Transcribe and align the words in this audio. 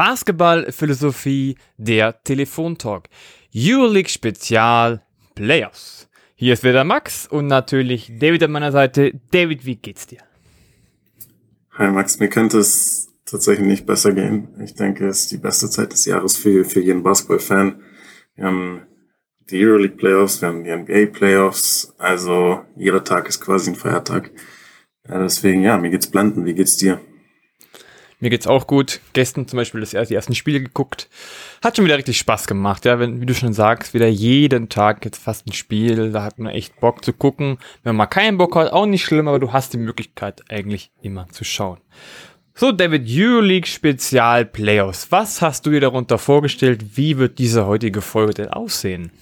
Basketballphilosophie, 0.00 1.56
der 1.76 2.24
Telefontalk. 2.24 3.10
Euroleague 3.54 4.08
Spezial 4.08 5.02
Playoffs. 5.34 6.08
Hier 6.34 6.54
ist 6.54 6.64
wieder 6.64 6.84
Max 6.84 7.26
und 7.26 7.48
natürlich 7.48 8.10
David 8.18 8.44
an 8.44 8.52
meiner 8.52 8.72
Seite. 8.72 9.12
David, 9.30 9.66
wie 9.66 9.76
geht's 9.76 10.06
dir? 10.06 10.20
Hi 11.72 11.90
Max, 11.90 12.18
mir 12.18 12.30
könnte 12.30 12.60
es 12.60 13.12
tatsächlich 13.26 13.66
nicht 13.66 13.84
besser 13.84 14.14
gehen. 14.14 14.48
Ich 14.64 14.74
denke, 14.74 15.06
es 15.06 15.20
ist 15.20 15.32
die 15.32 15.36
beste 15.36 15.68
Zeit 15.68 15.92
des 15.92 16.06
Jahres 16.06 16.34
für, 16.34 16.64
für 16.64 16.80
jeden 16.80 17.02
Basketball-Fan. 17.02 17.82
Wir 18.36 18.44
haben 18.46 18.86
die 19.50 19.62
Euroleague 19.62 19.98
Playoffs, 19.98 20.40
wir 20.40 20.48
haben 20.48 20.64
die 20.64 20.74
NBA 20.74 21.12
Playoffs, 21.12 21.92
also 21.98 22.64
jeder 22.74 23.04
Tag 23.04 23.28
ist 23.28 23.42
quasi 23.42 23.72
ein 23.72 23.76
Feiertag. 23.76 24.30
Deswegen, 25.06 25.60
ja, 25.60 25.76
mir 25.76 25.90
geht's 25.90 26.06
blenden. 26.06 26.46
Wie 26.46 26.54
geht's 26.54 26.78
dir? 26.78 27.02
Mir 28.20 28.30
geht's 28.30 28.46
auch 28.46 28.66
gut. 28.66 29.00
Gestern 29.14 29.48
zum 29.48 29.56
Beispiel 29.56 29.80
das 29.80 29.94
erste, 29.94 30.12
die 30.12 30.16
ersten 30.16 30.34
Spiele 30.34 30.60
geguckt. 30.60 31.08
Hat 31.64 31.76
schon 31.76 31.86
wieder 31.86 31.96
richtig 31.96 32.18
Spaß 32.18 32.46
gemacht, 32.46 32.84
ja. 32.84 32.98
Wenn, 32.98 33.20
wie 33.20 33.26
du 33.26 33.34
schon 33.34 33.54
sagst, 33.54 33.94
wieder 33.94 34.08
jeden 34.08 34.68
Tag 34.68 35.04
jetzt 35.04 35.22
fast 35.22 35.46
ein 35.46 35.52
Spiel. 35.52 36.12
Da 36.12 36.22
hat 36.22 36.38
man 36.38 36.52
echt 36.52 36.78
Bock 36.80 37.04
zu 37.04 37.14
gucken. 37.14 37.58
Wenn 37.82 37.96
man 37.96 37.96
mal 37.96 38.06
keinen 38.06 38.36
Bock 38.36 38.56
hat, 38.56 38.72
auch 38.72 38.86
nicht 38.86 39.04
schlimm, 39.04 39.26
aber 39.26 39.38
du 39.38 39.52
hast 39.52 39.72
die 39.72 39.78
Möglichkeit 39.78 40.42
eigentlich 40.50 40.92
immer 41.00 41.28
zu 41.30 41.44
schauen. 41.44 41.78
So, 42.54 42.72
David, 42.72 43.06
Euroleague 43.08 43.66
Spezial 43.66 44.44
Playoffs. 44.44 45.10
Was 45.10 45.40
hast 45.40 45.64
du 45.64 45.70
dir 45.70 45.80
darunter 45.80 46.18
vorgestellt? 46.18 46.98
Wie 46.98 47.16
wird 47.16 47.38
diese 47.38 47.66
heutige 47.66 48.02
Folge 48.02 48.34
denn 48.34 48.48
aussehen? 48.48 49.12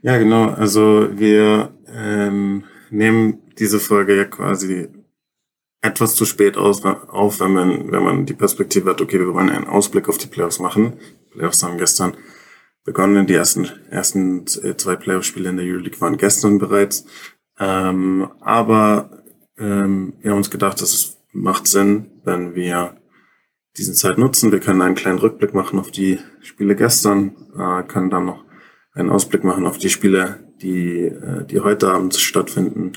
Ja, 0.00 0.16
genau. 0.16 0.46
Also 0.48 1.10
wir 1.12 1.74
ähm, 1.94 2.64
nehmen 2.90 3.42
diese 3.58 3.78
Folge 3.78 4.16
ja 4.16 4.24
quasi 4.24 4.88
etwas 5.82 6.14
zu 6.14 6.24
spät 6.24 6.56
aus, 6.56 6.84
auf, 6.84 7.40
wenn 7.40 7.52
man, 7.52 7.92
wenn 7.92 8.04
man 8.04 8.24
die 8.24 8.34
Perspektive 8.34 8.90
hat, 8.90 9.00
okay, 9.00 9.18
wir 9.18 9.34
wollen 9.34 9.50
einen 9.50 9.66
Ausblick 9.66 10.08
auf 10.08 10.16
die 10.16 10.28
Playoffs 10.28 10.60
machen. 10.60 10.94
Die 11.26 11.38
Playoffs 11.38 11.62
haben 11.62 11.76
gestern 11.76 12.16
begonnen, 12.84 13.26
die 13.26 13.34
ersten, 13.34 13.68
ersten 13.90 14.46
zwei 14.46 14.96
Playoff-Spiele 14.96 15.50
in 15.50 15.56
der 15.56 15.66
Euroleague 15.66 16.00
waren 16.00 16.16
gestern 16.16 16.58
bereits. 16.58 17.04
Ähm, 17.58 18.30
aber 18.40 19.22
ähm, 19.58 20.14
wir 20.20 20.30
haben 20.30 20.38
uns 20.38 20.50
gedacht, 20.50 20.80
dass 20.80 20.94
es 20.94 21.18
macht 21.32 21.66
Sinn, 21.66 22.10
wenn 22.24 22.54
wir 22.54 22.96
diesen 23.76 23.94
Zeit 23.94 24.18
nutzen. 24.18 24.52
Wir 24.52 24.60
können 24.60 24.82
einen 24.82 24.94
kleinen 24.94 25.18
Rückblick 25.18 25.52
machen 25.52 25.78
auf 25.78 25.90
die 25.90 26.18
Spiele 26.40 26.76
gestern, 26.76 27.36
äh, 27.56 27.82
können 27.84 28.10
dann 28.10 28.26
noch 28.26 28.44
einen 28.94 29.10
Ausblick 29.10 29.42
machen 29.42 29.66
auf 29.66 29.78
die 29.78 29.90
Spiele, 29.90 30.46
die, 30.60 31.06
äh, 31.06 31.44
die 31.44 31.60
heute 31.60 31.90
Abend 31.90 32.14
stattfinden 32.14 32.92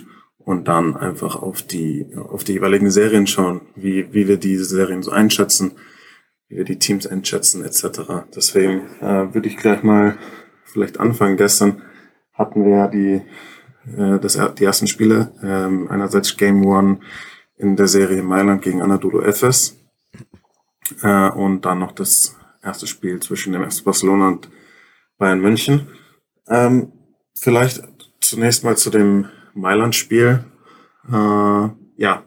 und 0.45 0.67
dann 0.67 0.95
einfach 0.95 1.35
auf 1.35 1.63
die, 1.63 2.07
auf 2.15 2.43
die 2.43 2.53
jeweiligen 2.53 2.91
Serien 2.91 3.27
schauen, 3.27 3.61
wie, 3.75 4.13
wie 4.13 4.27
wir 4.27 4.37
diese 4.37 4.63
Serien 4.65 5.01
so 5.01 5.11
einschätzen, 5.11 5.73
wie 6.47 6.57
wir 6.57 6.63
die 6.63 6.77
Teams 6.77 7.07
einschätzen, 7.07 7.65
etc. 7.65 8.27
Deswegen 8.35 8.81
äh, 9.01 9.33
würde 9.33 9.49
ich 9.49 9.57
gleich 9.57 9.81
mal 9.81 10.17
vielleicht 10.63 10.99
anfangen. 10.99 11.35
Gestern 11.35 11.81
hatten 12.33 12.63
wir 12.63 12.71
ja 12.71 12.87
die, 12.87 13.21
äh, 13.97 14.19
das, 14.19 14.39
die 14.55 14.63
ersten 14.63 14.87
Spiele, 14.87 15.31
ähm, 15.41 15.87
einerseits 15.89 16.37
Game 16.37 16.63
One 16.63 16.99
in 17.57 17.75
der 17.75 17.87
Serie 17.87 18.21
Mailand 18.21 18.61
gegen 18.61 18.83
Anadolu 18.83 19.21
Efes 19.21 19.77
äh, 21.01 21.29
und 21.29 21.65
dann 21.65 21.79
noch 21.79 21.93
das 21.93 22.37
erste 22.61 22.85
Spiel 22.85 23.19
zwischen 23.19 23.53
dem 23.53 23.69
FC 23.69 23.83
Barcelona 23.83 24.27
und 24.27 24.49
Bayern 25.17 25.39
München. 25.39 25.87
Ähm, 26.47 26.91
vielleicht 27.33 27.81
zunächst 28.19 28.63
mal 28.63 28.77
zu 28.77 28.91
dem 28.91 29.27
Mailand-Spiel. 29.55 30.43
Äh, 31.07 31.69
ja, 31.97 32.23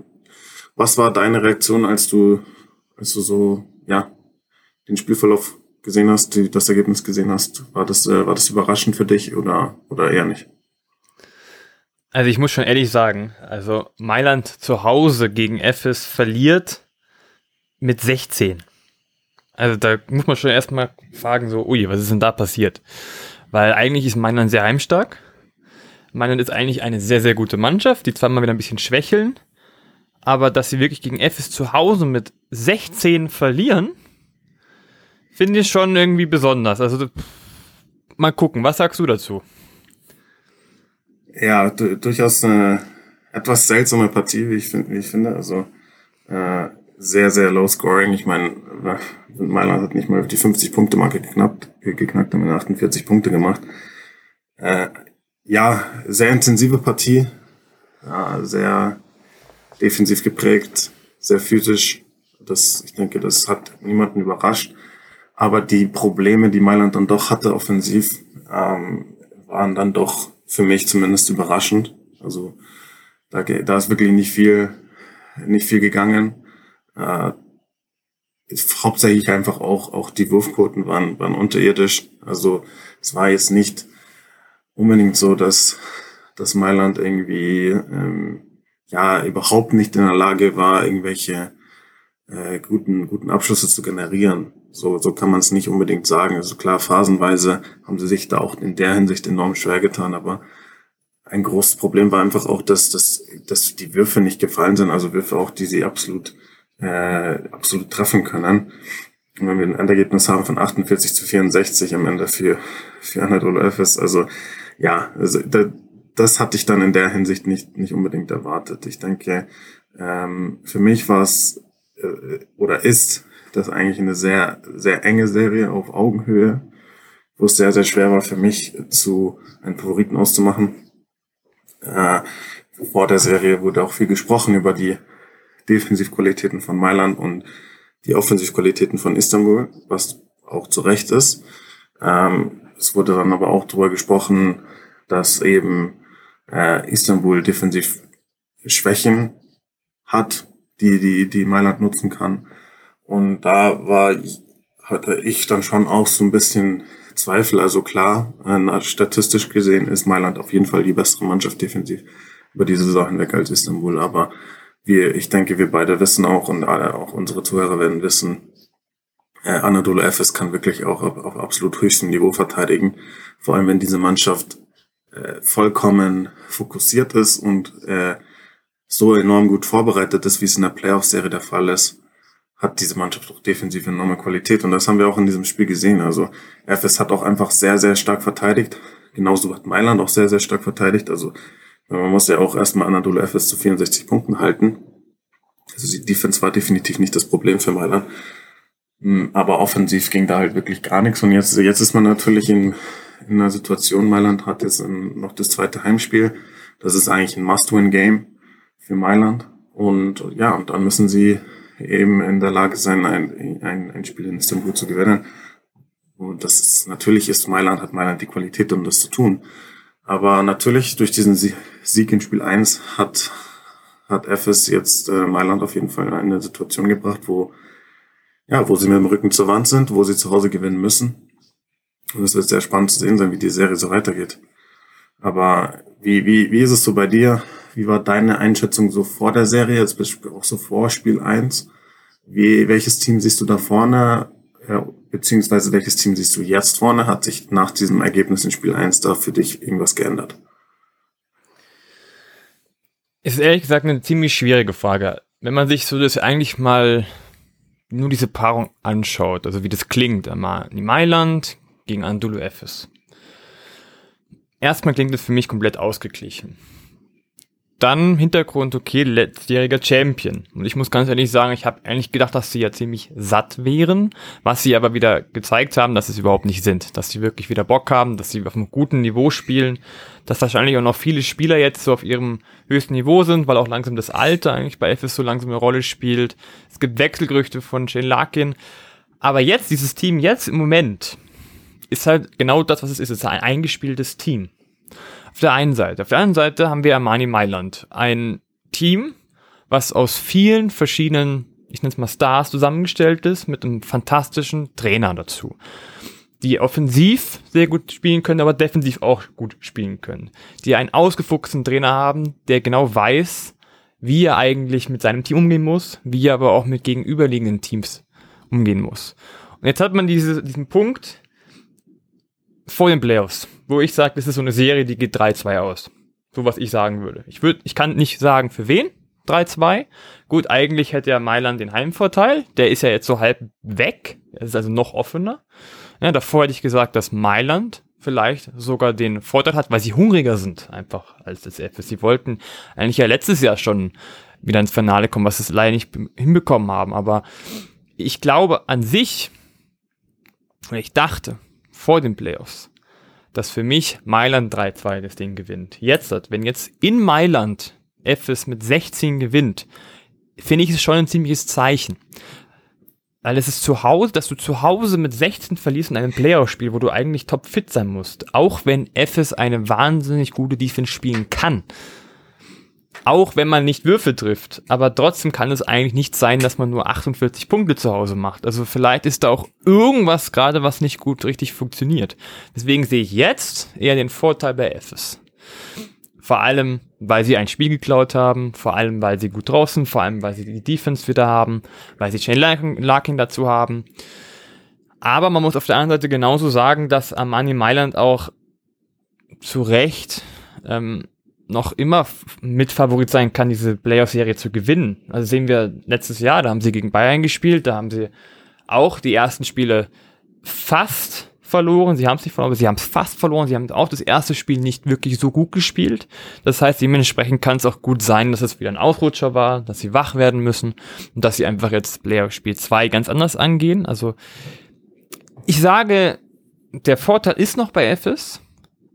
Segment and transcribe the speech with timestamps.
[0.75, 2.43] was war deine Reaktion, als du,
[2.97, 4.11] als du so, ja,
[4.89, 7.73] den Spielverlauf gesehen hast, die, das Ergebnis gesehen hast?
[7.75, 10.48] War das, äh, war das überraschend für dich oder, oder eher nicht?
[12.11, 16.86] Also ich muss schon ehrlich sagen, also Mailand zu Hause gegen Efes verliert
[17.81, 18.63] mit 16.
[19.52, 22.81] Also da muss man schon erstmal fragen, so, ui, was ist denn da passiert?
[23.51, 25.19] Weil eigentlich ist Mailand sehr heimstark.
[26.13, 29.39] Mailand ist eigentlich eine sehr, sehr gute Mannschaft, die zwar mal wieder ein bisschen schwächeln,
[30.20, 33.91] aber dass sie wirklich gegen FS zu Hause mit 16 verlieren,
[35.33, 36.80] finde ich schon irgendwie besonders.
[36.80, 37.08] Also
[38.17, 39.42] mal gucken, was sagst du dazu?
[41.41, 42.80] Ja, durchaus eine
[43.33, 45.35] etwas seltsame Partie, wie ich, find, wie ich finde.
[45.35, 45.67] Also
[46.29, 48.13] äh, sehr, sehr low scoring.
[48.13, 48.57] Ich meine,
[49.36, 53.61] Mailand hat nicht mal die 50-Punkte-Marke geknackt, geknackt, haben 48 Punkte gemacht.
[54.57, 54.89] Äh,
[55.48, 57.27] ja, sehr intensive Partie,
[58.05, 59.01] ja, sehr
[59.81, 62.05] defensiv geprägt, sehr physisch.
[62.41, 64.75] Das, ich denke, das hat niemanden überrascht.
[65.35, 68.20] Aber die Probleme, die Mailand dann doch hatte offensiv,
[68.51, 69.17] ähm,
[69.47, 71.95] waren dann doch für mich zumindest überraschend.
[72.20, 72.58] Also
[73.31, 74.75] da, da ist wirklich nicht viel,
[75.47, 76.45] nicht viel gegangen.
[76.95, 77.33] Äh,
[78.83, 82.08] hauptsächlich einfach auch, auch die Wurfquoten waren, waren unterirdisch.
[82.20, 82.64] Also
[83.01, 83.87] es war jetzt nicht
[84.78, 85.78] unbedingt so, dass,
[86.36, 88.42] dass Mailand irgendwie ähm,
[88.86, 91.52] ja überhaupt nicht in der Lage war, irgendwelche
[92.28, 94.52] äh, guten, guten Abschlüsse zu generieren.
[94.70, 96.36] So, so kann man es nicht unbedingt sagen.
[96.36, 100.42] Also klar, phasenweise haben sie sich da auch in der Hinsicht enorm schwer getan, aber
[101.24, 105.12] ein großes Problem war einfach auch, dass, dass, dass die Würfe nicht gefallen sind, also
[105.12, 106.34] Würfe auch, die sie absolut,
[106.78, 108.72] äh, absolut treffen können.
[109.40, 112.58] Und wenn wir ein Endergebnis haben von 48 zu 64 am Ende für,
[113.00, 114.27] für Anadolu Efes, also
[114.78, 115.72] ja, also da,
[116.14, 118.86] das hatte ich dann in der Hinsicht nicht, nicht unbedingt erwartet.
[118.86, 119.48] Ich denke,
[119.98, 121.62] ähm, für mich war es
[121.96, 126.62] äh, oder ist das eigentlich eine sehr, sehr enge Serie auf Augenhöhe,
[127.36, 130.90] wo es sehr, sehr schwer war für mich zu einen Favoriten auszumachen.
[131.81, 132.20] Äh,
[132.92, 134.98] vor der Serie wurde auch viel gesprochen über die
[135.69, 137.44] Defensivqualitäten von Mailand und
[138.06, 141.44] die Offensivqualitäten von Istanbul, was auch zu Recht ist.
[142.00, 144.62] Ähm, es wurde dann aber auch darüber gesprochen,
[145.08, 145.94] dass eben
[146.50, 148.02] äh, Istanbul defensiv
[148.64, 149.34] Schwächen
[150.04, 150.46] hat,
[150.80, 152.46] die, die, die Mailand nutzen kann.
[153.02, 154.16] Und da war,
[154.82, 156.84] hatte ich dann schon auch so ein bisschen
[157.14, 157.60] Zweifel.
[157.60, 162.02] Also klar, äh, statistisch gesehen ist Mailand auf jeden Fall die bessere Mannschaft defensiv
[162.54, 163.98] über diese Saison hinweg als Istanbul.
[163.98, 164.31] Aber
[164.84, 168.52] wir, ich denke, wir beide wissen auch und alle, auch unsere Zuhörer werden wissen,
[169.44, 172.96] äh, Anadolu Efes kann wirklich auch auf, auf absolut höchstem Niveau verteidigen.
[173.38, 174.58] Vor allem, wenn diese Mannschaft
[175.12, 178.17] äh, vollkommen fokussiert ist und äh,
[178.87, 182.00] so enorm gut vorbereitet ist, wie es in der Playoff-Serie der Fall ist,
[182.56, 185.67] hat diese Mannschaft auch defensiv enorme Qualität und das haben wir auch in diesem Spiel
[185.67, 186.00] gesehen.
[186.00, 186.29] Also
[186.67, 188.81] FS hat auch einfach sehr, sehr stark verteidigt.
[189.14, 191.08] Genauso hat Mailand auch sehr, sehr stark verteidigt.
[191.08, 191.32] Also
[191.88, 194.79] man muss ja auch erstmal Anadolu FS zu 64 Punkten halten.
[195.73, 198.06] Also die Defense war definitiv nicht das Problem für Mailand.
[199.00, 201.22] Hm, aber offensiv ging da halt wirklich gar nichts.
[201.22, 202.74] Und jetzt, jetzt ist man natürlich in,
[203.28, 206.34] in einer Situation, Mailand hat jetzt noch das zweite Heimspiel.
[206.80, 208.26] Das ist eigentlich ein Must-Win-Game
[208.78, 209.48] für Mailand.
[209.72, 211.38] Und ja, und dann müssen sie
[211.78, 215.26] eben in der Lage sein, ein, ein, ein Spiel in Istanbul zu gewinnen.
[216.16, 219.42] Und das ist, natürlich ist Mailand, hat Mailand die Qualität, um das zu tun.
[220.02, 223.30] Aber natürlich durch diesen Sieg in Spiel 1 hat,
[224.08, 227.52] hat FS jetzt äh, Mailand auf jeden Fall in eine Situation gebracht, wo,
[228.48, 231.30] ja, wo sie mit dem Rücken zur Wand sind, wo sie zu Hause gewinnen müssen.
[232.14, 234.40] Und es wird sehr spannend zu sehen sein, wie die Serie so weitergeht.
[235.20, 237.42] Aber wie, wie, wie ist es so bei dir?
[237.74, 241.68] Wie war deine Einschätzung so vor der Serie, jetzt auch so vor Spiel 1?
[242.26, 244.32] Wie, welches Team siehst du da vorne?
[244.66, 247.06] Ja, beziehungsweise welches Team siehst du jetzt vorne?
[247.06, 250.38] Hat sich nach diesem Ergebnis in Spiel 1 da für dich irgendwas geändert?
[253.22, 255.20] Ist ehrlich gesagt eine ziemlich schwierige Frage.
[255.40, 257.06] Wenn man sich so das eigentlich mal
[257.90, 261.56] nur diese Paarung anschaut, also wie das klingt, einmal Mailand
[261.87, 262.88] gegen Andulo Efes.
[264.61, 266.58] Erstmal klingt es für mich komplett ausgeglichen.
[267.78, 270.42] Dann Hintergrund, okay, letztjähriger Champion.
[270.52, 273.64] Und ich muss ganz ehrlich sagen, ich habe eigentlich gedacht, dass sie ja ziemlich satt
[273.64, 274.10] wären,
[274.42, 276.96] was sie aber wieder gezeigt haben, dass es überhaupt nicht sind.
[276.96, 279.78] Dass sie wirklich wieder Bock haben, dass sie auf einem guten Niveau spielen,
[280.26, 283.69] dass wahrscheinlich auch noch viele Spieler jetzt so auf ihrem höchsten Niveau sind, weil auch
[283.69, 286.36] langsam das Alter eigentlich bei FS so langsam eine Rolle spielt.
[286.69, 288.56] Es gibt Wechselgerüchte von Shane Larkin.
[289.20, 291.16] Aber jetzt, dieses Team jetzt im Moment,
[291.90, 293.10] ist halt genau das, was es ist.
[293.10, 294.48] Es ist ein eingespieltes Team.
[295.38, 296.02] Auf der einen Seite.
[296.02, 297.87] Auf der anderen Seite haben wir Armani Mailand.
[297.90, 298.40] Ein
[298.73, 299.14] Team,
[299.69, 305.14] was aus vielen verschiedenen, ich nenne es mal Stars zusammengestellt ist, mit einem fantastischen Trainer
[305.14, 305.55] dazu.
[306.43, 310.32] Die offensiv sehr gut spielen können, aber defensiv auch gut spielen können.
[310.64, 313.55] Die einen ausgefuchsten Trainer haben, der genau weiß,
[314.00, 318.05] wie er eigentlich mit seinem Team umgehen muss, wie er aber auch mit gegenüberliegenden Teams
[318.50, 319.14] umgehen muss.
[319.61, 321.23] Und jetzt hat man diese, diesen Punkt
[322.67, 325.91] vor den Playoffs wo ich sage, das ist so eine Serie, die geht 3-2 aus.
[326.35, 327.25] So was ich sagen würde.
[327.26, 328.91] Ich würde, ich kann nicht sagen, für wen
[329.29, 329.87] 3-2.
[330.29, 332.44] Gut, eigentlich hätte ja Mailand den Heimvorteil.
[332.56, 334.19] Der ist ja jetzt so halb weg.
[334.32, 335.44] Er ist also noch offener.
[336.00, 340.37] Ja, davor hätte ich gesagt, dass Mailand vielleicht sogar den Vorteil hat, weil sie hungriger
[340.37, 341.88] sind, einfach als das FS.
[341.88, 342.38] Sie wollten
[342.76, 343.93] eigentlich ja letztes Jahr schon
[344.41, 346.94] wieder ins Finale kommen, was sie leider nicht hinbekommen haben.
[346.94, 347.23] Aber
[347.97, 349.31] ich glaube an sich,
[350.70, 351.38] ich dachte
[351.70, 352.70] vor den Playoffs,
[353.32, 355.80] dass für mich Mailand 3-2 das Ding gewinnt.
[355.80, 359.66] Jetzt, wenn jetzt in Mailand FS mit 16 gewinnt,
[360.38, 361.96] finde ich es schon ein ziemliches Zeichen.
[363.22, 366.72] Weil es ist zu Hause, dass du zu Hause mit 16 verlierst in einem Playoff-Spiel,
[366.72, 368.34] wo du eigentlich topfit sein musst.
[368.34, 371.64] Auch wenn FS eine wahnsinnig gute Defense spielen kann
[373.04, 374.62] auch wenn man nicht Würfe trifft.
[374.68, 378.46] Aber trotzdem kann es eigentlich nicht sein, dass man nur 48 Punkte zu Hause macht.
[378.46, 382.16] Also vielleicht ist da auch irgendwas gerade, was nicht gut richtig funktioniert.
[382.54, 385.20] Deswegen sehe ich jetzt eher den Vorteil bei FS.
[386.20, 390.02] Vor allem, weil sie ein Spiel geklaut haben, vor allem, weil sie gut draußen, vor
[390.02, 391.62] allem, weil sie die Defense wieder haben,
[391.96, 393.84] weil sie Shane Larkin dazu haben.
[395.00, 398.31] Aber man muss auf der anderen Seite genauso sagen, dass Armani Mailand auch
[399.40, 400.22] zu Recht
[400.67, 401.05] ähm,
[401.48, 402.06] noch immer
[402.43, 404.98] Mitfavorit sein kann, diese Playoff-Serie zu gewinnen.
[405.08, 408.08] Also sehen wir letztes Jahr, da haben sie gegen Bayern gespielt, da haben sie
[408.67, 409.88] auch die ersten Spiele
[410.43, 411.96] fast verloren.
[411.96, 413.48] Sie haben es nicht verloren, aber sie haben es fast verloren.
[413.48, 416.06] Sie haben auch das erste Spiel nicht wirklich so gut gespielt.
[416.44, 419.81] Das heißt, dementsprechend kann es auch gut sein, dass es wieder ein Ausrutscher war, dass
[419.81, 420.74] sie wach werden müssen
[421.14, 423.86] und dass sie einfach jetzt Playoff-Spiel 2 ganz anders angehen.
[423.86, 424.14] Also
[425.46, 426.19] ich sage,
[426.72, 428.43] der Vorteil ist noch bei FS,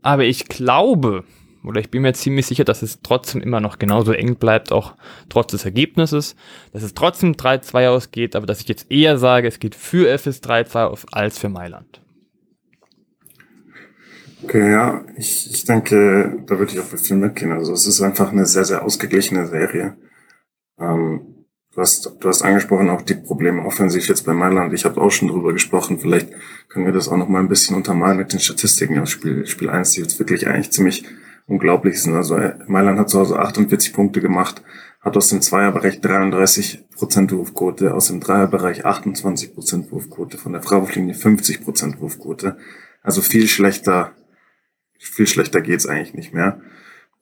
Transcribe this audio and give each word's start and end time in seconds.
aber 0.02 0.22
ich 0.22 0.46
glaube, 0.46 1.24
oder 1.64 1.80
ich 1.80 1.90
bin 1.90 2.02
mir 2.02 2.12
ziemlich 2.12 2.46
sicher, 2.46 2.64
dass 2.64 2.82
es 2.82 3.00
trotzdem 3.02 3.40
immer 3.40 3.60
noch 3.60 3.78
genauso 3.78 4.12
eng 4.12 4.36
bleibt, 4.36 4.72
auch 4.72 4.94
trotz 5.28 5.52
des 5.52 5.64
Ergebnisses, 5.64 6.36
dass 6.72 6.82
es 6.82 6.94
trotzdem 6.94 7.32
3-2 7.32 7.88
ausgeht, 7.88 8.36
aber 8.36 8.46
dass 8.46 8.60
ich 8.60 8.68
jetzt 8.68 8.90
eher 8.90 9.18
sage, 9.18 9.48
es 9.48 9.58
geht 9.58 9.74
für 9.74 10.08
FS 10.08 10.42
3-2 10.42 10.84
auf 10.84 11.06
als 11.12 11.38
für 11.38 11.48
Mailand. 11.48 12.00
Okay, 14.44 14.72
ja, 14.72 15.02
ich, 15.16 15.50
ich 15.50 15.64
denke, 15.64 16.42
da 16.46 16.58
würde 16.58 16.72
ich 16.72 16.78
auch 16.78 16.84
viel 16.84 17.16
mitgehen. 17.16 17.52
Also 17.52 17.72
es 17.72 17.86
ist 17.86 18.02
einfach 18.02 18.30
eine 18.30 18.44
sehr, 18.44 18.64
sehr 18.64 18.84
ausgeglichene 18.84 19.46
Serie. 19.46 19.96
Ähm, 20.78 21.46
du, 21.72 21.80
hast, 21.80 22.12
du 22.20 22.28
hast 22.28 22.42
angesprochen 22.42 22.90
auch 22.90 23.00
die 23.00 23.14
Probleme 23.14 23.64
offensiv 23.64 24.06
jetzt 24.06 24.26
bei 24.26 24.34
Mailand. 24.34 24.74
Ich 24.74 24.84
habe 24.84 25.00
auch 25.00 25.10
schon 25.10 25.28
drüber 25.28 25.54
gesprochen. 25.54 25.98
Vielleicht 25.98 26.28
können 26.68 26.84
wir 26.84 26.92
das 26.92 27.08
auch 27.08 27.16
noch 27.16 27.28
mal 27.28 27.40
ein 27.40 27.48
bisschen 27.48 27.74
untermalen 27.74 28.18
mit 28.18 28.34
den 28.34 28.40
Statistiken 28.40 28.98
aus 28.98 29.08
Spiel, 29.08 29.46
Spiel 29.46 29.70
1, 29.70 29.92
die 29.92 30.02
jetzt 30.02 30.18
wirklich 30.18 30.46
eigentlich 30.46 30.70
ziemlich 30.70 31.06
unglaublich 31.46 32.00
sind. 32.02 32.14
Also 32.14 32.36
äh, 32.36 32.56
Mailand 32.66 32.98
hat 32.98 33.10
zu 33.10 33.18
Hause 33.18 33.38
48 33.38 33.92
Punkte 33.92 34.20
gemacht, 34.20 34.62
hat 35.00 35.16
aus 35.16 35.28
dem 35.28 35.42
Zweierbereich 35.42 36.00
33 36.00 36.90
Prozent 36.90 37.32
Wurfquote, 37.32 37.94
aus 37.94 38.08
dem 38.08 38.20
Dreierbereich 38.20 38.84
28 38.84 39.54
Prozent 39.54 39.92
Wurfquote, 39.92 40.38
von 40.38 40.52
der 40.52 40.62
Freiwurflinie 40.62 41.14
50 41.14 41.62
Prozent 41.62 42.00
Wurfquote. 42.00 42.56
Also 43.02 43.20
viel 43.20 43.46
schlechter, 43.48 44.12
viel 44.98 45.26
schlechter 45.26 45.60
geht's 45.60 45.86
eigentlich 45.86 46.14
nicht 46.14 46.32
mehr. 46.32 46.60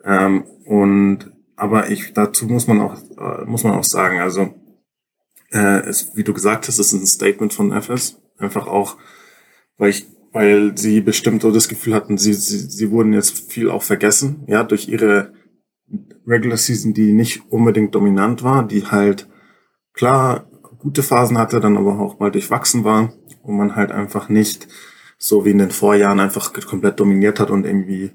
Ähm, 0.05 0.45
und 0.65 1.33
aber 1.57 1.91
ich 1.91 2.13
dazu 2.13 2.47
muss 2.47 2.67
man 2.67 2.81
auch 2.81 2.97
äh, 3.19 3.45
muss 3.45 3.65
man 3.65 3.75
auch 3.75 3.85
sagen, 3.85 4.21
also 4.21 4.55
äh, 5.53 5.81
es, 5.87 6.17
wie 6.17 6.25
du 6.25 6.33
gesagt 6.33 6.67
hast, 6.67 6.79
ist 6.79 6.93
ein 6.93 7.07
Statement 7.07 7.53
von 7.53 7.73
FS. 7.73 8.19
Einfach 8.39 8.67
auch, 8.67 8.97
weil 9.77 9.91
ich, 9.91 10.07
weil 10.33 10.77
sie 10.77 11.01
bestimmt 11.01 11.43
so 11.43 11.51
das 11.51 11.69
Gefühl 11.69 11.95
hatten, 11.95 12.19
sie, 12.19 12.35
sie, 12.35 12.59
sie 12.59 12.91
wurden 12.91 13.13
jetzt 13.13 13.51
viel 13.53 13.71
auch 13.71 13.83
vergessen, 13.83 14.45
ja, 14.47 14.65
durch 14.65 14.89
ihre 14.89 15.33
Regular 16.27 16.57
Season, 16.57 16.95
die 16.95 17.13
nicht 17.13 17.43
unbedingt 17.51 17.95
dominant 17.95 18.43
war, 18.43 18.67
die 18.67 18.87
halt 18.87 19.29
klar 19.93 20.49
gute 20.79 21.03
Phasen 21.03 21.39
hatte, 21.39 21.61
dann 21.61 21.77
aber 21.77 21.99
auch 21.99 22.19
mal 22.19 22.31
durchwachsen 22.31 22.85
war 22.85 23.13
und 23.43 23.57
man 23.57 23.77
halt 23.77 23.93
einfach 23.93 24.29
nicht 24.29 24.69
so 25.19 25.45
wie 25.45 25.51
in 25.51 25.59
den 25.59 25.71
Vorjahren 25.71 26.19
einfach 26.19 26.53
komplett 26.53 26.99
dominiert 26.99 27.39
hat 27.39 27.51
und 27.51 27.65
irgendwie 27.65 28.11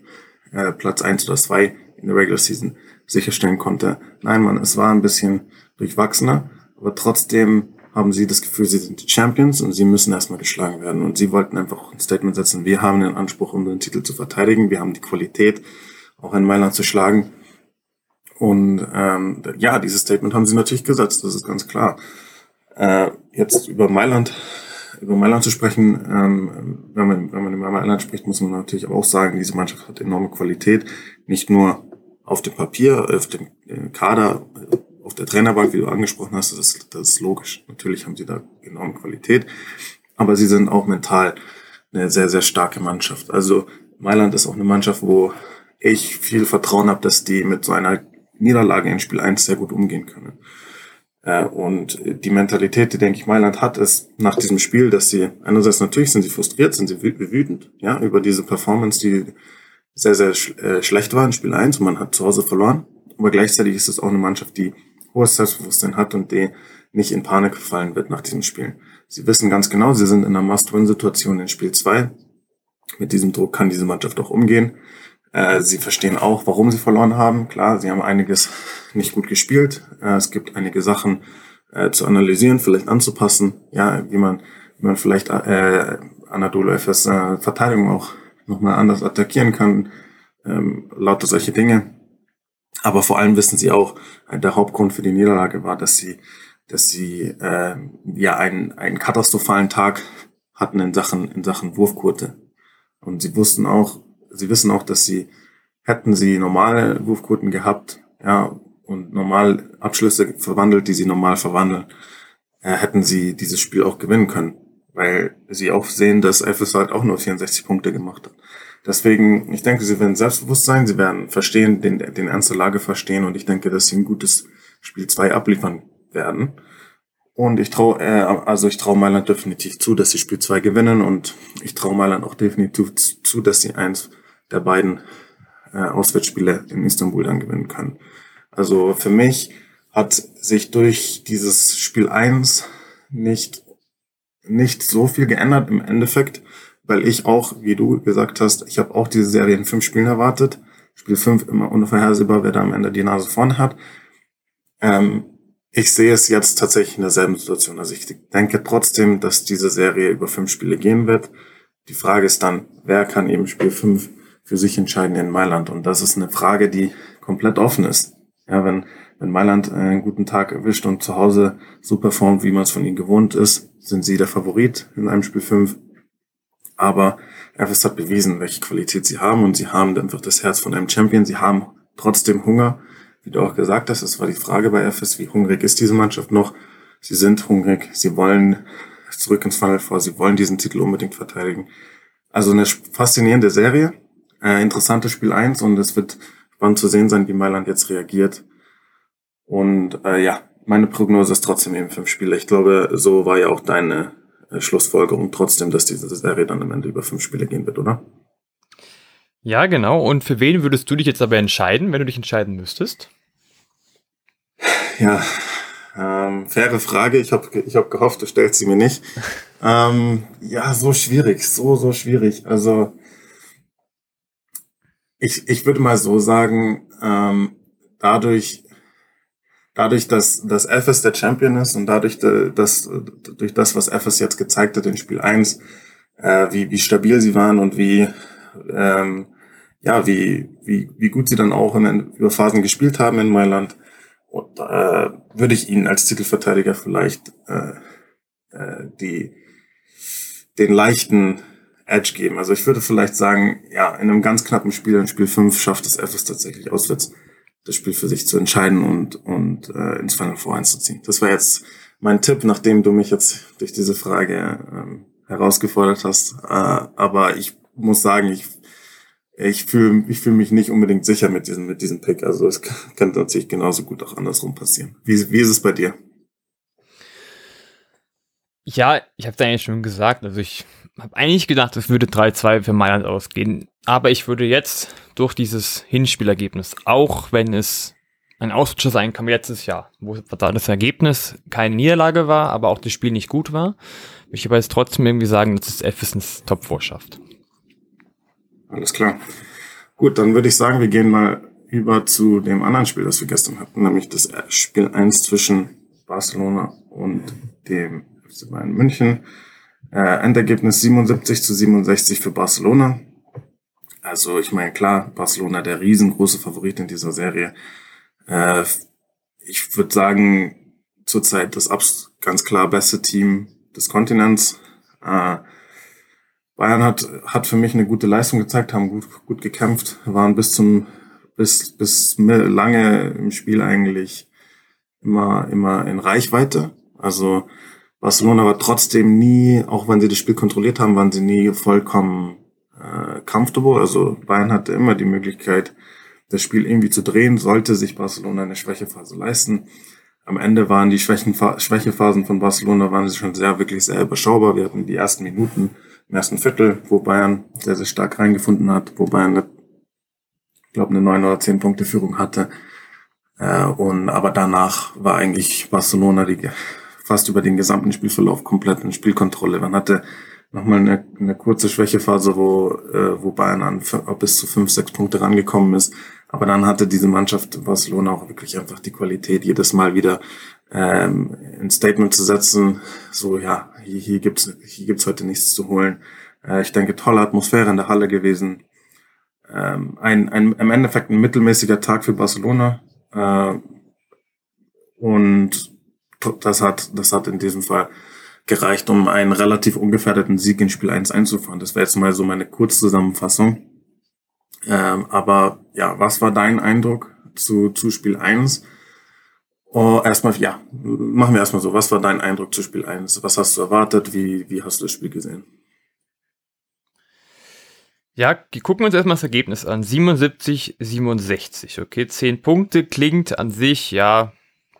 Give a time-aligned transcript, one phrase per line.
[0.51, 3.99] äh, Platz eins oder zwei in der Regular Season sicherstellen konnte.
[4.21, 9.01] Nein, man, es war ein bisschen durchwachsener, aber trotzdem haben sie das Gefühl, sie sind
[9.01, 11.01] die Champions und sie müssen erstmal geschlagen werden.
[11.01, 14.69] Und sie wollten einfach ein Statement setzen, wir haben den Anspruch, den Titel zu verteidigen,
[14.69, 15.63] wir haben die Qualität,
[16.21, 17.33] auch in Mailand zu schlagen.
[18.37, 21.97] Und ähm, ja, dieses Statement haben sie natürlich gesetzt, das ist ganz klar.
[22.75, 24.31] Äh, jetzt über Mailand,
[25.01, 28.87] über Mailand zu sprechen, ähm, wenn man, wenn man über Mailand spricht, muss man natürlich
[28.87, 30.85] auch sagen, diese Mannschaft hat enorme Qualität,
[31.25, 31.83] nicht nur
[32.23, 34.45] auf dem Papier, auf dem äh, Kader,
[35.07, 37.63] auf der Trainerbank, wie du angesprochen hast, das das ist logisch.
[37.69, 39.45] Natürlich haben sie da enorme Qualität,
[40.17, 41.35] aber sie sind auch mental
[41.93, 43.31] eine sehr, sehr starke Mannschaft.
[43.31, 43.67] Also
[43.99, 45.31] Mailand ist auch eine Mannschaft, wo
[45.79, 48.05] ich viel Vertrauen habe, dass die mit so einer
[48.37, 50.39] Niederlage in Spiel 1 sehr gut umgehen können.
[51.21, 55.29] Äh, und die Mentalität, die, denke ich, Mailand hat, ist nach diesem Spiel, dass sie,
[55.41, 59.25] einerseits natürlich sind sie frustriert, sind sie wütend, ja, über diese Performance, die
[59.95, 62.85] sehr, sehr äh, schlecht war in Spiel 1 und man hat zu Hause verloren.
[63.17, 64.73] Aber gleichzeitig ist es auch eine Mannschaft, die
[65.17, 66.49] hohes Selbstbewusstsein hat und die
[66.91, 68.77] nicht in Panik fallen wird nach diesem Spiel.
[69.07, 72.11] Sie wissen ganz genau, sie sind in einer Must-Win-Situation in Spiel 2.
[72.99, 74.77] Mit diesem Druck kann diese Mannschaft auch umgehen.
[75.33, 77.47] Äh, sie verstehen auch, warum sie verloren haben.
[77.47, 78.49] Klar, sie haben einiges
[78.93, 79.81] nicht gut gespielt.
[80.01, 81.23] Äh, es gibt einige Sachen
[81.71, 83.61] äh, zu analysieren, vielleicht anzupassen.
[83.71, 84.41] Ja, wie man,
[84.77, 85.97] wie man vielleicht äh,
[86.29, 88.11] Anadolu FS äh, Verteidigung auch
[88.45, 89.91] nochmal anders attackieren kann.
[90.45, 91.96] Ähm, lauter solche Dinge.
[92.83, 93.95] Aber vor allem wissen sie auch,
[94.29, 96.17] äh, der Hauptgrund für die Niederlage war, dass sie,
[96.67, 97.75] dass sie äh,
[98.15, 100.03] ja einen, einen katastrophalen Tag
[100.53, 102.37] hatten in Sachen, in Sachen Wurfquote.
[102.99, 103.99] Und sie wussten auch,
[104.31, 105.29] sie wissen auch, dass sie,
[105.83, 111.85] hätten sie normale Wurfquoten gehabt, ja, und normal Abschlüsse verwandelt, die sie normal verwandeln,
[112.61, 114.57] äh, hätten sie dieses Spiel auch gewinnen können,
[114.93, 118.33] weil sie auch sehen, dass FS halt auch nur 64 Punkte gemacht hat.
[118.87, 122.79] Deswegen, ich denke, sie werden selbstbewusst sein, sie werden verstehen, den, den Ernst der Lage
[122.79, 124.47] verstehen und ich denke, dass sie ein gutes
[124.79, 126.53] Spiel 2 abliefern werden.
[127.33, 131.01] Und ich traue, äh, also ich traue Mailand definitiv zu, dass sie Spiel 2 gewinnen
[131.01, 134.09] und ich traue Mailand auch definitiv zu, dass sie eins
[134.51, 135.01] der beiden
[135.73, 137.99] äh, Auswärtsspiele in Istanbul dann gewinnen können.
[138.51, 139.51] Also für mich
[139.91, 142.69] hat sich durch dieses Spiel 1
[143.09, 143.63] nicht,
[144.43, 146.41] nicht so viel geändert im Endeffekt,
[146.87, 150.07] weil ich auch, wie du gesagt hast, ich habe auch diese Serie in fünf Spielen
[150.07, 150.59] erwartet.
[150.95, 153.75] Spiel 5 immer unvorhersehbar, wer da am Ende die Nase vorne hat.
[154.81, 155.25] Ähm,
[155.71, 157.77] ich sehe es jetzt tatsächlich in derselben Situation.
[157.77, 161.29] Also ich denke trotzdem, dass diese Serie über fünf Spiele gehen wird.
[161.87, 164.09] Die Frage ist dann, wer kann eben Spiel 5
[164.43, 165.69] für sich entscheiden in Mailand?
[165.69, 166.91] Und das ist eine Frage, die
[167.21, 168.13] komplett offen ist.
[168.47, 168.85] Ja, wenn,
[169.19, 172.85] wenn Mailand einen guten Tag erwischt und zu Hause so performt, wie man es von
[172.85, 175.77] ihnen gewohnt ist, sind sie der Favorit in einem Spiel 5.
[176.77, 177.17] Aber
[177.55, 180.87] FS hat bewiesen, welche Qualität sie haben und sie haben einfach das Herz von einem
[180.87, 181.25] Champion.
[181.25, 181.65] Sie haben
[181.97, 182.79] trotzdem Hunger.
[183.23, 185.93] Wie du auch gesagt hast, das war die Frage bei FS, wie hungrig ist diese
[185.93, 186.53] Mannschaft noch?
[187.01, 188.65] Sie sind hungrig, sie wollen
[189.11, 191.67] zurück ins Final vor, sie wollen diesen Titel unbedingt verteidigen.
[192.31, 193.93] Also eine faszinierende Serie,
[194.41, 196.17] äh, interessantes Spiel 1 und es wird
[196.53, 198.45] spannend zu sehen sein, wie Mailand jetzt reagiert.
[199.45, 202.35] Und äh, ja, meine Prognose ist trotzdem eben fünf Spiele.
[202.35, 204.11] Ich glaube, so war ja auch deine
[204.59, 208.03] Schlussfolgerung trotzdem, dass diese Serie dann am Ende über fünf Spiele gehen wird, oder?
[209.41, 210.01] Ja, genau.
[210.03, 213.09] Und für wen würdest du dich jetzt aber entscheiden, wenn du dich entscheiden müsstest?
[214.99, 215.23] Ja,
[215.95, 217.17] ähm, faire Frage.
[217.17, 219.03] Ich habe ich hab gehofft, du stellst sie mir nicht.
[219.61, 222.45] ähm, ja, so schwierig, so, so schwierig.
[222.45, 222.93] Also
[225.19, 227.55] ich, ich würde mal so sagen, ähm,
[227.99, 228.63] dadurch,
[229.77, 232.89] dadurch, dass, dass FS der Champion ist und dadurch, dass,
[233.37, 235.59] durch das, was FS jetzt gezeigt hat in Spiel 1,
[236.17, 238.07] äh, wie, wie stabil sie waren und wie,
[238.71, 239.27] ähm,
[239.81, 243.77] ja, wie, wie, wie gut sie dann auch in, über Phasen gespielt haben in Mailand,
[244.25, 247.73] und, äh, würde ich ihnen als Titelverteidiger vielleicht äh,
[248.49, 249.31] äh, die,
[250.57, 251.41] den leichten
[251.85, 252.39] Edge geben.
[252.39, 255.85] Also ich würde vielleicht sagen, ja, in einem ganz knappen Spiel, in Spiel 5, schafft
[255.85, 257.13] es FS tatsächlich auswärts,
[257.67, 261.01] das Spiel für sich zu entscheiden und, und äh, ins Final Four einzuziehen.
[261.05, 261.63] Das war jetzt
[261.99, 266.35] mein Tipp, nachdem du mich jetzt durch diese Frage ähm, herausgefordert hast.
[266.43, 268.45] Äh, aber ich muss sagen, ich
[269.39, 272.23] ich fühle ich fühl mich nicht unbedingt sicher mit diesem, mit diesem Pick.
[272.23, 274.95] Also es kann natürlich genauso gut auch andersrum passieren.
[275.03, 275.93] Wie, wie ist es bei dir?
[278.63, 280.23] Ja, ich habe es eigentlich schon gesagt.
[280.23, 280.65] Also ich
[280.99, 283.67] habe eigentlich gedacht, es würde 3-2 für Mailand ausgehen.
[283.85, 287.95] Aber ich würde jetzt durch dieses Hinspielergebnis, auch wenn es
[288.39, 292.79] ein Ausrutscher sein kann letztes Jahr, wo da das Ergebnis keine Niederlage war, aber auch
[292.79, 293.75] das Spiel nicht gut war,
[294.25, 297.19] würde ich aber jetzt trotzdem irgendwie sagen, dass es Eversons Top vorschafft.
[298.69, 299.19] Alles klar.
[299.95, 303.27] Gut, dann würde ich sagen, wir gehen mal über zu dem anderen Spiel, das wir
[303.27, 305.69] gestern hatten, nämlich das Spiel 1 zwischen
[306.05, 307.23] Barcelona und
[307.67, 309.23] dem FC Bayern München.
[309.91, 312.99] Äh, Endergebnis 77 zu 67 für Barcelona.
[314.01, 317.53] Also ich meine, klar, Barcelona der riesengroße Favorit in dieser Serie.
[318.27, 318.63] Äh,
[319.39, 320.55] ich würde sagen,
[321.05, 321.69] zurzeit das
[322.21, 324.59] ganz klar beste Team des Kontinents.
[325.01, 325.37] Äh,
[326.55, 330.51] Bayern hat, hat für mich eine gute Leistung gezeigt, haben gut, gut gekämpft, waren bis
[330.51, 330.87] zum,
[331.35, 334.27] bis, bis lange im Spiel eigentlich
[335.01, 336.71] immer, immer in Reichweite.
[336.97, 337.47] Also
[337.99, 342.37] Barcelona war trotzdem nie, auch wenn sie das Spiel kontrolliert haben, waren sie nie vollkommen
[342.79, 343.79] äh, comfortable.
[343.79, 345.73] Also Bayern hatte immer die Möglichkeit,
[346.29, 349.67] das Spiel irgendwie zu drehen, sollte sich Barcelona eine Schwächephase leisten.
[350.25, 354.57] Am Ende waren die Schwächephasen von Barcelona waren schon sehr, wirklich sehr überschaubar.
[354.57, 355.69] Wir hatten die ersten Minuten
[356.09, 359.43] im ersten Viertel, wo Bayern sehr, sehr stark reingefunden hat, wo Bayern,
[360.67, 362.49] ich glaube, eine neun oder zehn Punkte Führung hatte.
[363.39, 366.49] Äh, und aber danach war eigentlich Barcelona die
[367.07, 369.59] fast über den gesamten Spielverlauf komplett in Spielkontrolle.
[369.59, 370.03] Man hatte
[370.51, 373.81] nochmal eine, eine kurze Schwächephase, wo, äh, wo Bayern an
[374.19, 375.93] bis zu fünf, sechs Punkte rangekommen ist.
[376.27, 380.19] Aber dann hatte diese Mannschaft Barcelona auch wirklich einfach die Qualität, jedes Mal wieder
[380.69, 385.69] ähm, ein Statement zu setzen, so ja, hier, hier gibt's hier gibt's heute nichts zu
[385.69, 386.01] holen.
[386.45, 388.63] Äh, ich denke, tolle Atmosphäre in der Halle gewesen.
[389.49, 392.81] Ähm, ein, ein, im Endeffekt ein mittelmäßiger Tag für Barcelona.
[393.13, 393.53] Äh,
[394.97, 395.76] und
[396.41, 397.89] das hat, das hat in diesem Fall
[398.45, 401.59] gereicht, um einen relativ ungefährdeten Sieg in Spiel 1 einzufahren.
[401.59, 403.69] Das wäre jetzt mal so meine Kurzzusammenfassung.
[404.65, 408.63] Ähm, aber ja, was war dein Eindruck zu, zu Spiel 1?
[409.65, 411.73] Oh, erstmal, ja, machen wir erstmal so.
[411.73, 413.21] Was war dein Eindruck zu Spiel 1?
[413.21, 414.13] Was hast du erwartet?
[414.13, 415.43] Wie, wie hast du das Spiel gesehen?
[418.13, 419.83] Ja, gucken wir uns erstmal das Ergebnis an.
[419.83, 421.81] 77, 67.
[421.81, 424.33] Okay, 10 Punkte klingt an sich, ja,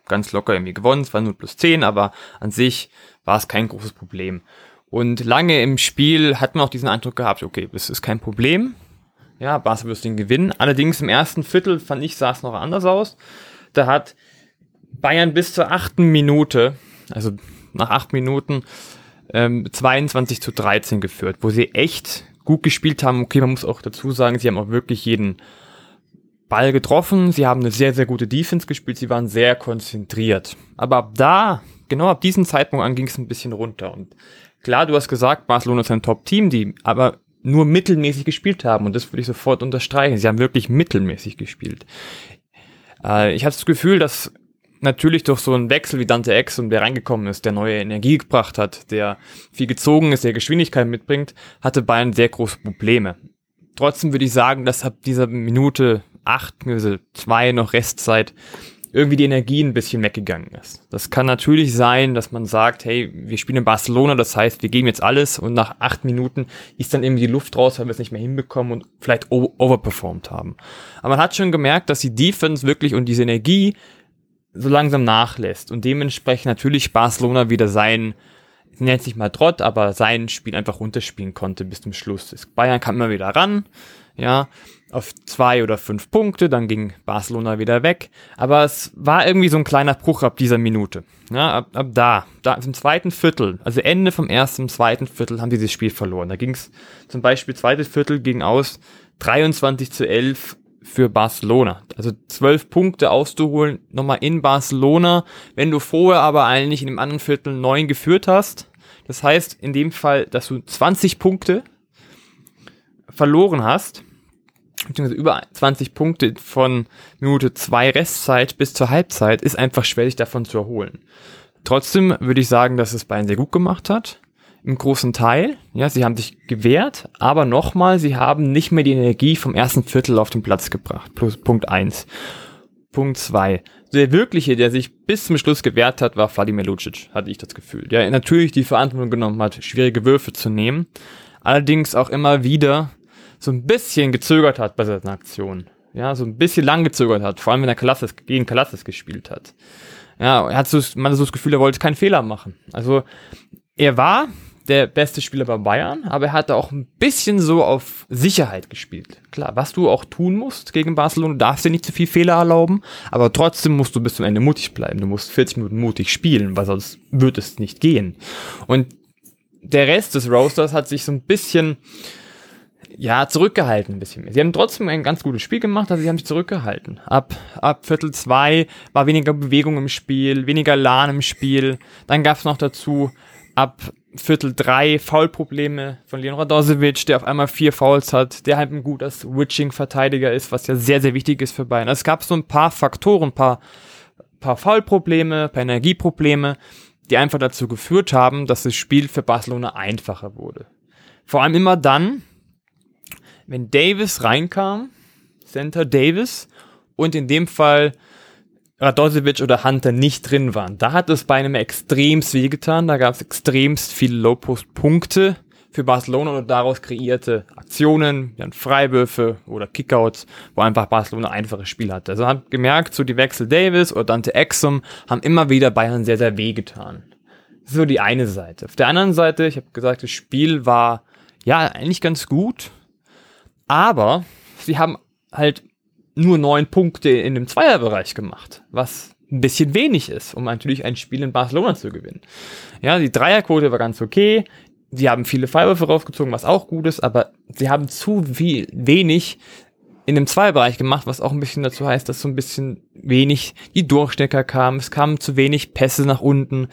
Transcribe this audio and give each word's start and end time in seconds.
ganz 0.08 0.32
locker 0.32 0.54
irgendwie 0.54 0.74
gewonnen. 0.74 1.02
Es 1.02 1.14
war 1.14 1.20
nur 1.20 1.36
plus 1.36 1.56
10, 1.56 1.84
aber 1.84 2.12
an 2.40 2.50
sich 2.50 2.90
war 3.24 3.36
es 3.36 3.48
kein 3.48 3.68
großes 3.68 3.92
Problem. 3.92 4.42
Und 4.90 5.24
lange 5.24 5.62
im 5.62 5.78
Spiel 5.78 6.36
hat 6.36 6.54
man 6.54 6.64
auch 6.64 6.70
diesen 6.70 6.88
Eindruck 6.88 7.16
gehabt, 7.16 7.42
okay, 7.42 7.68
das 7.72 7.90
ist 7.90 8.02
kein 8.02 8.20
Problem. 8.20 8.74
Ja, 9.38 9.58
Barca 9.58 9.84
wird 9.84 10.02
den 10.02 10.16
gewinnen. 10.16 10.52
Allerdings 10.58 11.00
im 11.00 11.08
ersten 11.08 11.42
Viertel, 11.42 11.78
fand 11.78 12.02
ich, 12.02 12.16
sah 12.16 12.30
es 12.30 12.42
noch 12.42 12.54
anders 12.54 12.84
aus. 12.84 13.16
Da 13.72 13.86
hat 13.86 14.16
Bayern 14.90 15.34
bis 15.34 15.54
zur 15.54 15.70
achten 15.70 16.04
Minute, 16.04 16.74
also 17.10 17.32
nach 17.72 17.90
acht 17.90 18.12
Minuten, 18.12 18.64
ähm, 19.32 19.68
22 19.70 20.40
zu 20.40 20.50
13 20.52 21.00
geführt, 21.00 21.36
wo 21.40 21.50
sie 21.50 21.74
echt 21.74 22.24
gut 22.44 22.62
gespielt 22.62 23.02
haben. 23.02 23.22
Okay, 23.22 23.40
man 23.40 23.50
muss 23.50 23.64
auch 23.64 23.82
dazu 23.82 24.10
sagen, 24.10 24.38
sie 24.38 24.48
haben 24.48 24.58
auch 24.58 24.68
wirklich 24.68 25.04
jeden 25.04 25.36
Ball 26.48 26.72
getroffen. 26.72 27.32
Sie 27.32 27.46
haben 27.46 27.60
eine 27.60 27.70
sehr, 27.70 27.94
sehr 27.94 28.06
gute 28.06 28.26
Defense 28.26 28.66
gespielt. 28.66 28.98
Sie 28.98 29.10
waren 29.10 29.28
sehr 29.28 29.54
konzentriert. 29.54 30.56
Aber 30.76 30.96
ab 30.96 31.12
da, 31.14 31.62
genau 31.88 32.08
ab 32.08 32.20
diesem 32.20 32.44
Zeitpunkt 32.44 32.84
an, 32.84 32.94
ging 32.94 33.06
es 33.06 33.18
ein 33.18 33.28
bisschen 33.28 33.52
runter. 33.52 33.92
Und 33.92 34.14
klar, 34.62 34.86
du 34.86 34.94
hast 34.94 35.08
gesagt, 35.08 35.46
Barcelona 35.46 35.82
ist 35.82 35.90
ein 35.90 36.02
Top-Team, 36.02 36.50
die 36.50 36.74
aber 36.82 37.18
nur 37.42 37.64
mittelmäßig 37.64 38.24
gespielt 38.24 38.64
haben. 38.64 38.86
Und 38.86 38.94
das 38.94 39.12
würde 39.12 39.20
ich 39.20 39.26
sofort 39.26 39.62
unterstreichen. 39.62 40.16
Sie 40.16 40.26
haben 40.26 40.38
wirklich 40.38 40.68
mittelmäßig 40.68 41.36
gespielt. 41.36 41.86
Äh, 43.04 43.34
ich 43.34 43.44
hatte 43.44 43.56
das 43.56 43.66
Gefühl, 43.66 43.98
dass 43.98 44.32
natürlich 44.80 45.24
durch 45.24 45.40
so 45.40 45.54
einen 45.54 45.70
Wechsel 45.70 45.98
wie 45.98 46.06
Dante 46.06 46.34
Exum, 46.34 46.70
der 46.70 46.80
reingekommen 46.80 47.26
ist, 47.26 47.44
der 47.44 47.52
neue 47.52 47.80
Energie 47.80 48.18
gebracht 48.18 48.58
hat, 48.58 48.90
der 48.90 49.18
viel 49.52 49.66
gezogen 49.66 50.12
ist, 50.12 50.24
der 50.24 50.32
Geschwindigkeit 50.32 50.86
mitbringt, 50.86 51.34
hatte 51.60 51.82
Bayern 51.82 52.12
sehr 52.12 52.28
große 52.28 52.58
Probleme. 52.58 53.16
Trotzdem 53.76 54.12
würde 54.12 54.24
ich 54.24 54.32
sagen, 54.32 54.64
dass 54.64 54.84
ab 54.84 54.96
dieser 55.04 55.26
Minute 55.26 56.02
acht, 56.28 56.54
also 56.66 56.96
zwei 57.14 57.52
noch 57.52 57.72
Restzeit, 57.72 58.34
irgendwie 58.92 59.16
die 59.16 59.24
Energie 59.24 59.62
ein 59.62 59.74
bisschen 59.74 60.02
weggegangen 60.02 60.48
ist. 60.60 60.86
Das 60.90 61.10
kann 61.10 61.26
natürlich 61.26 61.74
sein, 61.74 62.14
dass 62.14 62.32
man 62.32 62.46
sagt, 62.46 62.84
hey, 62.84 63.10
wir 63.12 63.36
spielen 63.36 63.58
in 63.58 63.64
Barcelona, 63.64 64.14
das 64.14 64.34
heißt, 64.34 64.62
wir 64.62 64.70
geben 64.70 64.86
jetzt 64.86 65.02
alles 65.02 65.38
und 65.38 65.52
nach 65.52 65.76
acht 65.78 66.04
Minuten 66.04 66.46
ist 66.78 66.94
dann 66.94 67.04
irgendwie 67.04 67.26
die 67.26 67.32
Luft 67.32 67.56
raus, 67.56 67.78
weil 67.78 67.86
wir 67.86 67.90
es 67.90 67.98
nicht 67.98 68.12
mehr 68.12 68.20
hinbekommen 68.20 68.72
und 68.72 68.86
vielleicht 69.00 69.30
overperformed 69.30 70.30
haben. 70.30 70.56
Aber 71.00 71.10
man 71.10 71.18
hat 71.18 71.36
schon 71.36 71.52
gemerkt, 71.52 71.90
dass 71.90 72.00
die 72.00 72.14
Defense 72.14 72.66
wirklich 72.66 72.94
und 72.94 73.04
diese 73.04 73.22
Energie 73.22 73.76
so 74.54 74.68
langsam 74.68 75.04
nachlässt 75.04 75.70
und 75.70 75.84
dementsprechend 75.84 76.46
natürlich 76.46 76.92
Barcelona 76.92 77.50
wieder 77.50 77.68
sein, 77.68 78.14
nennt 78.78 79.02
sich 79.02 79.16
mal 79.16 79.30
Trott, 79.30 79.60
aber 79.60 79.92
sein 79.92 80.28
Spiel 80.28 80.54
einfach 80.54 80.80
runterspielen 80.80 81.34
konnte 81.34 81.64
bis 81.64 81.82
zum 81.82 81.92
Schluss. 81.92 82.34
Bayern 82.54 82.80
kam 82.80 82.96
immer 82.96 83.10
wieder 83.10 83.28
ran, 83.28 83.66
ja, 84.16 84.48
auf 84.90 85.14
zwei 85.26 85.62
oder 85.62 85.76
fünf 85.78 86.10
Punkte, 86.10 86.48
dann 86.48 86.68
ging 86.68 86.92
Barcelona 87.04 87.58
wieder 87.58 87.82
weg. 87.82 88.10
Aber 88.36 88.64
es 88.64 88.90
war 88.94 89.26
irgendwie 89.26 89.48
so 89.48 89.58
ein 89.58 89.64
kleiner 89.64 89.94
Bruch 89.94 90.22
ab 90.22 90.36
dieser 90.36 90.58
Minute. 90.58 91.04
Ja, 91.30 91.58
ab, 91.58 91.68
ab 91.74 91.88
da, 91.92 92.26
da 92.42 92.54
im 92.54 92.74
zweiten 92.74 93.10
Viertel, 93.10 93.58
also 93.64 93.80
Ende 93.80 94.12
vom 94.12 94.28
ersten, 94.28 94.68
zweiten 94.68 95.06
Viertel 95.06 95.40
haben 95.40 95.50
die 95.50 95.56
dieses 95.56 95.72
Spiel 95.72 95.90
verloren. 95.90 96.28
Da 96.28 96.36
ging 96.36 96.54
es 96.54 96.70
zum 97.08 97.20
Beispiel 97.20 97.54
zweites 97.54 97.88
Viertel 97.88 98.20
ging 98.20 98.42
aus 98.42 98.80
23 99.18 99.92
zu 99.92 100.08
11 100.08 100.56
für 100.82 101.08
Barcelona. 101.10 101.82
Also 101.96 102.12
zwölf 102.28 102.70
Punkte 102.70 103.10
auszuholen, 103.10 103.80
nochmal 103.90 104.18
in 104.20 104.40
Barcelona, 104.40 105.24
wenn 105.54 105.70
du 105.70 105.80
vorher 105.80 106.22
aber 106.22 106.46
eigentlich 106.46 106.80
in 106.80 106.88
dem 106.88 106.98
anderen 106.98 107.20
Viertel 107.20 107.52
neun 107.52 107.88
geführt 107.88 108.26
hast. 108.26 108.70
Das 109.06 109.22
heißt 109.22 109.58
in 109.60 109.72
dem 109.72 109.92
Fall, 109.92 110.26
dass 110.26 110.48
du 110.48 110.60
20 110.60 111.18
Punkte 111.18 111.62
verloren 113.10 113.62
hast 113.62 114.04
beziehungsweise 114.88 115.18
über 115.18 115.42
20 115.52 115.94
Punkte 115.94 116.34
von 116.42 116.86
Minute 117.20 117.54
2 117.54 117.90
Restzeit 117.90 118.58
bis 118.58 118.74
zur 118.74 118.90
Halbzeit 118.90 119.42
ist 119.42 119.58
einfach 119.58 119.84
schwer, 119.84 120.06
sich 120.06 120.16
davon 120.16 120.44
zu 120.44 120.58
erholen. 120.58 120.98
Trotzdem 121.64 122.16
würde 122.20 122.40
ich 122.40 122.48
sagen, 122.48 122.76
dass 122.76 122.94
es 122.94 123.04
Bayern 123.04 123.26
sehr 123.26 123.36
gut 123.36 123.52
gemacht 123.52 123.90
hat. 123.90 124.20
Im 124.64 124.76
großen 124.76 125.12
Teil. 125.12 125.56
Ja, 125.72 125.88
sie 125.88 126.04
haben 126.04 126.16
sich 126.16 126.46
gewehrt, 126.48 127.08
aber 127.18 127.44
nochmal, 127.44 127.98
sie 127.98 128.16
haben 128.16 128.50
nicht 128.50 128.72
mehr 128.72 128.84
die 128.84 128.92
Energie 128.92 129.36
vom 129.36 129.54
ersten 129.54 129.84
Viertel 129.84 130.18
auf 130.18 130.30
den 130.30 130.42
Platz 130.42 130.70
gebracht. 130.70 131.14
Plus 131.14 131.36
Punkt 131.36 131.68
1. 131.68 132.06
Punkt 132.90 133.16
2. 133.16 133.62
Der 133.92 134.12
wirkliche, 134.12 134.56
der 134.56 134.70
sich 134.70 135.06
bis 135.06 135.26
zum 135.26 135.38
Schluss 135.38 135.62
gewehrt 135.62 136.02
hat, 136.02 136.16
war 136.16 136.28
Vladimir 136.28 136.64
Lucic, 136.64 137.08
hatte 137.14 137.30
ich 137.30 137.38
das 137.38 137.54
Gefühl. 137.54 137.86
Der 137.88 138.10
natürlich 138.10 138.52
die 138.52 138.64
Verantwortung 138.64 139.10
genommen 139.10 139.40
hat, 139.40 139.62
schwierige 139.62 140.04
Würfe 140.04 140.32
zu 140.32 140.50
nehmen. 140.50 140.86
Allerdings 141.40 141.94
auch 141.94 142.10
immer 142.10 142.44
wieder 142.44 142.90
so 143.38 143.50
ein 143.50 143.64
bisschen 143.66 144.12
gezögert 144.12 144.58
hat 144.58 144.76
bei 144.76 144.84
seiner 144.84 145.10
Aktion. 145.12 145.66
Ja, 145.94 146.14
so 146.14 146.24
ein 146.24 146.36
bisschen 146.36 146.64
lang 146.64 146.84
gezögert 146.84 147.22
hat, 147.22 147.40
vor 147.40 147.52
allem 147.52 147.62
wenn 147.62 147.68
er 147.68 147.74
Kalassis, 147.74 148.14
gegen 148.14 148.46
Kalassis 148.46 148.84
gespielt 148.84 149.30
hat. 149.30 149.54
Ja, 150.20 150.48
er 150.48 150.56
hat 150.56 150.68
so, 150.68 150.80
man 150.96 151.12
hat 151.12 151.18
so 151.18 151.24
das 151.24 151.32
Gefühl, 151.32 151.54
er 151.54 151.60
wollte 151.60 151.78
keinen 151.78 151.94
Fehler 151.94 152.22
machen. 152.22 152.56
Also, 152.72 153.04
er 153.76 153.96
war 153.96 154.28
der 154.68 154.86
beste 154.86 155.22
Spieler 155.22 155.46
bei 155.46 155.56
Bayern, 155.56 156.04
aber 156.04 156.26
er 156.26 156.32
hatte 156.32 156.54
auch 156.54 156.72
ein 156.72 156.86
bisschen 156.98 157.40
so 157.40 157.64
auf 157.64 158.06
Sicherheit 158.10 158.68
gespielt. 158.68 159.20
Klar, 159.30 159.52
was 159.56 159.72
du 159.72 159.88
auch 159.88 160.04
tun 160.04 160.36
musst 160.36 160.72
gegen 160.72 160.94
Barcelona, 160.94 161.34
du 161.34 161.38
darfst 161.38 161.64
dir 161.64 161.70
nicht 161.70 161.86
zu 161.86 161.92
viel 161.92 162.06
Fehler 162.06 162.34
erlauben, 162.34 162.82
aber 163.10 163.32
trotzdem 163.32 163.76
musst 163.76 163.96
du 163.96 164.00
bis 164.00 164.16
zum 164.16 164.26
Ende 164.26 164.40
mutig 164.40 164.74
bleiben. 164.74 165.00
Du 165.00 165.06
musst 165.06 165.30
40 165.30 165.56
Minuten 165.58 165.80
mutig 165.80 166.12
spielen, 166.12 166.56
weil 166.56 166.66
sonst 166.66 166.98
wird 167.10 167.38
es 167.38 167.58
nicht 167.58 167.80
gehen. 167.80 168.16
Und 168.66 168.94
der 169.62 169.86
Rest 169.86 170.14
des 170.14 170.30
Roasters 170.30 170.72
hat 170.72 170.86
sich 170.88 171.04
so 171.04 171.12
ein 171.12 171.22
bisschen, 171.22 171.78
ja, 173.00 173.28
zurückgehalten 173.28 173.94
ein 173.94 174.00
bisschen 174.00 174.24
mehr. 174.24 174.32
Sie 174.32 174.40
haben 174.40 174.52
trotzdem 174.52 174.88
ein 174.88 175.04
ganz 175.04 175.22
gutes 175.22 175.40
Spiel 175.40 175.60
gemacht, 175.60 175.92
aber 175.92 176.00
sie 176.00 176.08
haben 176.08 176.18
sich 176.18 176.26
zurückgehalten. 176.26 176.98
Ab, 177.06 177.32
ab 177.54 177.86
Viertel 177.86 178.10
zwei 178.10 178.66
war 178.92 179.06
weniger 179.06 179.32
Bewegung 179.32 179.76
im 179.76 179.88
Spiel, 179.88 180.48
weniger 180.48 180.74
Lahn 180.74 181.08
im 181.08 181.22
Spiel. 181.22 181.78
Dann 182.08 182.24
gab 182.24 182.38
es 182.38 182.44
noch 182.44 182.56
dazu 182.56 183.12
ab 183.54 183.80
Viertel 184.16 184.52
drei 184.52 184.98
Foulprobleme 184.98 185.98
von 186.06 186.18
Leon 186.18 186.34
Radosevic, 186.34 187.06
der 187.06 187.18
auf 187.18 187.24
einmal 187.24 187.46
vier 187.46 187.72
Fouls 187.72 188.12
hat, 188.12 188.48
der 188.48 188.56
halt 188.56 188.72
ein 188.72 188.82
guter 188.82 189.10
Switching-Verteidiger 189.10 190.32
ist, 190.32 190.50
was 190.50 190.66
ja 190.66 190.74
sehr, 190.74 191.00
sehr 191.00 191.14
wichtig 191.14 191.40
ist 191.40 191.52
für 191.52 191.64
Bayern. 191.64 191.88
Also 191.88 192.00
es 192.00 192.04
gab 192.04 192.24
so 192.24 192.34
ein 192.34 192.48
paar 192.48 192.72
Faktoren, 192.72 193.28
ein 193.28 193.32
paar, 193.32 193.60
paar 194.40 194.56
Foulprobleme, 194.56 195.48
paar 195.50 195.62
Energieprobleme, 195.62 196.56
die 197.10 197.16
einfach 197.16 197.38
dazu 197.38 197.68
geführt 197.68 198.12
haben, 198.12 198.46
dass 198.46 198.64
das 198.64 198.74
Spiel 198.74 199.06
für 199.06 199.22
Barcelona 199.22 199.76
einfacher 199.76 200.34
wurde. 200.34 200.66
Vor 201.26 201.44
allem 201.44 201.54
immer 201.54 201.76
dann, 201.76 202.22
wenn 203.48 203.70
Davis 203.70 204.22
reinkam, 204.22 204.90
Center 205.44 205.84
Davis, 205.84 206.48
und 206.94 207.14
in 207.14 207.26
dem 207.26 207.46
Fall 207.46 207.92
Radosevic 208.80 209.40
oder 209.40 209.64
Hunter 209.64 209.90
nicht 209.90 210.30
drin 210.30 210.54
waren. 210.54 210.78
Da 210.78 210.92
hat 210.92 211.10
es 211.10 211.24
bei 211.24 211.36
einem 211.36 211.54
extremst 211.54 212.34
wehgetan. 212.34 212.86
Da 212.86 212.96
gab 212.96 213.14
es 213.14 213.22
extremst 213.22 213.92
viele 213.92 214.16
Low-Post-Punkte 214.16 215.36
für 215.70 215.84
Barcelona 215.84 216.38
und 216.38 216.50
daraus 216.50 216.80
kreierte 216.80 217.44
Aktionen, 217.56 218.34
dann 218.36 218.52
Freiwürfe 218.52 219.36
oder 219.46 219.66
Kickouts, 219.66 220.26
wo 220.54 220.62
einfach 220.62 220.86
Barcelona 220.86 221.30
einfaches 221.30 221.68
Spiel 221.68 221.92
hatte. 221.92 222.12
Also 222.12 222.26
hat 222.26 222.50
gemerkt, 222.50 222.94
so 222.94 223.04
die 223.04 223.16
Wechsel 223.16 223.48
Davis 223.48 223.92
oder 223.92 224.04
Dante 224.04 224.34
Exum 224.34 224.82
haben 225.08 225.22
immer 225.22 225.50
wieder 225.50 225.70
Bayern 225.70 226.04
sehr, 226.04 226.18
sehr 226.18 226.36
wehgetan. 226.36 227.02
So 227.64 227.84
die 227.84 228.00
eine 228.00 228.26
Seite. 228.26 228.64
Auf 228.64 228.76
der 228.76 228.88
anderen 228.88 229.12
Seite, 229.12 229.46
ich 229.46 229.56
habe 229.56 229.66
gesagt, 229.72 230.02
das 230.02 230.10
Spiel 230.10 230.66
war 230.66 231.02
ja 231.44 231.58
eigentlich 231.58 232.00
ganz 232.00 232.26
gut, 232.26 232.70
aber 233.68 234.24
sie 234.58 234.78
haben 234.78 234.98
halt 235.32 235.62
nur 236.14 236.38
neun 236.38 236.66
Punkte 236.66 237.10
in 237.10 237.34
dem 237.34 237.46
Zweierbereich 237.46 238.14
gemacht, 238.14 238.62
was 238.70 239.14
ein 239.30 239.40
bisschen 239.40 239.74
wenig 239.74 240.10
ist, 240.10 240.34
um 240.34 240.44
natürlich 240.44 240.84
ein 240.84 240.96
Spiel 240.96 241.22
in 241.22 241.32
Barcelona 241.32 241.74
zu 241.74 241.90
gewinnen. 241.90 242.22
Ja, 242.80 242.98
die 242.98 243.12
Dreierquote 243.12 243.70
war 243.70 243.78
ganz 243.78 244.00
okay. 244.00 244.44
Sie 244.90 245.10
haben 245.10 245.26
viele 245.26 245.46
Freiwürfe 245.46 245.86
rausgezogen, 245.86 246.32
was 246.32 246.46
auch 246.46 246.66
gut 246.66 246.86
ist, 246.86 247.00
aber 247.00 247.32
sie 247.48 247.68
haben 247.68 247.88
zu 247.88 248.22
viel, 248.22 248.66
wenig 248.72 249.38
in 250.06 250.14
dem 250.14 250.26
Zweierbereich 250.26 250.78
gemacht, 250.78 251.06
was 251.06 251.20
auch 251.20 251.32
ein 251.32 251.40
bisschen 251.40 251.62
dazu 251.62 251.86
heißt, 251.86 252.08
dass 252.08 252.22
so 252.22 252.28
ein 252.28 252.34
bisschen 252.34 252.80
wenig 252.94 253.54
die 253.74 253.86
Durchstecker 253.86 254.42
kamen. 254.42 254.78
Es 254.78 254.90
kamen 254.90 255.20
zu 255.20 255.36
wenig 255.36 255.74
Pässe 255.74 256.06
nach 256.06 256.22
unten. 256.22 256.68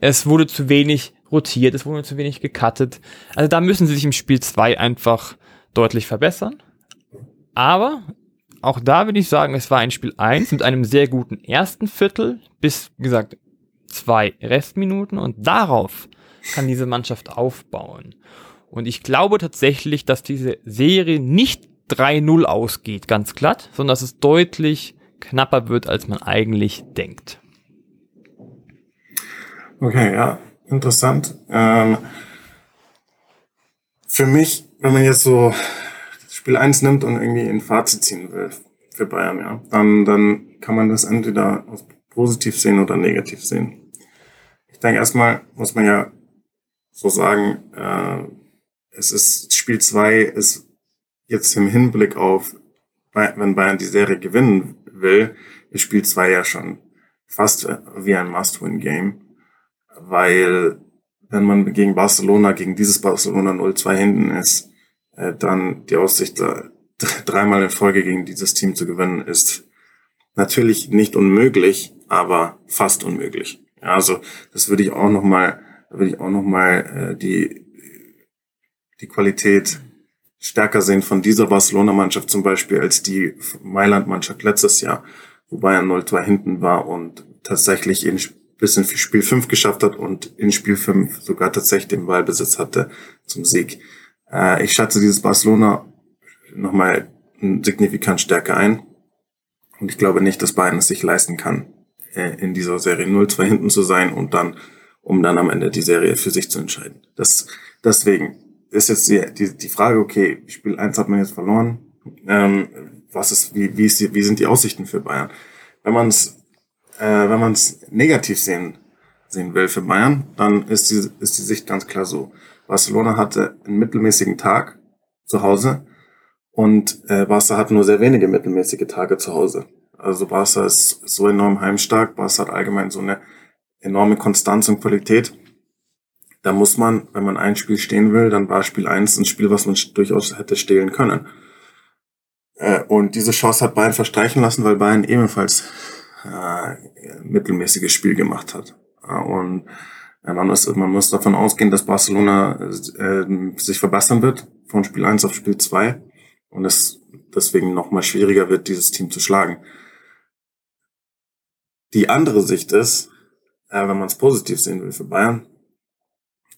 Es 0.00 0.26
wurde 0.26 0.46
zu 0.46 0.70
wenig 0.70 1.12
rotiert. 1.30 1.74
Es 1.74 1.84
wurde 1.84 2.02
zu 2.02 2.16
wenig 2.16 2.40
gecuttet. 2.40 3.02
Also 3.36 3.48
da 3.48 3.60
müssen 3.60 3.86
sie 3.86 3.94
sich 3.94 4.06
im 4.06 4.12
Spiel 4.12 4.40
2 4.40 4.80
einfach 4.80 5.36
deutlich 5.74 6.06
verbessern. 6.06 6.62
Aber 7.54 8.02
auch 8.62 8.80
da 8.80 9.06
würde 9.06 9.18
ich 9.18 9.28
sagen, 9.28 9.54
es 9.54 9.70
war 9.70 9.78
ein 9.78 9.90
Spiel 9.90 10.14
1 10.16 10.52
mit 10.52 10.62
einem 10.62 10.84
sehr 10.84 11.08
guten 11.08 11.42
ersten 11.44 11.88
Viertel 11.88 12.40
bis, 12.60 12.90
wie 12.96 13.04
gesagt, 13.04 13.36
zwei 13.86 14.34
Restminuten 14.40 15.18
und 15.18 15.46
darauf 15.46 16.08
kann 16.54 16.68
diese 16.68 16.86
Mannschaft 16.86 17.30
aufbauen. 17.30 18.14
Und 18.70 18.86
ich 18.86 19.02
glaube 19.02 19.38
tatsächlich, 19.38 20.06
dass 20.06 20.22
diese 20.22 20.58
Serie 20.64 21.20
nicht 21.20 21.68
3-0 21.90 22.44
ausgeht, 22.44 23.06
ganz 23.06 23.34
glatt, 23.34 23.68
sondern 23.72 23.92
dass 23.92 24.02
es 24.02 24.18
deutlich 24.18 24.94
knapper 25.20 25.68
wird, 25.68 25.88
als 25.88 26.08
man 26.08 26.22
eigentlich 26.22 26.84
denkt. 26.96 27.38
Okay, 29.80 30.14
ja, 30.14 30.38
interessant. 30.66 31.34
Ähm, 31.50 31.98
für 34.12 34.26
mich, 34.26 34.68
wenn 34.80 34.92
man 34.92 35.04
jetzt 35.04 35.22
so 35.22 35.54
Spiel 36.28 36.58
1 36.58 36.82
nimmt 36.82 37.02
und 37.02 37.16
irgendwie 37.16 37.48
ein 37.48 37.62
Fazit 37.62 38.04
ziehen 38.04 38.30
will 38.30 38.50
für 38.94 39.06
Bayern, 39.06 39.38
ja, 39.38 39.62
dann, 39.70 40.04
dann 40.04 40.60
kann 40.60 40.76
man 40.76 40.90
das 40.90 41.04
entweder 41.04 41.64
positiv 42.10 42.60
sehen 42.60 42.78
oder 42.78 42.98
negativ 42.98 43.42
sehen. 43.42 43.90
Ich 44.68 44.78
denke, 44.80 44.98
erstmal 44.98 45.40
muss 45.54 45.74
man 45.74 45.86
ja 45.86 46.12
so 46.90 47.08
sagen, 47.08 47.72
äh, 47.74 48.24
es 48.90 49.12
ist 49.12 49.56
Spiel 49.56 49.80
2 49.80 50.20
ist 50.20 50.68
jetzt 51.26 51.56
im 51.56 51.68
Hinblick 51.68 52.14
auf, 52.14 52.54
wenn 53.14 53.54
Bayern 53.54 53.78
die 53.78 53.86
Serie 53.86 54.18
gewinnen 54.18 54.76
will, 54.92 55.34
ist 55.70 55.80
Spiel 55.80 56.04
2 56.04 56.30
ja 56.30 56.44
schon 56.44 56.78
fast 57.26 57.66
wie 57.96 58.14
ein 58.14 58.30
Must-Win-Game, 58.30 59.22
weil 60.00 60.82
wenn 61.32 61.44
man 61.44 61.72
gegen 61.72 61.96
Barcelona, 61.96 62.52
gegen 62.52 62.76
dieses 62.76 63.00
Barcelona 63.00 63.50
0-2 63.50 63.94
hinten 63.96 64.30
ist, 64.30 64.70
äh, 65.16 65.32
dann 65.34 65.86
die 65.86 65.96
Aussicht, 65.96 66.40
dreimal 67.26 67.64
in 67.64 67.70
Folge 67.70 68.04
gegen 68.04 68.24
dieses 68.24 68.54
Team 68.54 68.76
zu 68.76 68.86
gewinnen, 68.86 69.26
ist 69.26 69.64
natürlich 70.36 70.90
nicht 70.90 71.16
unmöglich, 71.16 71.92
aber 72.06 72.60
fast 72.66 73.02
unmöglich. 73.02 73.60
Ja, 73.80 73.94
also 73.94 74.20
das 74.52 74.68
würde 74.68 74.84
ich 74.84 74.92
auch 74.92 75.10
noch 75.10 75.24
mal, 75.24 75.60
würde 75.90 76.10
ich 76.10 76.20
auch 76.20 76.30
noch 76.30 76.42
mal 76.42 77.12
äh, 77.12 77.16
die 77.16 77.62
die 79.00 79.08
Qualität 79.08 79.80
stärker 80.38 80.80
sehen 80.80 81.02
von 81.02 81.22
dieser 81.22 81.46
Barcelona-Mannschaft 81.46 82.30
zum 82.30 82.44
Beispiel 82.44 82.80
als 82.80 83.02
die 83.02 83.34
Mailand-Mannschaft 83.62 84.42
letztes 84.44 84.80
Jahr, 84.80 85.04
wo 85.48 85.58
Bayern 85.58 85.90
0-2 85.90 86.22
hinten 86.22 86.60
war 86.60 86.86
und 86.86 87.26
tatsächlich 87.42 88.06
in 88.06 88.18
bis 88.62 88.76
in 88.76 88.84
Spiel 88.84 89.22
5 89.22 89.48
geschafft 89.48 89.82
hat 89.82 89.96
und 89.96 90.26
in 90.36 90.52
Spiel 90.52 90.76
5 90.76 91.20
sogar 91.20 91.52
tatsächlich 91.52 91.88
den 91.88 92.06
Ballbesitz 92.06 92.60
hatte 92.60 92.90
zum 93.26 93.44
Sieg. 93.44 93.80
Äh, 94.30 94.62
ich 94.62 94.70
schätze 94.70 95.00
dieses 95.00 95.20
Barcelona 95.20 95.84
nochmal 96.54 97.10
signifikant 97.40 98.20
stärker 98.20 98.56
ein. 98.56 98.84
Und 99.80 99.90
ich 99.90 99.98
glaube 99.98 100.20
nicht, 100.20 100.40
dass 100.42 100.52
Bayern 100.52 100.78
es 100.78 100.86
sich 100.86 101.02
leisten 101.02 101.36
kann, 101.36 101.74
äh, 102.14 102.36
in 102.40 102.54
dieser 102.54 102.78
Serie 102.78 103.06
0-2 103.06 103.42
hinten 103.42 103.68
zu 103.68 103.82
sein 103.82 104.12
und 104.12 104.32
dann, 104.32 104.56
um 105.00 105.24
dann 105.24 105.38
am 105.38 105.50
Ende 105.50 105.68
die 105.72 105.82
Serie 105.82 106.14
für 106.14 106.30
sich 106.30 106.48
zu 106.48 106.60
entscheiden. 106.60 107.00
Das, 107.16 107.48
deswegen 107.82 108.36
ist 108.70 108.90
jetzt 108.90 109.08
die, 109.08 109.24
die, 109.36 109.56
die 109.56 109.68
Frage, 109.70 109.98
okay, 109.98 110.44
Spiel 110.46 110.78
1 110.78 110.98
hat 110.98 111.08
man 111.08 111.18
jetzt 111.18 111.34
verloren. 111.34 111.80
Ähm, 112.28 112.68
was 113.10 113.32
ist, 113.32 113.56
wie, 113.56 113.76
wie, 113.76 113.86
ist 113.86 113.98
die, 113.98 114.14
wie 114.14 114.22
sind 114.22 114.38
die 114.38 114.46
Aussichten 114.46 114.86
für 114.86 115.00
Bayern? 115.00 115.32
Wenn 115.82 115.94
man 115.94 116.06
es 116.06 116.41
äh, 117.02 117.28
wenn 117.28 117.40
man 117.40 117.52
es 117.52 117.80
negativ 117.90 118.38
sehen, 118.38 118.78
sehen 119.26 119.54
will 119.54 119.66
für 119.66 119.82
Bayern, 119.82 120.24
dann 120.36 120.68
ist 120.68 120.88
die, 120.90 121.10
ist 121.18 121.36
die 121.36 121.42
Sicht 121.42 121.66
ganz 121.66 121.88
klar 121.88 122.04
so. 122.04 122.30
Barcelona 122.68 123.16
hatte 123.16 123.56
einen 123.66 123.78
mittelmäßigen 123.78 124.38
Tag 124.38 124.78
zu 125.26 125.42
Hause 125.42 125.84
und 126.52 127.02
äh, 127.08 127.26
Barca 127.26 127.56
hat 127.56 127.72
nur 127.72 127.82
sehr 127.82 127.98
wenige 127.98 128.28
mittelmäßige 128.28 128.86
Tage 128.86 129.16
zu 129.16 129.34
Hause. 129.34 129.66
Also 129.98 130.26
Barca 130.26 130.64
ist 130.64 131.00
so 131.04 131.26
enorm 131.26 131.60
heimstark, 131.60 132.14
Barca 132.14 132.42
hat 132.42 132.50
allgemein 132.50 132.92
so 132.92 133.00
eine 133.00 133.20
enorme 133.80 134.16
Konstanz 134.16 134.68
und 134.68 134.80
Qualität. 134.80 135.36
Da 136.42 136.52
muss 136.52 136.78
man, 136.78 137.08
wenn 137.12 137.24
man 137.24 137.36
ein 137.36 137.56
Spiel 137.56 137.78
stehen 137.78 138.12
will, 138.12 138.30
dann 138.30 138.48
war 138.48 138.62
Spiel 138.62 138.86
eins 138.86 139.16
ein 139.16 139.24
Spiel, 139.24 139.50
was 139.50 139.66
man 139.66 139.76
durchaus 139.94 140.38
hätte 140.38 140.54
stehlen 140.54 140.92
können. 140.92 141.26
Äh, 142.56 142.84
und 142.84 143.16
diese 143.16 143.32
Chance 143.32 143.64
hat 143.64 143.74
Bayern 143.74 143.92
verstreichen 143.92 144.40
lassen, 144.40 144.62
weil 144.62 144.76
Bayern 144.76 145.02
ebenfalls 145.02 145.64
äh, 146.24 147.20
mittelmäßiges 147.22 147.92
Spiel 147.92 148.14
gemacht 148.14 148.54
hat. 148.54 148.76
Äh, 149.06 149.14
und 149.14 149.66
man 150.24 150.46
muss, 150.46 150.66
man 150.74 150.90
muss 150.90 151.10
davon 151.10 151.34
ausgehen, 151.34 151.70
dass 151.70 151.84
Barcelona 151.84 152.54
äh, 152.60 153.56
sich 153.56 153.78
verbessern 153.80 154.22
wird 154.22 154.46
von 154.68 154.84
Spiel 154.84 155.04
1 155.04 155.24
auf 155.24 155.34
Spiel 155.34 155.56
2 155.56 156.00
und 156.50 156.64
es 156.64 157.00
deswegen 157.34 157.74
nochmal 157.74 158.02
schwieriger 158.02 158.48
wird, 158.48 158.68
dieses 158.68 158.90
Team 158.92 159.10
zu 159.10 159.18
schlagen. 159.18 159.58
Die 161.94 162.08
andere 162.08 162.42
Sicht 162.42 162.72
ist, 162.72 163.10
äh, 163.68 163.80
wenn 163.80 163.98
man 163.98 164.06
es 164.06 164.14
positiv 164.14 164.60
sehen 164.60 164.82
will 164.82 164.92
für 164.92 165.04
Bayern, 165.04 165.46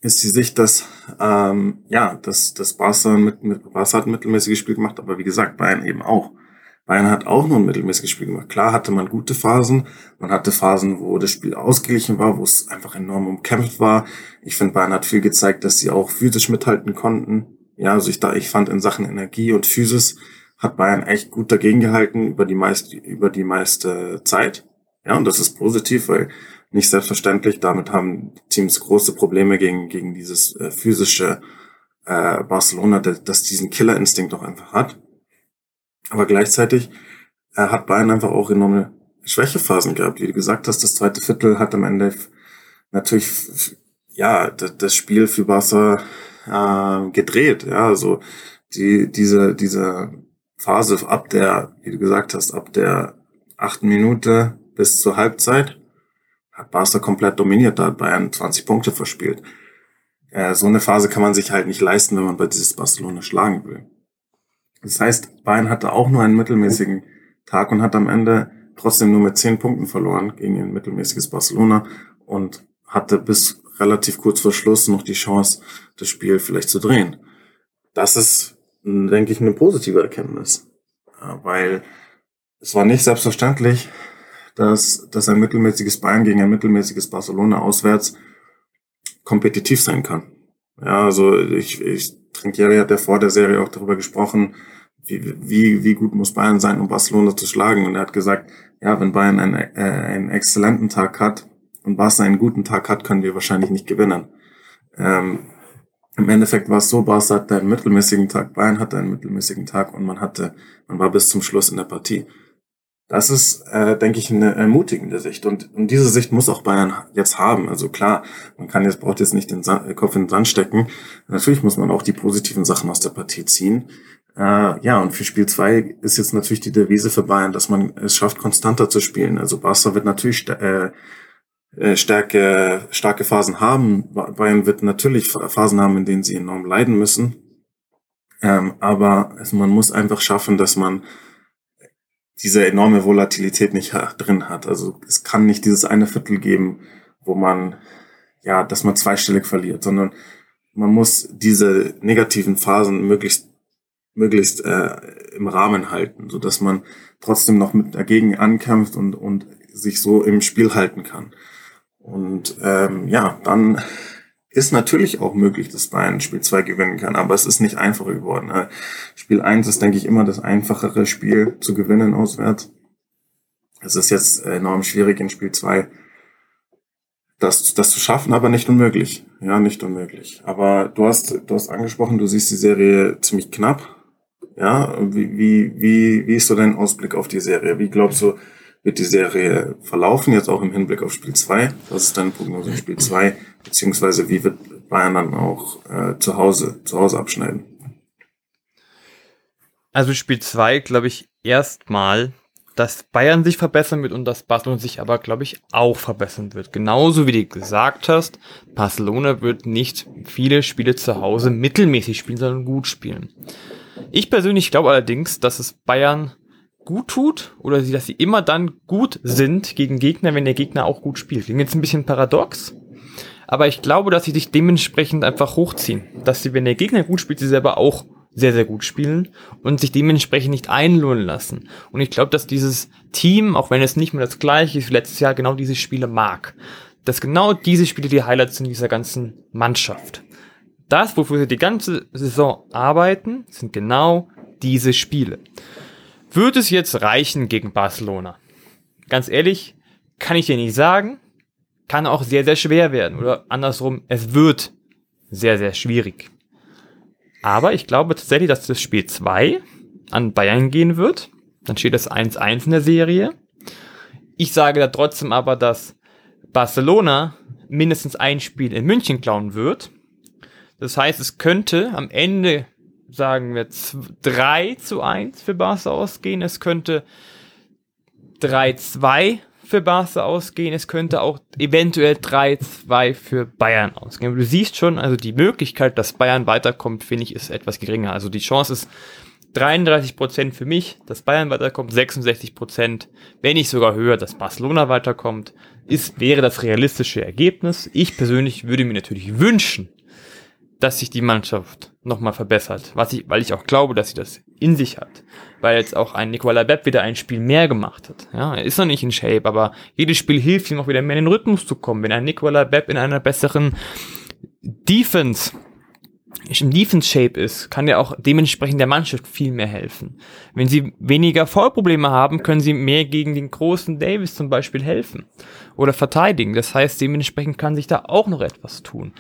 ist 0.01 0.23
die 0.23 0.29
Sicht, 0.29 0.59
dass 0.59 0.87
ähm, 1.19 1.85
ja, 1.89 2.17
dass 2.17 2.53
das 2.53 2.75
Barca 2.75 3.17
mit, 3.17 3.43
mit 3.43 3.73
Barca 3.73 3.99
hat 3.99 4.07
ein 4.07 4.11
mittelmäßiges 4.11 4.59
Spiel 4.59 4.75
gemacht, 4.75 4.99
aber 4.99 5.17
wie 5.17 5.25
gesagt, 5.25 5.57
Bayern 5.57 5.87
eben 5.87 6.03
auch. 6.03 6.33
Bayern 6.87 7.11
hat 7.11 7.27
auch 7.27 7.49
nur 7.49 7.59
ein 7.59 7.65
mittelmäßiges 7.65 8.11
Spiel 8.11 8.27
gemacht. 8.27 8.51
Klar 8.51 8.73
hatte 8.73 8.93
man 8.93 9.09
gute 9.09 9.35
Phasen. 9.35 9.87
Man 10.19 10.31
hatte 10.31 10.53
Phasen, 10.53 11.01
wo 11.01 11.17
das 11.17 11.31
Spiel 11.31 11.55
ausgeglichen 11.55 12.19
war, 12.19 12.37
wo 12.37 12.43
es 12.43 12.69
einfach 12.69 12.95
enorm 12.95 13.27
umkämpft 13.27 13.81
war. 13.81 14.07
Ich 14.43 14.57
finde, 14.57 14.75
Bayern 14.75 14.93
hat 14.93 15.07
viel 15.07 15.23
gezeigt, 15.23 15.65
dass 15.65 15.79
sie 15.79 15.91
auch 15.91 16.11
physisch 16.11 16.51
mithalten 16.51 16.95
konnten. 16.95 17.47
Ja, 17.77 17.93
also 17.93 18.11
ich, 18.11 18.21
da, 18.21 18.35
ich 18.35 18.51
fand 18.51 18.69
in 18.69 18.81
Sachen 18.81 19.07
Energie 19.07 19.53
und 19.53 19.67
Physis 19.67 20.17
hat 20.59 20.77
Bayern 20.77 21.03
echt 21.03 21.31
gut 21.31 21.51
dagegen 21.51 21.81
gehalten 21.81 22.29
über 22.29 22.45
die 22.45 22.55
meiste, 22.55 22.97
über 22.97 23.31
die 23.31 23.45
meiste 23.45 24.23
Zeit. 24.25 24.69
Ja, 25.07 25.17
und 25.17 25.25
das 25.25 25.39
ist 25.39 25.59
positiv, 25.59 26.09
weil 26.09 26.29
nicht 26.71 26.91
selbstverständlich. 26.91 27.61
Damit 27.61 27.93
haben 27.93 28.33
Teams 28.51 28.79
große 28.81 29.15
Probleme 29.15 29.59
gegen, 29.59 29.89
gegen 29.89 30.13
dieses 30.13 30.55
äh, 30.57 30.71
physische 30.71 31.41
äh, 32.05 32.43
Barcelona, 32.45 33.01
das 33.01 33.43
diesen 33.43 33.71
Killerinstinkt 33.71 34.35
auch 34.35 34.43
einfach 34.43 34.73
hat. 34.73 35.01
Aber 36.11 36.27
gleichzeitig 36.27 36.91
äh, 37.57 37.63
hat 37.63 37.87
Bayern 37.87 38.11
einfach 38.11 38.31
auch 38.31 38.51
enorme 38.51 38.93
Schwächephasen 39.25 39.95
gehabt. 39.95 40.21
Wie 40.21 40.27
du 40.27 40.33
gesagt 40.33 40.69
hast, 40.69 40.83
das 40.83 40.95
zweite 40.95 41.21
Viertel 41.21 41.59
hat 41.59 41.75
am 41.75 41.85
Ende 41.85 42.15
natürlich 42.91 43.77
ja 44.09 44.51
das 44.51 44.95
Spiel 44.95 45.27
für 45.27 45.45
Barca 45.45 46.03
äh, 46.47 47.11
gedreht. 47.11 47.65
Ja, 47.65 47.89
also 47.89 48.21
die 48.75 49.11
diese 49.11 49.55
diese 49.55 50.13
Phase 50.57 51.07
ab 51.09 51.29
der, 51.31 51.75
wie 51.83 51.91
du 51.91 51.99
gesagt 51.99 52.35
hast, 52.35 52.53
ab 52.53 52.73
der 52.73 53.15
achten 53.57 53.89
Minute 53.89 54.59
bis 54.75 55.01
zur 55.01 55.17
Halbzeit 55.17 55.79
hat 56.53 56.71
Barca 56.71 56.99
komplett 57.01 57.39
dominiert, 57.39 57.79
da 57.79 57.87
hat 57.87 57.99
Bayern 57.99 58.33
20 58.33 58.65
Punkte 58.65 58.93
verspielt. 58.93 59.43
Äh, 60.31 60.55
so 60.55 60.67
eine 60.67 60.81
Phase 60.81 61.09
kann 61.09 61.23
man 61.23 61.35
sich 61.35 61.51
halt 61.51 61.67
nicht 61.67 61.81
leisten, 61.81 62.17
wenn 62.17 62.25
man 62.25 62.37
bei 62.37 62.47
dieses 62.47 62.75
Barcelona 62.75 63.23
schlagen 63.23 63.65
will. 63.65 63.87
Das 64.85 65.01
heißt, 65.01 65.45
Bayern 65.45 65.71
hatte 65.71 65.93
auch 65.93 66.09
nur 66.11 66.23
einen 66.23 66.37
mittelmäßigen 66.37 67.03
Tag 67.47 67.73
und 67.73 67.83
hat 67.83 67.97
am 67.97 68.09
Ende 68.09 68.51
trotzdem 68.77 69.11
nur 69.11 69.21
mit 69.21 69.39
10 69.39 69.59
Punkten 69.59 69.87
verloren 69.87 70.37
gegen 70.37 70.61
ein 70.61 70.73
mittelmäßiges 70.73 71.31
Barcelona 71.31 71.87
und 72.27 72.67
hatte 72.87 73.19
bis 73.19 73.63
relativ 73.79 74.19
kurz 74.19 74.41
vor 74.41 74.53
Schluss 74.53 74.87
noch 74.89 75.03
die 75.03 75.15
Chance, 75.15 75.61
das 75.97 76.09
Spiel 76.09 76.39
vielleicht 76.39 76.69
zu 76.69 76.79
drehen. 76.79 77.17
Das 77.95 78.17
ist, 78.17 78.57
denke 78.83 79.33
ich, 79.33 79.41
eine 79.41 79.53
positive 79.53 80.03
Erkenntnis, 80.03 80.69
weil 81.43 81.83
es 82.61 82.75
war 82.75 82.85
nicht 82.85 83.03
selbstverständlich, 83.03 83.89
dass, 84.55 85.09
dass 85.11 85.29
ein 85.29 85.41
mittelmäßiges 85.41 86.01
Bayern 86.01 86.25
gegen 86.25 86.43
ein 86.43 86.51
mittelmäßiges 86.51 87.11
Barcelona 87.11 87.59
auswärts 87.59 88.17
kompetitiv 89.25 89.81
sein 89.81 90.03
kann. 90.03 90.31
Ja, 90.81 91.05
also 91.05 91.39
ich, 91.39 91.81
ich 91.81 92.17
Trinkieri 92.45 92.77
hat 92.77 92.91
ja 92.91 92.99
vor 92.99 93.19
der 93.19 93.31
Serie 93.31 93.61
auch 93.61 93.71
darüber 93.71 93.97
gesprochen, 93.97 94.55
wie, 95.07 95.35
wie, 95.41 95.83
wie 95.83 95.95
gut 95.95 96.15
muss 96.15 96.35
Bayern 96.35 96.61
sein, 96.61 96.79
um 96.79 96.89
Barcelona 96.89 97.35
zu 97.35 97.47
schlagen. 97.47 97.87
Und 97.87 97.95
er 97.95 98.03
hat 98.03 98.13
gesagt, 98.13 98.51
ja, 98.83 99.01
wenn 99.01 99.13
Bayern 99.13 99.41
einen, 99.41 99.55
äh, 99.55 99.81
einen 99.81 100.29
exzellenten 100.29 100.91
Tag 100.91 101.21
hat 101.21 101.49
und 101.85 101.97
Barca 101.97 102.23
einen 102.23 102.39
guten 102.39 102.63
Tag 102.63 102.91
hat, 102.91 103.03
können 103.03 103.23
wir 103.23 103.33
wahrscheinlich 103.33 103.71
nicht 103.71 103.87
gewinnen. 103.87 104.27
Ähm, 104.99 105.39
Im 106.19 106.29
Endeffekt 106.29 106.69
war 106.69 106.79
es 106.79 106.91
so, 106.91 107.03
Barca 107.03 107.37
hatte 107.37 107.57
einen 107.57 107.69
mittelmäßigen 107.69 108.29
Tag, 108.29 108.53
Bayern 108.53 108.79
hatte 108.79 108.99
einen 108.99 109.11
mittelmäßigen 109.11 109.65
Tag 109.65 109.95
und 109.95 110.05
man 110.05 110.21
hatte, 110.21 110.55
man 110.87 110.99
war 110.99 111.11
bis 111.11 111.31
zum 111.31 111.41
Schluss 111.41 111.71
in 111.71 111.79
der 111.79 111.85
Partie. 111.85 112.27
Das 113.09 113.29
ist, 113.29 113.63
äh, 113.71 113.99
denke 113.99 114.19
ich, 114.19 114.31
eine 114.31 114.55
ermutigende 114.55 115.19
Sicht. 115.19 115.45
Und, 115.45 115.73
und 115.75 115.91
diese 115.91 116.09
Sicht 116.09 116.33
muss 116.33 116.49
auch 116.49 116.63
Bayern 116.63 116.95
jetzt 117.13 117.39
haben. 117.39 117.69
Also 117.69 117.91
klar, 117.91 118.23
man 118.57 118.67
kann 118.67 118.85
jetzt, 118.85 119.01
braucht 119.01 119.21
jetzt 119.21 119.35
nicht 119.35 119.51
den 119.51 119.63
äh, 119.63 119.95
Kopf 119.95 120.17
in 120.17 120.23
den 120.23 120.29
Sand 120.31 120.49
stecken. 120.49 120.89
Natürlich 121.29 121.63
muss 121.63 121.77
man 121.77 121.91
auch 121.91 122.03
die 122.03 122.15
positiven 122.15 122.65
Sachen 122.65 122.89
aus 122.89 123.01
der 123.01 123.11
Partie 123.11 123.45
ziehen. 123.45 123.91
Äh, 124.37 124.81
ja, 124.81 125.01
und 125.01 125.13
für 125.13 125.25
Spiel 125.25 125.47
zwei 125.47 125.97
ist 126.01 126.17
jetzt 126.17 126.33
natürlich 126.33 126.61
die 126.61 126.73
Devise 126.73 127.11
für 127.11 127.23
Bayern, 127.23 127.53
dass 127.53 127.69
man 127.69 127.93
es 127.97 128.17
schafft, 128.17 128.39
konstanter 128.39 128.89
zu 128.89 129.01
spielen. 129.01 129.39
Also 129.39 129.59
Barca 129.59 129.95
wird 129.95 130.07
natürlich 130.07 130.49
äh, 130.49 130.91
äh, 131.77 131.97
starke, 131.97 132.87
starke 132.91 133.25
Phasen 133.25 133.61
haben. 133.61 134.13
Bayern 134.15 134.65
wird 134.65 134.83
natürlich 134.83 135.29
Phasen 135.29 135.81
haben, 135.81 135.99
in 135.99 136.05
denen 136.05 136.23
sie 136.23 136.37
enorm 136.37 136.65
leiden 136.65 136.99
müssen. 136.99 137.37
Ähm, 138.43 138.75
aber 138.81 139.37
man 139.53 139.71
muss 139.71 139.93
einfach 139.93 140.21
schaffen, 140.21 140.59
dass 140.59 140.77
man 140.77 141.03
diese 142.45 142.67
enorme 142.67 143.05
Volatilität 143.05 143.73
nicht 143.73 143.95
drin 144.19 144.51
hat. 144.51 144.67
Also 144.67 145.01
es 145.09 145.25
kann 145.25 145.47
nicht 145.47 145.65
dieses 145.65 145.87
eine 145.87 146.07
Viertel 146.07 146.39
geben, 146.39 146.81
wo 147.25 147.35
man, 147.35 147.77
ja, 148.43 148.63
dass 148.63 148.85
man 148.85 148.97
zweistellig 148.97 149.47
verliert, 149.47 149.83
sondern 149.83 150.13
man 150.75 150.91
muss 150.91 151.27
diese 151.33 151.95
negativen 152.03 152.59
Phasen 152.59 153.07
möglichst, 153.07 153.49
möglichst 154.15 154.63
äh, 154.63 154.95
im 155.35 155.49
Rahmen 155.49 155.91
halten, 155.91 156.29
so 156.29 156.39
dass 156.39 156.61
man 156.61 156.83
trotzdem 157.21 157.57
noch 157.57 157.73
mit 157.73 157.95
dagegen 157.95 158.37
ankämpft 158.37 158.95
und, 158.95 159.15
und 159.15 159.47
sich 159.73 160.03
so 160.03 160.23
im 160.23 160.43
Spiel 160.43 160.75
halten 160.75 161.03
kann. 161.03 161.35
Und 161.99 162.59
ähm, 162.61 163.09
ja, 163.09 163.41
dann 163.45 163.81
ist 164.55 164.73
natürlich 164.73 165.21
auch 165.21 165.35
möglich, 165.35 165.69
dass 165.69 165.89
Bayern 165.89 166.21
Spiel 166.21 166.41
2 166.41 166.63
gewinnen 166.63 166.97
kann, 166.97 167.17
aber 167.17 167.35
es 167.35 167.45
ist 167.45 167.61
nicht 167.61 167.77
einfacher 167.77 168.15
geworden. 168.15 168.47
Ne? 168.47 168.69
Spiel 169.15 169.43
1 169.43 169.67
ist, 169.67 169.83
denke 169.83 169.97
ich, 169.97 170.07
immer 170.07 170.25
das 170.25 170.39
einfachere 170.39 171.07
Spiel 171.07 171.57
zu 171.61 171.75
gewinnen 171.75 172.15
auswärts. 172.15 172.73
Es 173.81 173.97
ist 173.97 174.11
jetzt 174.11 174.45
enorm 174.47 174.83
schwierig 174.83 175.21
in 175.21 175.29
Spiel 175.29 175.51
2 175.51 175.89
das, 177.39 177.75
das 177.75 177.91
zu 177.91 178.01
schaffen, 178.01 178.33
aber 178.33 178.49
nicht 178.49 178.69
unmöglich. 178.69 179.27
Ja, 179.41 179.59
nicht 179.59 179.83
unmöglich. 179.83 180.41
Aber 180.45 180.89
du 180.89 181.05
hast, 181.07 181.43
du 181.47 181.55
hast 181.55 181.69
angesprochen, 181.69 182.19
du 182.19 182.27
siehst 182.27 182.51
die 182.51 182.57
Serie 182.57 183.19
ziemlich 183.21 183.51
knapp. 183.51 183.97
Ja, 184.57 184.97
wie, 185.01 185.37
wie, 185.37 185.73
wie, 185.77 186.27
wie 186.27 186.37
ist 186.37 186.47
so 186.47 186.55
dein 186.55 186.77
Ausblick 186.77 187.15
auf 187.15 187.27
die 187.27 187.41
Serie? 187.41 187.79
Wie 187.79 187.91
glaubst 187.91 188.23
du, 188.23 188.35
wird 188.85 188.99
die 188.99 189.05
Serie 189.05 189.77
verlaufen, 189.81 190.35
jetzt 190.35 190.49
auch 190.49 190.63
im 190.63 190.71
Hinblick 190.71 191.03
auf 191.03 191.13
Spiel 191.13 191.35
2? 191.35 191.73
Was 191.89 192.05
ist 192.05 192.17
deine 192.17 192.31
Prognose 192.31 192.71
in 192.71 192.77
Spiel 192.77 192.99
2? 192.99 193.35
Beziehungsweise 193.65 194.29
wie 194.29 194.45
wird 194.45 194.89
Bayern 194.89 195.15
dann 195.15 195.35
auch 195.35 195.85
äh, 195.87 196.19
zu 196.19 196.37
Hause, 196.37 196.81
zu 196.85 197.01
Hause 197.01 197.19
abschneiden? 197.19 197.65
Also 199.93 200.13
Spiel 200.13 200.39
2 200.39 200.81
glaube 200.81 201.07
ich 201.07 201.29
erstmal, 201.43 202.33
dass 202.77 203.05
Bayern 203.05 203.43
sich 203.43 203.57
verbessern 203.57 204.03
wird 204.03 204.13
und 204.13 204.27
dass 204.27 204.43
Barcelona 204.43 204.79
sich 204.79 205.01
aber, 205.01 205.19
glaube 205.19 205.45
ich, 205.45 205.63
auch 205.73 205.97
verbessern 205.97 206.53
wird. 206.53 206.73
Genauso 206.73 207.27
wie 207.27 207.33
du 207.33 207.47
gesagt 207.47 208.09
hast, 208.09 208.39
Barcelona 208.75 209.41
wird 209.41 209.65
nicht 209.65 210.07
viele 210.25 210.63
Spiele 210.63 210.95
zu 210.95 211.21
Hause 211.21 211.51
mittelmäßig 211.51 212.19
spielen, 212.19 212.39
sondern 212.39 212.65
gut 212.65 212.87
spielen. 212.87 213.33
Ich 214.11 214.29
persönlich 214.29 214.71
glaube 214.71 214.91
allerdings, 214.91 215.41
dass 215.41 215.59
es 215.59 215.73
Bayern 215.73 216.35
gut 216.85 217.09
tut 217.09 217.55
oder 217.59 217.81
dass 217.81 218.07
sie 218.07 218.13
immer 218.13 218.43
dann 218.43 218.73
gut 218.87 219.21
sind 219.23 219.77
gegen 219.77 219.99
Gegner, 219.99 220.35
wenn 220.35 220.45
der 220.45 220.55
Gegner 220.55 220.85
auch 220.85 221.03
gut 221.03 221.19
spielt. 221.19 221.47
Klingt 221.47 221.61
jetzt 221.61 221.75
ein 221.75 221.81
bisschen 221.81 222.05
paradox, 222.05 222.75
aber 223.47 223.69
ich 223.69 223.83
glaube, 223.83 224.11
dass 224.11 224.25
sie 224.25 224.33
sich 224.33 224.51
dementsprechend 224.51 225.25
einfach 225.25 225.57
hochziehen. 225.57 226.05
Dass 226.25 226.43
sie, 226.43 226.53
wenn 226.53 226.65
der 226.65 226.75
Gegner 226.75 227.05
gut 227.05 227.21
spielt, 227.21 227.39
sie 227.39 227.49
selber 227.49 227.79
auch 227.79 228.05
sehr, 228.35 228.53
sehr 228.53 228.65
gut 228.65 228.85
spielen 228.85 229.29
und 229.63 229.81
sich 229.81 229.93
dementsprechend 229.93 230.51
nicht 230.51 230.69
einlohnen 230.69 231.25
lassen. 231.25 231.69
Und 231.93 232.01
ich 232.01 232.11
glaube, 232.11 232.31
dass 232.31 232.47
dieses 232.47 232.89
Team, 233.13 233.55
auch 233.55 233.71
wenn 233.71 233.83
es 233.83 233.97
nicht 233.97 234.13
mehr 234.13 234.25
das 234.25 234.39
gleiche 234.39 234.79
ist 234.79 234.89
wie 234.89 234.95
letztes 234.95 235.21
Jahr, 235.21 235.35
genau 235.35 235.55
diese 235.55 235.77
Spiele 235.77 236.09
mag. 236.09 236.55
Dass 237.05 237.21
genau 237.21 237.53
diese 237.53 237.87
Spiele 237.87 238.09
die 238.09 238.25
Highlights 238.25 238.57
sind 238.57 238.67
dieser 238.67 238.89
ganzen 238.89 239.35
Mannschaft. 239.53 240.23
Das, 240.89 241.17
wofür 241.17 241.39
sie 241.39 241.47
die 241.47 241.57
ganze 241.57 242.07
Saison 242.13 242.65
arbeiten, 242.73 243.45
sind 243.49 243.73
genau 243.73 244.29
diese 244.63 244.93
Spiele. 244.93 245.39
Wird 246.35 246.57
es 246.57 246.71
jetzt 246.71 247.01
reichen 247.01 247.49
gegen 247.49 247.73
Barcelona? 247.73 248.39
Ganz 249.09 249.29
ehrlich, 249.29 249.77
kann 250.19 250.37
ich 250.37 250.47
dir 250.47 250.57
nicht 250.57 250.75
sagen. 250.75 251.21
Kann 251.87 252.07
auch 252.07 252.23
sehr, 252.23 252.45
sehr 252.45 252.57
schwer 252.57 252.91
werden. 252.91 253.19
Oder 253.19 253.45
andersrum, 253.49 254.03
es 254.09 254.35
wird 254.35 254.73
sehr, 255.31 255.59
sehr 255.59 255.75
schwierig. 255.75 256.31
Aber 257.43 257.73
ich 257.73 257.87
glaube 257.87 258.15
tatsächlich, 258.15 258.49
dass 258.49 258.67
das 258.67 258.81
Spiel 258.81 259.07
2 259.07 259.61
an 260.11 260.33
Bayern 260.33 260.71
gehen 260.71 260.97
wird. 260.97 261.31
Dann 261.63 261.77
steht 261.77 261.95
es 261.95 262.11
1-1 262.11 262.65
in 262.65 262.71
der 262.73 262.81
Serie. 262.81 263.31
Ich 264.37 264.53
sage 264.53 264.81
da 264.81 264.89
trotzdem 264.89 265.33
aber, 265.33 265.55
dass 265.55 265.95
Barcelona 266.53 267.37
mindestens 267.69 268.17
ein 268.17 268.41
Spiel 268.41 268.73
in 268.73 268.87
München 268.87 269.21
klauen 269.21 269.55
wird. 269.55 269.91
Das 270.81 270.97
heißt, 270.97 271.21
es 271.21 271.39
könnte 271.39 271.93
am 271.95 272.11
Ende 272.11 272.67
sagen 273.11 273.55
wir, 273.55 273.69
3 274.23 274.77
zu 274.77 275.03
1 275.03 275.43
für 275.43 275.55
Barca 275.55 275.91
ausgehen. 275.91 276.43
Es 276.43 276.61
könnte 276.61 277.05
3-2 278.41 279.39
für 279.65 279.81
Barca 279.81 280.25
ausgehen. 280.25 280.75
Es 280.75 280.89
könnte 280.89 281.21
auch 281.21 281.39
eventuell 281.59 282.15
3-2 282.15 283.15
für 283.15 283.47
Bayern 283.47 283.95
ausgehen. 283.97 284.37
Du 284.37 284.45
siehst 284.45 284.77
schon, 284.77 284.99
also 284.99 285.17
die 285.17 285.33
Möglichkeit, 285.33 285.99
dass 285.99 286.13
Bayern 286.13 286.47
weiterkommt, 286.47 287.05
finde 287.05 287.25
ich, 287.25 287.35
ist 287.35 287.51
etwas 287.51 287.79
geringer. 287.79 288.13
Also 288.13 288.29
die 288.29 288.41
Chance 288.41 288.73
ist 288.73 288.89
33% 289.55 290.53
für 290.53 290.65
mich, 290.65 290.99
dass 291.07 291.23
Bayern 291.23 291.51
weiterkommt, 291.51 291.93
66%, 291.93 293.07
wenn 293.41 293.55
nicht 293.55 293.69
sogar 293.69 293.95
höher, 293.95 294.17
dass 294.17 294.35
Barcelona 294.35 294.89
weiterkommt, 294.89 295.55
ist, 295.87 296.19
wäre 296.19 296.43
das 296.43 296.63
realistische 296.63 297.25
Ergebnis. 297.25 297.89
Ich 297.93 298.17
persönlich 298.17 298.67
würde 298.67 298.85
mir 298.85 298.95
natürlich 298.95 299.39
wünschen, 299.39 299.89
dass 300.81 300.99
sich 300.99 301.11
die 301.11 301.21
Mannschaft 301.21 301.94
nochmal 302.05 302.33
verbessert, 302.33 302.93
was 302.95 303.13
ich, 303.13 303.25
weil 303.29 303.43
ich 303.43 303.53
auch 303.53 303.65
glaube, 303.65 303.95
dass 303.95 304.09
sie 304.09 304.15
das 304.15 304.43
in 304.61 304.77
sich 304.77 304.99
hat, 304.99 305.25
weil 305.61 305.77
jetzt 305.77 305.97
auch 305.97 306.15
ein 306.15 306.31
Nicola 306.31 306.65
Bepp 306.65 306.87
wieder 306.87 307.03
ein 307.03 307.17
Spiel 307.17 307.41
mehr 307.41 307.69
gemacht 307.69 308.09
hat. 308.09 308.29
Ja, 308.33 308.55
er 308.55 308.65
ist 308.65 308.79
noch 308.79 308.85
nicht 308.85 309.03
in 309.03 309.13
Shape, 309.13 309.45
aber 309.45 309.73
jedes 309.97 310.19
Spiel 310.19 310.41
hilft 310.41 310.71
ihm 310.71 310.81
auch 310.81 310.89
wieder 310.89 311.03
mehr 311.03 311.17
in 311.17 311.25
den 311.25 311.33
Rhythmus 311.33 311.67
zu 311.67 311.77
kommen. 311.77 312.03
Wenn 312.03 312.13
ein 312.13 312.25
Nicola 312.25 312.65
Bepp 312.65 312.89
in 312.91 312.97
einer 312.97 313.21
besseren 313.21 313.75
Defense 314.63 315.53
im 316.61 316.71
Defense-Shape 316.71 317.41
ist, 317.41 317.71
kann 317.71 317.89
ja 317.89 317.99
auch 317.99 318.15
dementsprechend 318.19 318.79
der 318.79 318.87
Mannschaft 318.87 319.27
viel 319.27 319.53
mehr 319.53 319.67
helfen. 319.67 320.19
Wenn 320.55 320.69
sie 320.69 320.93
weniger 320.99 321.47
Vollprobleme 321.47 322.11
haben, 322.11 322.43
können 322.43 322.61
sie 322.61 322.75
mehr 322.75 323.05
gegen 323.05 323.35
den 323.35 323.51
großen 323.51 323.99
Davis 323.99 324.35
zum 324.35 324.51
Beispiel 324.51 324.83
helfen 324.83 325.27
oder 325.77 325.93
verteidigen. 325.93 326.53
Das 326.53 326.75
heißt, 326.75 327.01
dementsprechend 327.01 327.57
kann 327.57 327.75
sich 327.75 327.87
da 327.87 328.05
auch 328.07 328.27
noch 328.27 328.41
etwas 328.41 328.83
tun. 328.83 329.15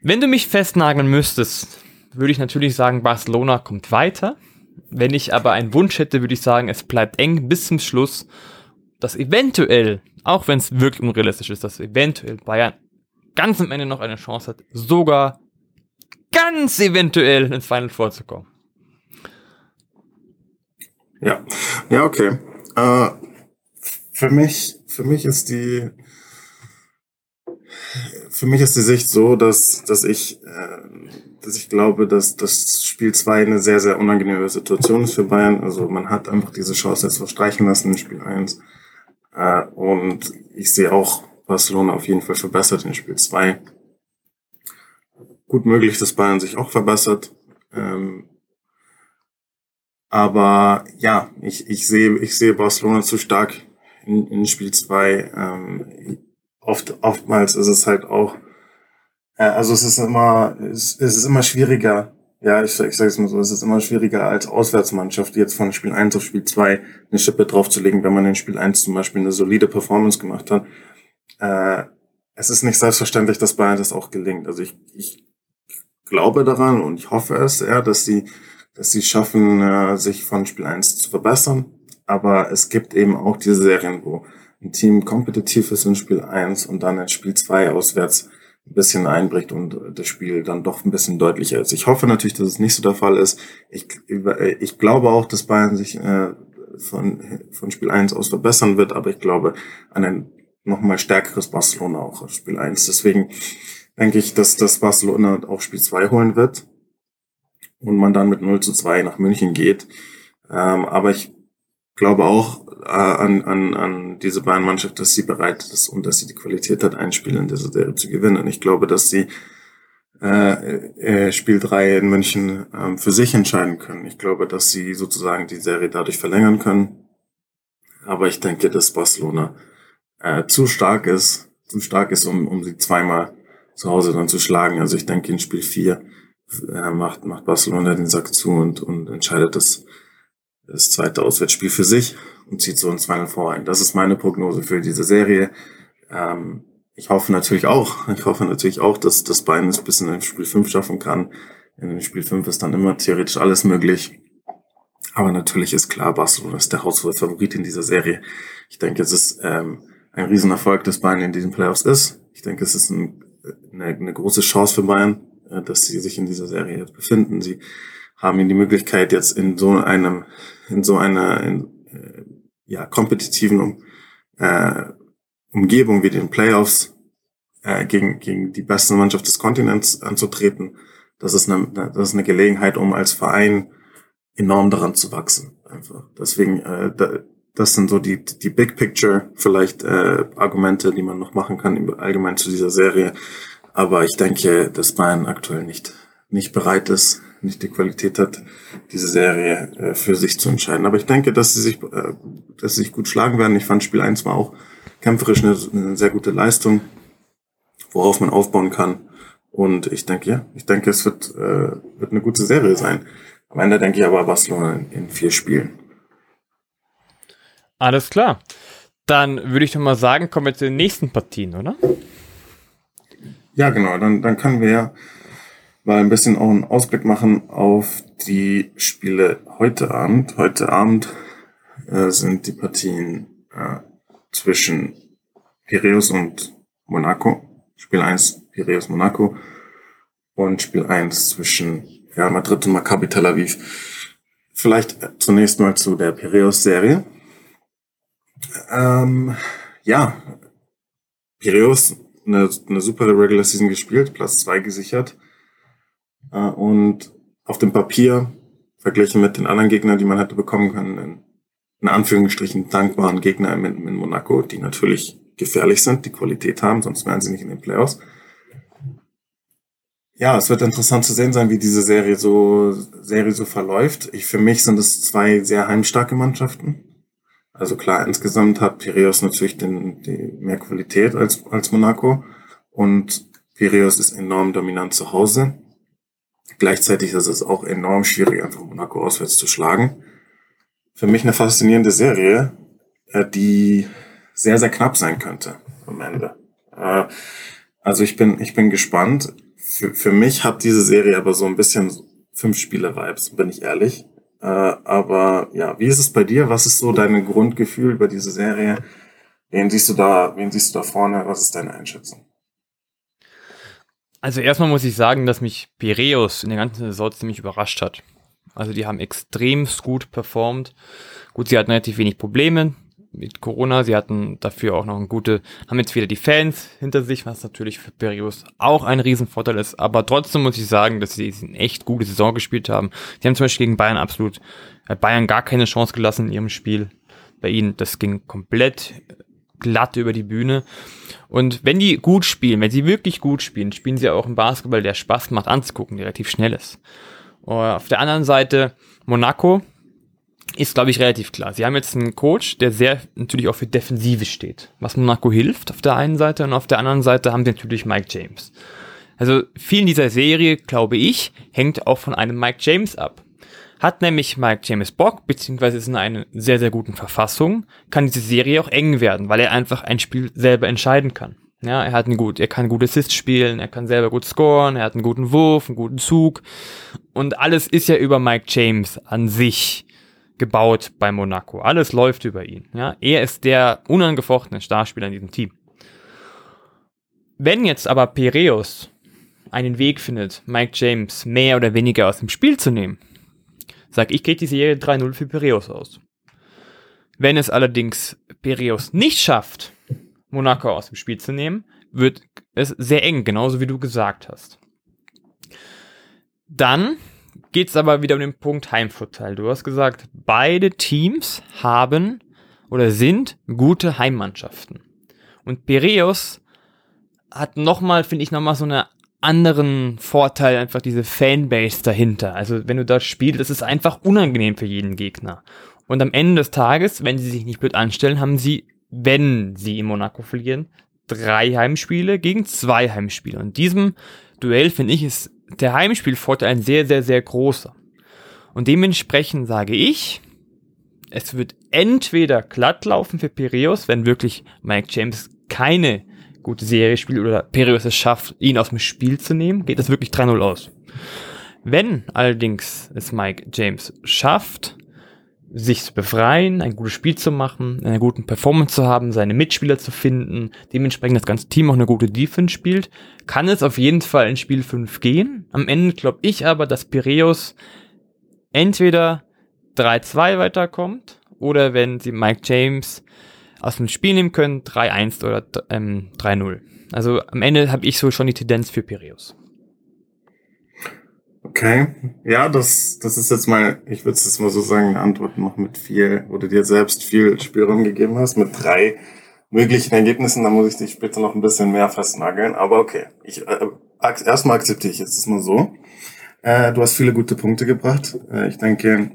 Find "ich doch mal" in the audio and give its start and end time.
219.64-219.96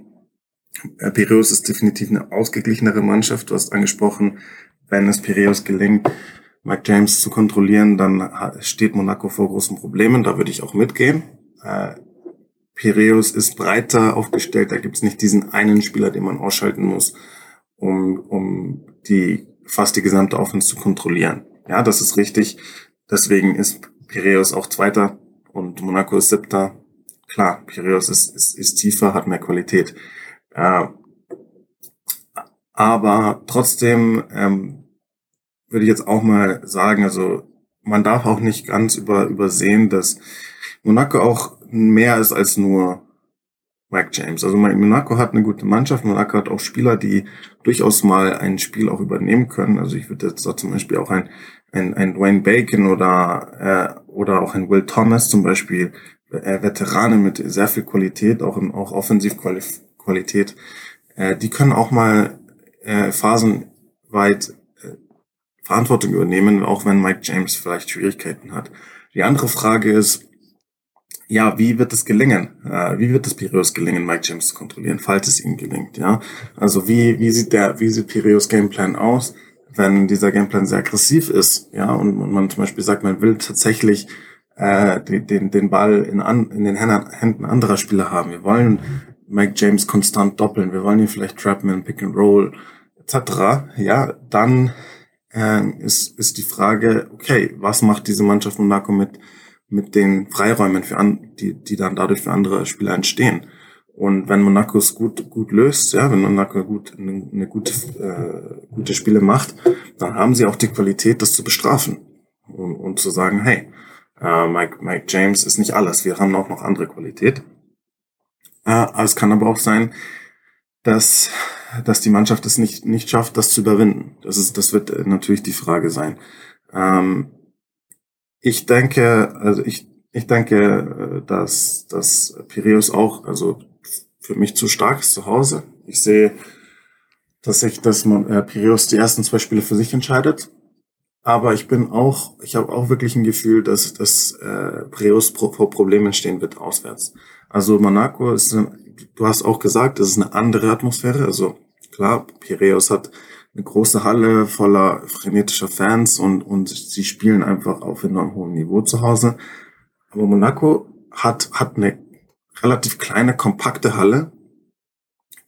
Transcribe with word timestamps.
Piraeus 1.13 1.51
ist 1.51 1.69
definitiv 1.69 2.09
eine 2.09 2.31
ausgeglichenere 2.31 3.01
Mannschaft. 3.01 3.49
Du 3.49 3.55
hast 3.55 3.71
angesprochen, 3.71 4.39
wenn 4.89 5.07
es 5.07 5.21
Piraeus 5.21 5.63
gelingt, 5.63 6.09
Mike 6.63 6.83
James 6.85 7.19
zu 7.19 7.29
kontrollieren, 7.29 7.97
dann 7.97 8.29
steht 8.59 8.95
Monaco 8.95 9.29
vor 9.29 9.49
großen 9.49 9.77
Problemen. 9.77 10.23
Da 10.23 10.37
würde 10.37 10.51
ich 10.51 10.63
auch 10.63 10.73
mitgehen. 10.73 11.23
Äh, 11.61 11.95
Piraeus 12.75 13.31
ist 13.31 13.55
breiter 13.55 14.15
aufgestellt. 14.17 14.71
Da 14.71 14.77
gibt 14.77 14.95
es 14.95 15.03
nicht 15.03 15.21
diesen 15.21 15.53
einen 15.53 15.81
Spieler, 15.81 16.09
den 16.09 16.23
man 16.23 16.39
ausschalten 16.39 16.83
muss, 16.83 17.13
um, 17.75 18.19
um 18.19 18.85
die 19.07 19.47
fast 19.65 19.95
die 19.95 20.01
gesamte 20.01 20.39
Offense 20.39 20.67
zu 20.69 20.75
kontrollieren. 20.75 21.45
Ja, 21.67 21.83
das 21.83 22.01
ist 22.01 22.17
richtig. 22.17 22.57
Deswegen 23.11 23.55
ist 23.55 23.81
Piraeus 24.07 24.53
auch 24.53 24.67
Zweiter 24.67 25.19
und 25.51 25.81
Monaco 25.81 26.17
ist 26.17 26.29
Siebter. 26.29 26.79
Klar, 27.27 27.65
Piraeus 27.65 28.09
ist, 28.09 28.35
ist, 28.35 28.57
ist 28.57 28.75
tiefer, 28.75 29.13
hat 29.13 29.27
mehr 29.27 29.39
Qualität. 29.39 29.95
Äh, 30.53 30.87
aber 32.73 33.43
trotzdem 33.45 34.23
ähm, 34.31 34.83
würde 35.69 35.85
ich 35.85 35.89
jetzt 35.89 36.07
auch 36.07 36.23
mal 36.23 36.61
sagen, 36.67 37.03
also 37.03 37.43
man 37.83 38.03
darf 38.03 38.25
auch 38.25 38.39
nicht 38.39 38.65
ganz 38.65 38.95
über, 38.95 39.25
übersehen, 39.25 39.89
dass 39.89 40.19
Monaco 40.83 41.19
auch 41.19 41.57
mehr 41.69 42.17
ist 42.17 42.31
als 42.31 42.57
nur 42.57 43.01
Mike 43.89 44.09
James. 44.11 44.43
Also 44.43 44.57
Monaco 44.57 45.17
hat 45.17 45.33
eine 45.33 45.43
gute 45.43 45.65
Mannschaft. 45.65 46.03
Monaco 46.03 46.37
hat 46.37 46.49
auch 46.49 46.59
Spieler, 46.59 46.97
die 46.97 47.25
durchaus 47.63 48.03
mal 48.03 48.37
ein 48.37 48.57
Spiel 48.57 48.89
auch 48.89 48.99
übernehmen 48.99 49.47
können. 49.47 49.77
Also 49.77 49.95
ich 49.95 50.09
würde 50.09 50.27
jetzt 50.27 50.45
da 50.45 50.57
zum 50.57 50.71
Beispiel 50.71 50.97
auch 50.97 51.11
ein, 51.11 51.29
ein, 51.71 51.93
ein 51.93 52.15
Dwayne 52.15 52.41
Bacon 52.41 52.87
oder, 52.87 53.99
äh, 54.07 54.09
oder 54.09 54.41
auch 54.41 54.55
ein 54.55 54.69
Will 54.69 54.85
Thomas 54.85 55.29
zum 55.29 55.43
Beispiel, 55.43 55.93
äh, 56.31 56.61
Veteranen 56.63 57.21
mit 57.21 57.41
sehr 57.45 57.67
viel 57.67 57.83
Qualität, 57.83 58.41
auch, 58.41 58.57
im, 58.57 58.73
auch 58.73 58.91
Offensivqualität, 60.03 60.55
äh, 61.15 61.35
die 61.35 61.49
können 61.49 61.73
auch 61.73 61.91
mal 61.91 62.39
äh, 62.83 63.11
phasenweit 63.11 64.53
äh, 64.81 64.95
Verantwortung 65.63 66.13
übernehmen, 66.13 66.63
auch 66.63 66.85
wenn 66.85 67.01
Mike 67.01 67.21
James 67.23 67.55
vielleicht 67.55 67.89
Schwierigkeiten 67.89 68.53
hat. 68.53 68.71
Die 69.13 69.23
andere 69.23 69.47
Frage 69.47 69.91
ist, 69.91 70.27
ja, 71.27 71.57
wie 71.57 71.79
wird 71.79 71.93
es 71.93 72.05
gelingen? 72.05 72.49
Äh, 72.65 72.97
wie 72.99 73.11
wird 73.11 73.25
es 73.25 73.33
Piraeus 73.33 73.73
gelingen, 73.73 74.05
Mike 74.05 74.23
James 74.23 74.47
zu 74.47 74.55
kontrollieren, 74.55 74.99
falls 74.99 75.27
es 75.27 75.39
ihm 75.39 75.57
gelingt? 75.57 75.97
Ja, 75.97 76.19
also 76.55 76.87
wie 76.87 77.19
wie 77.19 77.31
sieht 77.31 77.53
der 77.53 77.79
wie 77.79 77.89
sieht 77.89 78.07
Piraeus 78.07 78.49
Gameplan 78.49 78.95
aus, 78.95 79.33
wenn 79.73 80.07
dieser 80.07 80.31
Gameplan 80.31 80.65
sehr 80.65 80.79
aggressiv 80.79 81.29
ist? 81.29 81.69
Ja, 81.73 81.93
und, 81.93 82.17
und 82.19 82.31
man 82.31 82.49
zum 82.49 82.63
Beispiel 82.63 82.83
sagt, 82.83 83.03
man 83.03 83.21
will 83.21 83.37
tatsächlich 83.37 84.07
äh, 84.55 85.01
den, 85.01 85.49
den 85.49 85.69
Ball 85.69 86.03
in, 86.03 86.21
an, 86.21 86.51
in 86.51 86.65
den 86.65 86.75
Händen 86.75 87.45
anderer 87.45 87.77
Spieler 87.77 88.11
haben. 88.11 88.31
Wir 88.31 88.43
wollen 88.43 88.79
Mike 89.27 89.53
James 89.55 89.87
konstant 89.87 90.39
doppeln. 90.39 90.71
Wir 90.71 90.83
wollen 90.83 90.99
ihn 90.99 91.07
vielleicht 91.07 91.37
trappen 91.37 91.83
Pick 91.83 92.03
and 92.03 92.15
Roll 92.15 92.53
etc. 92.99 93.77
Ja, 93.77 94.13
dann 94.29 94.71
äh, 95.33 95.67
ist, 95.79 96.17
ist 96.17 96.37
die 96.37 96.43
Frage, 96.43 97.09
okay, 97.13 97.55
was 97.57 97.81
macht 97.81 98.07
diese 98.07 98.23
Mannschaft 98.23 98.59
Monaco 98.59 98.91
mit, 98.91 99.19
mit 99.67 99.95
den 99.95 100.29
Freiräumen, 100.29 100.83
für 100.83 100.97
an, 100.97 101.33
die, 101.39 101.53
die 101.53 101.75
dann 101.75 101.95
dadurch 101.95 102.21
für 102.21 102.31
andere 102.31 102.65
Spieler 102.65 102.93
entstehen? 102.93 103.47
Und 103.95 104.27
wenn 104.27 104.41
Monaco 104.41 104.79
es 104.79 104.95
gut, 104.95 105.29
gut 105.29 105.51
löst, 105.51 105.93
ja, 105.93 106.11
wenn 106.11 106.21
Monaco 106.21 106.63
gut, 106.63 106.93
eine, 106.97 107.29
eine 107.31 107.47
gute, 107.47 107.73
äh, 107.99 108.67
gute 108.73 108.95
Spiele 108.95 109.21
macht, 109.21 109.55
dann 109.99 110.15
haben 110.15 110.33
sie 110.33 110.45
auch 110.45 110.55
die 110.55 110.69
Qualität, 110.69 111.21
das 111.21 111.33
zu 111.33 111.43
bestrafen 111.43 111.99
und, 112.47 112.75
und 112.75 112.99
zu 112.99 113.11
sagen, 113.11 113.41
hey, 113.43 113.71
äh, 114.19 114.47
Mike, 114.47 114.77
Mike 114.81 115.05
James 115.09 115.43
ist 115.43 115.59
nicht 115.59 115.73
alles, 115.73 116.05
wir 116.05 116.17
haben 116.17 116.35
auch 116.35 116.49
noch 116.49 116.63
andere 116.63 116.87
Qualität. 116.87 117.43
Äh, 118.65 118.87
es 119.03 119.15
kann 119.15 119.31
aber 119.31 119.47
auch 119.47 119.59
sein, 119.59 119.93
dass, 120.83 121.29
dass 121.85 122.01
die 122.01 122.09
Mannschaft 122.09 122.45
es 122.45 122.57
nicht, 122.57 122.85
nicht 122.85 123.09
schafft, 123.09 123.37
das 123.37 123.51
zu 123.51 123.61
überwinden. 123.61 124.17
Das 124.21 124.37
ist, 124.37 124.57
das 124.57 124.73
wird 124.73 124.89
äh, 124.89 125.03
natürlich 125.05 125.43
die 125.43 125.53
Frage 125.53 125.89
sein. 125.89 126.17
Ähm, 126.71 127.31
ich 128.39 128.65
denke, 128.65 129.35
also 129.37 129.63
ich, 129.65 129.87
ich 130.11 130.27
denke, 130.27 131.21
äh, 131.23 131.25
dass, 131.25 131.87
dass 131.87 132.37
Piraeus 132.49 132.91
auch, 132.91 133.25
also 133.25 133.59
für 134.19 134.35
mich 134.35 134.55
zu 134.55 134.67
stark 134.67 134.99
ist 134.99 135.13
zu 135.13 135.25
Hause. 135.25 135.63
Ich 135.85 136.01
sehe, 136.01 136.33
dass 137.41 137.63
ich, 137.63 137.81
dass 137.81 138.05
man 138.05 138.29
äh, 138.29 138.41
Piraeus 138.41 138.87
die 138.87 138.97
ersten 138.97 139.23
zwei 139.23 139.39
Spiele 139.39 139.61
für 139.61 139.75
sich 139.75 139.93
entscheidet. 139.93 140.49
Aber 141.25 141.53
ich 141.53 141.69
bin 141.69 141.89
auch, 141.89 142.33
ich 142.41 142.55
habe 142.55 142.71
auch 142.71 142.89
wirklich 142.89 143.15
ein 143.15 143.23
Gefühl, 143.23 143.63
dass, 143.63 143.93
dass 143.93 144.33
äh, 144.33 144.83
Piraeus 144.91 145.29
vor 145.29 145.51
pro 145.51 145.67
Problemen 145.67 146.11
stehen 146.11 146.41
wird 146.41 146.57
auswärts. 146.57 147.13
Also 147.53 147.77
Monaco 147.77 148.33
ist, 148.33 148.51
du 148.51 149.27
hast 149.27 149.45
auch 149.45 149.59
gesagt, 149.59 149.99
es 149.99 150.09
ist 150.09 150.17
eine 150.17 150.33
andere 150.33 150.71
Atmosphäre. 150.71 151.25
Also 151.25 151.59
klar, 151.91 152.25
Piraeus 152.39 152.89
hat 152.89 153.11
eine 153.53 153.63
große 153.63 154.03
Halle 154.03 154.47
voller 154.47 155.07
frenetischer 155.07 155.67
Fans 155.67 156.17
und, 156.17 156.41
und 156.41 156.69
sie 156.69 157.03
spielen 157.03 157.43
einfach 157.43 157.81
auf 157.81 158.03
enorm 158.03 158.33
hohem 158.33 158.53
Niveau 158.53 158.81
zu 158.81 159.01
Hause. 159.01 159.37
Aber 160.09 160.25
Monaco 160.25 160.87
hat, 161.11 161.51
hat 161.51 161.77
eine 161.77 161.99
relativ 162.63 162.97
kleine, 162.97 163.37
kompakte 163.37 163.95
Halle, 163.95 164.31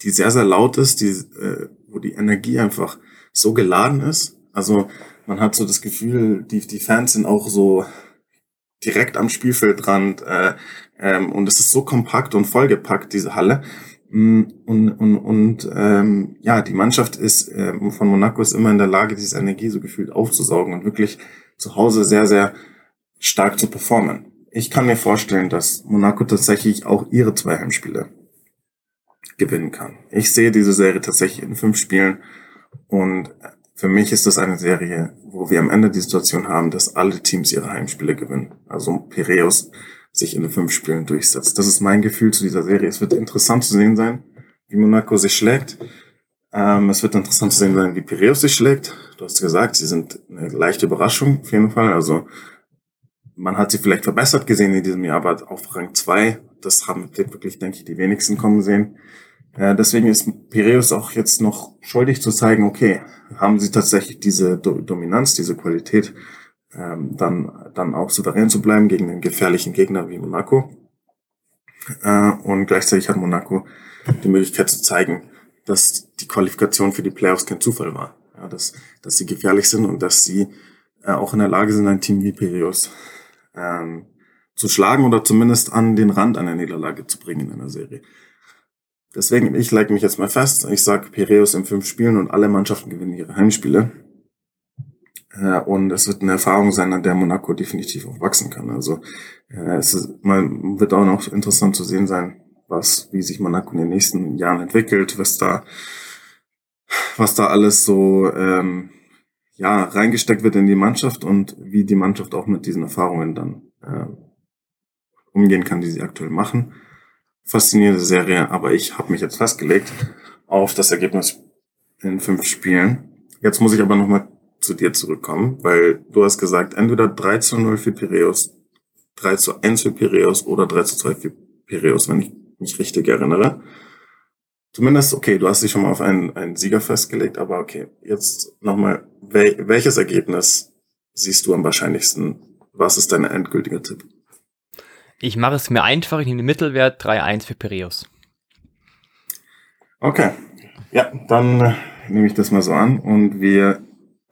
die 0.03 0.11
sehr, 0.11 0.29
sehr 0.29 0.45
laut 0.45 0.77
ist, 0.77 1.01
die, 1.01 1.09
äh, 1.09 1.69
wo 1.87 1.97
die 1.97 2.13
Energie 2.13 2.59
einfach 2.59 2.99
so 3.33 3.55
geladen 3.55 4.01
ist. 4.01 4.37
Also 4.53 4.89
man 5.25 5.39
hat 5.39 5.55
so 5.55 5.65
das 5.65 5.81
Gefühl, 5.81 6.43
die, 6.43 6.59
die 6.59 6.79
Fans 6.79 7.13
sind 7.13 7.25
auch 7.25 7.49
so 7.49 7.83
direkt 8.83 9.17
am 9.17 9.29
Spielfeldrand 9.29 10.21
äh, 10.21 10.53
ähm, 10.99 11.31
und 11.31 11.47
es 11.47 11.59
ist 11.59 11.71
so 11.71 11.83
kompakt 11.83 12.35
und 12.35 12.45
vollgepackt, 12.45 13.13
diese 13.13 13.35
Halle. 13.35 13.63
Mm, 14.09 14.43
und, 14.65 14.91
und, 14.91 15.17
und 15.17 15.69
ähm, 15.73 16.37
ja, 16.41 16.61
die 16.61 16.73
Mannschaft 16.73 17.15
ist 17.15 17.51
ähm, 17.53 17.91
von 17.91 18.07
Monaco 18.07 18.41
ist 18.41 18.53
immer 18.53 18.71
in 18.71 18.77
der 18.77 18.87
Lage, 18.87 19.15
diese 19.15 19.37
Energie 19.37 19.69
so 19.69 19.79
gefühlt 19.79 20.11
aufzusaugen 20.11 20.73
und 20.73 20.85
wirklich 20.85 21.17
zu 21.57 21.75
Hause 21.75 22.03
sehr, 22.03 22.25
sehr 22.27 22.53
stark 23.19 23.59
zu 23.59 23.67
performen. 23.67 24.31
Ich 24.51 24.71
kann 24.71 24.85
mir 24.85 24.95
vorstellen, 24.95 25.49
dass 25.49 25.83
Monaco 25.85 26.23
tatsächlich 26.23 26.85
auch 26.85 27.11
ihre 27.11 27.35
zwei 27.35 27.57
Heimspiele 27.57 28.09
gewinnen 29.37 29.71
kann. 29.71 29.97
Ich 30.11 30.31
sehe 30.31 30.51
diese 30.51 30.73
Serie 30.73 31.01
tatsächlich 31.01 31.43
in 31.43 31.55
fünf 31.55 31.77
Spielen 31.77 32.19
und 32.87 33.33
für 33.75 33.89
mich 33.89 34.13
ist 34.13 34.25
das 34.25 34.37
eine 34.37 34.57
Serie, 34.57 35.13
wo 35.25 35.49
wir 35.49 35.59
am 35.59 35.69
Ende 35.69 35.91
die 35.91 35.99
Situation 35.99 36.47
haben, 36.47 36.71
dass 36.71 36.95
alle 36.95 37.21
Teams 37.21 37.51
ihre 37.51 37.69
Heimspiele 37.69 38.15
gewinnen. 38.15 38.55
Also 38.67 38.99
Piraeus 38.99 39.69
sich 40.13 40.33
in 40.33 40.43
den 40.43 40.51
fünf 40.51 40.71
Spielen 40.71 41.05
durchsetzt. 41.05 41.59
Das 41.59 41.67
ist 41.67 41.81
mein 41.81 42.01
Gefühl 42.01 42.31
zu 42.31 42.43
dieser 42.43 42.63
Serie. 42.63 42.87
Es 42.87 43.01
wird 43.01 43.11
interessant 43.11 43.65
zu 43.65 43.73
sehen 43.73 43.97
sein, 43.97 44.23
wie 44.69 44.77
Monaco 44.77 45.17
sich 45.17 45.35
schlägt. 45.35 45.77
Ähm, 46.53 46.89
es 46.89 47.03
wird 47.03 47.15
interessant 47.15 47.51
zu 47.51 47.59
sehen 47.59 47.75
sein, 47.75 47.95
wie 47.95 48.01
Piraeus 48.01 48.41
sich 48.41 48.55
schlägt. 48.55 48.95
Du 49.17 49.25
hast 49.25 49.41
gesagt, 49.41 49.75
sie 49.75 49.87
sind 49.87 50.21
eine 50.29 50.47
leichte 50.47 50.85
Überraschung 50.85 51.41
auf 51.41 51.51
jeden 51.51 51.71
Fall. 51.71 51.91
Also 51.91 52.27
man 53.35 53.57
hat 53.57 53.71
sie 53.71 53.77
vielleicht 53.77 54.05
verbessert 54.05 54.47
gesehen 54.47 54.73
in 54.73 54.83
diesem 54.83 55.03
Jahr, 55.03 55.17
aber 55.17 55.51
auf 55.51 55.75
Rang 55.75 55.93
2, 55.93 56.39
das 56.61 56.87
haben 56.87 57.09
wirklich, 57.17 57.59
denke 57.59 57.79
ich, 57.79 57.83
die 57.83 57.97
wenigsten 57.97 58.37
kommen 58.37 58.61
sehen. 58.61 58.95
Äh, 59.57 59.75
deswegen 59.75 60.07
ist 60.07 60.49
Piraeus 60.49 60.91
auch 60.91 61.11
jetzt 61.11 61.41
noch 61.41 61.75
schuldig 61.81 62.21
zu 62.21 62.31
zeigen, 62.31 62.63
okay, 62.63 63.01
haben 63.37 63.59
sie 63.59 63.71
tatsächlich 63.71 64.19
diese 64.19 64.57
Do 64.57 64.81
Dominanz, 64.81 65.35
diese 65.35 65.55
Qualität, 65.55 66.13
ähm, 66.73 67.15
dann, 67.15 67.71
dann 67.73 67.95
auch 67.95 68.09
souverän 68.09 68.49
zu 68.49 68.61
bleiben 68.61 68.87
gegen 68.87 69.09
einen 69.09 69.21
gefährlichen 69.21 69.73
Gegner 69.73 70.09
wie 70.09 70.19
Monaco. 70.19 70.69
Äh, 72.03 72.31
und 72.43 72.65
gleichzeitig 72.65 73.09
hat 73.09 73.17
Monaco 73.17 73.65
die 74.23 74.27
Möglichkeit 74.27 74.69
zu 74.69 74.81
zeigen, 74.81 75.29
dass 75.65 76.11
die 76.15 76.27
Qualifikation 76.27 76.91
für 76.91 77.03
die 77.03 77.11
Playoffs 77.11 77.45
kein 77.45 77.61
Zufall 77.61 77.93
war. 77.93 78.17
Ja, 78.37 78.47
dass, 78.47 78.73
dass 79.01 79.17
sie 79.17 79.25
gefährlich 79.25 79.69
sind 79.69 79.85
und 79.85 80.01
dass 80.01 80.23
sie 80.23 80.47
äh, 81.03 81.11
auch 81.11 81.33
in 81.33 81.39
der 81.39 81.47
Lage 81.47 81.73
sind, 81.73 81.87
ein 81.87 82.01
Team 82.01 82.21
wie 82.21 82.33
Piraeus 82.33 82.91
ähm, 83.55 84.05
zu 84.55 84.67
schlagen 84.67 85.05
oder 85.05 85.23
zumindest 85.23 85.71
an 85.71 85.95
den 85.95 86.09
Rand 86.09 86.37
einer 86.37 86.55
Niederlage 86.55 87.07
zu 87.07 87.19
bringen 87.19 87.47
in 87.47 87.53
einer 87.53 87.69
Serie. 87.69 88.01
Deswegen, 89.15 89.55
ich 89.55 89.71
lege 89.71 89.93
mich 89.93 90.01
jetzt 90.01 90.19
mal 90.19 90.27
fest. 90.27 90.67
Ich 90.69 90.83
sage 90.83 91.09
Piraeus 91.09 91.53
in 91.53 91.65
fünf 91.65 91.85
Spielen 91.85 92.17
und 92.17 92.31
alle 92.31 92.49
Mannschaften 92.49 92.89
gewinnen 92.89 93.13
ihre 93.13 93.35
Heimspiele. 93.35 93.91
Äh, 95.31 95.59
und 95.61 95.91
es 95.91 96.07
wird 96.07 96.21
eine 96.21 96.33
Erfahrung 96.33 96.71
sein, 96.71 96.91
an 96.93 97.03
der 97.03 97.15
Monaco 97.15 97.53
definitiv 97.53 98.07
auch 98.07 98.19
wachsen 98.19 98.49
kann. 98.49 98.69
Also 98.69 98.99
äh, 99.49 99.77
es 99.77 99.93
ist, 99.93 100.23
mal, 100.23 100.43
wird 100.79 100.93
auch 100.93 101.05
noch 101.05 101.31
interessant 101.31 101.75
zu 101.75 101.83
sehen 101.83 102.07
sein, 102.07 102.41
was, 102.67 103.09
wie 103.11 103.21
sich 103.21 103.39
Monaco 103.39 103.71
in 103.71 103.79
den 103.79 103.89
nächsten 103.89 104.37
Jahren 104.37 104.61
entwickelt, 104.61 105.17
was 105.17 105.37
da, 105.37 105.63
was 107.17 107.35
da 107.35 107.47
alles 107.47 107.85
so 107.85 108.31
ähm, 108.33 108.89
ja 109.55 109.83
reingesteckt 109.83 110.43
wird 110.43 110.55
in 110.55 110.67
die 110.67 110.75
Mannschaft 110.75 111.23
und 111.23 111.55
wie 111.59 111.85
die 111.85 111.95
Mannschaft 111.95 112.35
auch 112.35 112.47
mit 112.47 112.65
diesen 112.65 112.83
Erfahrungen 112.83 113.35
dann 113.35 113.61
äh, 113.81 114.07
umgehen 115.31 115.63
kann, 115.63 115.81
die 115.81 115.89
sie 115.89 116.01
aktuell 116.01 116.29
machen. 116.29 116.73
Faszinierende 117.47 117.99
Serie, 117.99 118.49
aber 118.49 118.73
ich 118.73 118.97
habe 118.97 119.11
mich 119.11 119.21
jetzt 119.21 119.37
festgelegt 119.37 119.91
auf 120.47 120.73
das 120.73 120.91
Ergebnis 120.91 121.39
in 122.01 122.19
fünf 122.19 122.43
Spielen. 122.43 123.27
Jetzt 123.39 123.61
muss 123.61 123.73
ich 123.73 123.81
aber 123.81 123.95
nochmal 123.95 124.27
zu 124.59 124.73
dir 124.73 124.93
zurückkommen, 124.93 125.59
weil 125.61 126.03
du 126.11 126.23
hast 126.23 126.39
gesagt, 126.39 126.73
entweder 126.73 127.07
3 127.07 127.37
zu 127.37 127.59
0 127.59 127.77
für 127.77 127.91
Piraeus, 127.91 128.51
3 129.17 129.35
zu 129.35 129.61
1 129.61 129.83
für 129.83 129.91
Piraeus 129.91 130.45
oder 130.47 130.65
3 130.65 130.83
zu 130.83 130.97
2 130.97 131.15
für 131.15 131.29
Piraeus, 131.67 132.09
wenn 132.09 132.21
ich 132.21 132.31
mich 132.57 132.79
richtig 132.79 133.07
erinnere. 133.07 133.61
Zumindest, 134.73 135.13
okay, 135.13 135.37
du 135.37 135.47
hast 135.47 135.61
dich 135.61 135.71
schon 135.71 135.83
mal 135.83 135.91
auf 135.91 136.01
einen, 136.01 136.35
einen 136.35 136.55
Sieger 136.55 136.81
festgelegt, 136.81 137.37
aber 137.37 137.59
okay, 137.59 137.87
jetzt 138.01 138.53
nochmal, 138.59 139.07
wel, 139.21 139.67
welches 139.67 139.97
Ergebnis 139.97 140.73
siehst 141.13 141.45
du 141.45 141.53
am 141.53 141.63
wahrscheinlichsten? 141.63 142.41
Was 142.73 142.97
ist 142.97 143.11
dein 143.11 143.23
endgültiger 143.23 143.81
Tipp? 143.83 144.03
Ich 145.25 145.37
mache 145.37 145.55
es 145.55 145.71
mir 145.71 145.83
einfach, 145.83 146.19
ich 146.19 146.27
nehme 146.27 146.43
den 146.43 146.45
Mittelwert 146.45 147.03
3-1 147.03 147.47
für 147.47 147.55
Piraeus. 147.55 148.07
Okay, 149.99 150.29
ja, 150.91 151.11
dann 151.27 151.61
äh, 151.61 151.73
nehme 152.09 152.27
ich 152.27 152.35
das 152.35 152.51
mal 152.51 152.61
so 152.61 152.73
an 152.73 152.99
und 152.99 153.41
wir 153.41 153.81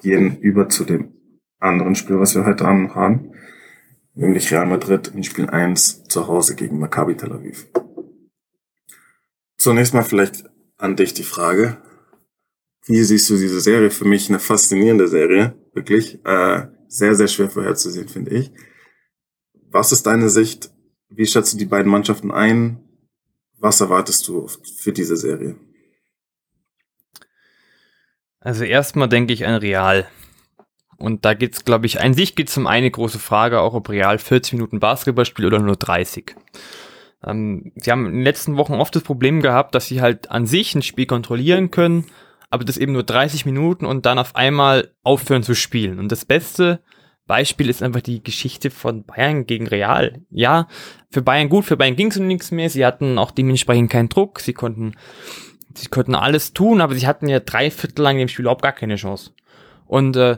gehen 0.04 0.38
über 0.38 0.70
zu 0.70 0.86
dem 0.86 1.16
anderen 1.58 1.96
Spiel, 1.96 2.20
was 2.20 2.36
wir 2.36 2.46
heute 2.46 2.66
Abend 2.66 2.94
haben, 2.94 3.32
nämlich 4.14 4.52
Real 4.52 4.68
Madrid 4.68 5.08
in 5.16 5.24
Spiel 5.24 5.50
1 5.50 6.04
zu 6.04 6.28
Hause 6.28 6.54
gegen 6.54 6.78
Maccabi 6.78 7.18
Tel 7.18 7.34
Aviv. 7.34 7.66
Zunächst 9.58 9.96
mal 9.96 10.04
vielleicht 10.04 10.44
an 10.78 10.96
dich 10.96 11.16
die 11.16 11.24
Frage, 11.24 11.78
wie 12.86 13.02
siehst 13.02 13.28
du 13.32 13.38
diese 13.38 13.62
Serie? 13.62 13.90
Für 13.90 14.06
mich 14.06 14.30
eine 14.30 14.38
faszinierende 14.38 15.08
Serie, 15.08 15.56
wirklich. 15.74 16.24
Äh, 16.24 16.68
sehr, 16.88 17.16
sehr 17.16 17.30
schwer 17.30 17.50
vorherzusehen, 17.50 18.10
finde 18.10 18.30
ich. 18.36 18.52
Was 19.72 19.92
ist 19.92 20.06
deine 20.06 20.30
Sicht? 20.30 20.73
Wie 21.16 21.28
schätzt 21.28 21.54
du 21.54 21.58
die 21.58 21.66
beiden 21.66 21.92
Mannschaften 21.92 22.32
ein? 22.32 22.80
Was 23.60 23.82
erwartest 23.82 24.28
du 24.28 24.48
für 24.78 24.92
diese 24.92 25.16
Serie? 25.16 25.56
Also 28.40 28.64
erstmal 28.64 29.08
denke 29.08 29.32
ich 29.32 29.46
an 29.46 29.56
Real. 29.56 30.08
Und 30.98 31.24
da 31.26 31.34
geht's, 31.34 31.66
glaube 31.66 31.86
ich, 31.86 32.02
an 32.02 32.14
sich 32.14 32.36
geht's 32.36 32.58
um 32.58 32.68
eine 32.68 32.90
große 32.90 33.20
Frage, 33.20 33.62
auch 33.62 33.74
ob 33.74 33.90
Real 33.90 34.18
40 34.18 34.54
Minuten 34.54 34.80
Basketball 34.80 35.26
spielt 35.26 35.48
oder 35.48 35.60
nur 35.60 35.76
30. 35.76 36.36
Ähm, 37.26 37.72
sie 37.76 37.92
haben 37.92 38.06
in 38.08 38.14
den 38.14 38.24
letzten 38.24 38.58
Wochen 38.58 38.74
oft 38.74 38.96
das 38.96 39.04
Problem 39.04 39.42
gehabt, 39.42 39.76
dass 39.76 39.88
sie 39.88 40.02
halt 40.02 40.32
an 40.32 40.46
sich 40.48 40.76
ein 40.76 40.82
Spiel 40.82 41.06
kontrollieren 41.06 41.72
können, 41.72 42.06
aber 42.50 42.66
das 42.66 42.78
eben 42.78 42.94
nur 42.94 43.04
30 43.04 43.46
Minuten 43.46 43.86
und 43.86 44.06
dann 44.06 44.20
auf 44.20 44.36
einmal 44.36 44.92
aufhören 45.04 45.44
zu 45.44 45.56
spielen. 45.56 46.00
Und 46.00 46.12
das 46.12 46.26
beste 46.26 46.82
Beispiel 47.26 47.70
ist 47.70 47.82
einfach 47.82 48.02
die 48.02 48.22
Geschichte 48.22 48.70
von 48.70 49.06
Bayern 49.06 49.46
gegen 49.46 49.68
Real. 49.68 50.22
Ja, 50.30 50.68
für 51.10 51.22
Bayern 51.22 51.50
gut, 51.50 51.66
für 51.66 51.78
Bayern 51.78 51.96
ging 51.96 52.12
es 52.12 52.18
um 52.18 52.28
nichts 52.28 52.52
mehr. 52.52 52.70
Sie 52.70 52.86
hatten 52.86 53.18
auch 53.18 53.32
dementsprechend 53.32 53.92
keinen 53.92 54.10
Druck. 54.10 54.40
Sie 54.40 54.54
konnten 54.54 54.96
sie 55.76 55.88
konnten 55.88 56.16
alles 56.16 56.54
tun, 56.54 56.82
aber 56.82 56.96
sie 56.96 57.08
hatten 57.08 57.28
ja 57.28 57.40
drei 57.40 57.72
Viertel 57.72 58.04
lang 58.04 58.20
im 58.20 58.28
Spiel 58.28 58.44
überhaupt 58.44 58.62
gar 58.62 58.74
keine 58.74 58.96
Chance. 58.96 59.32
Und 59.86 60.16
äh, 60.16 60.38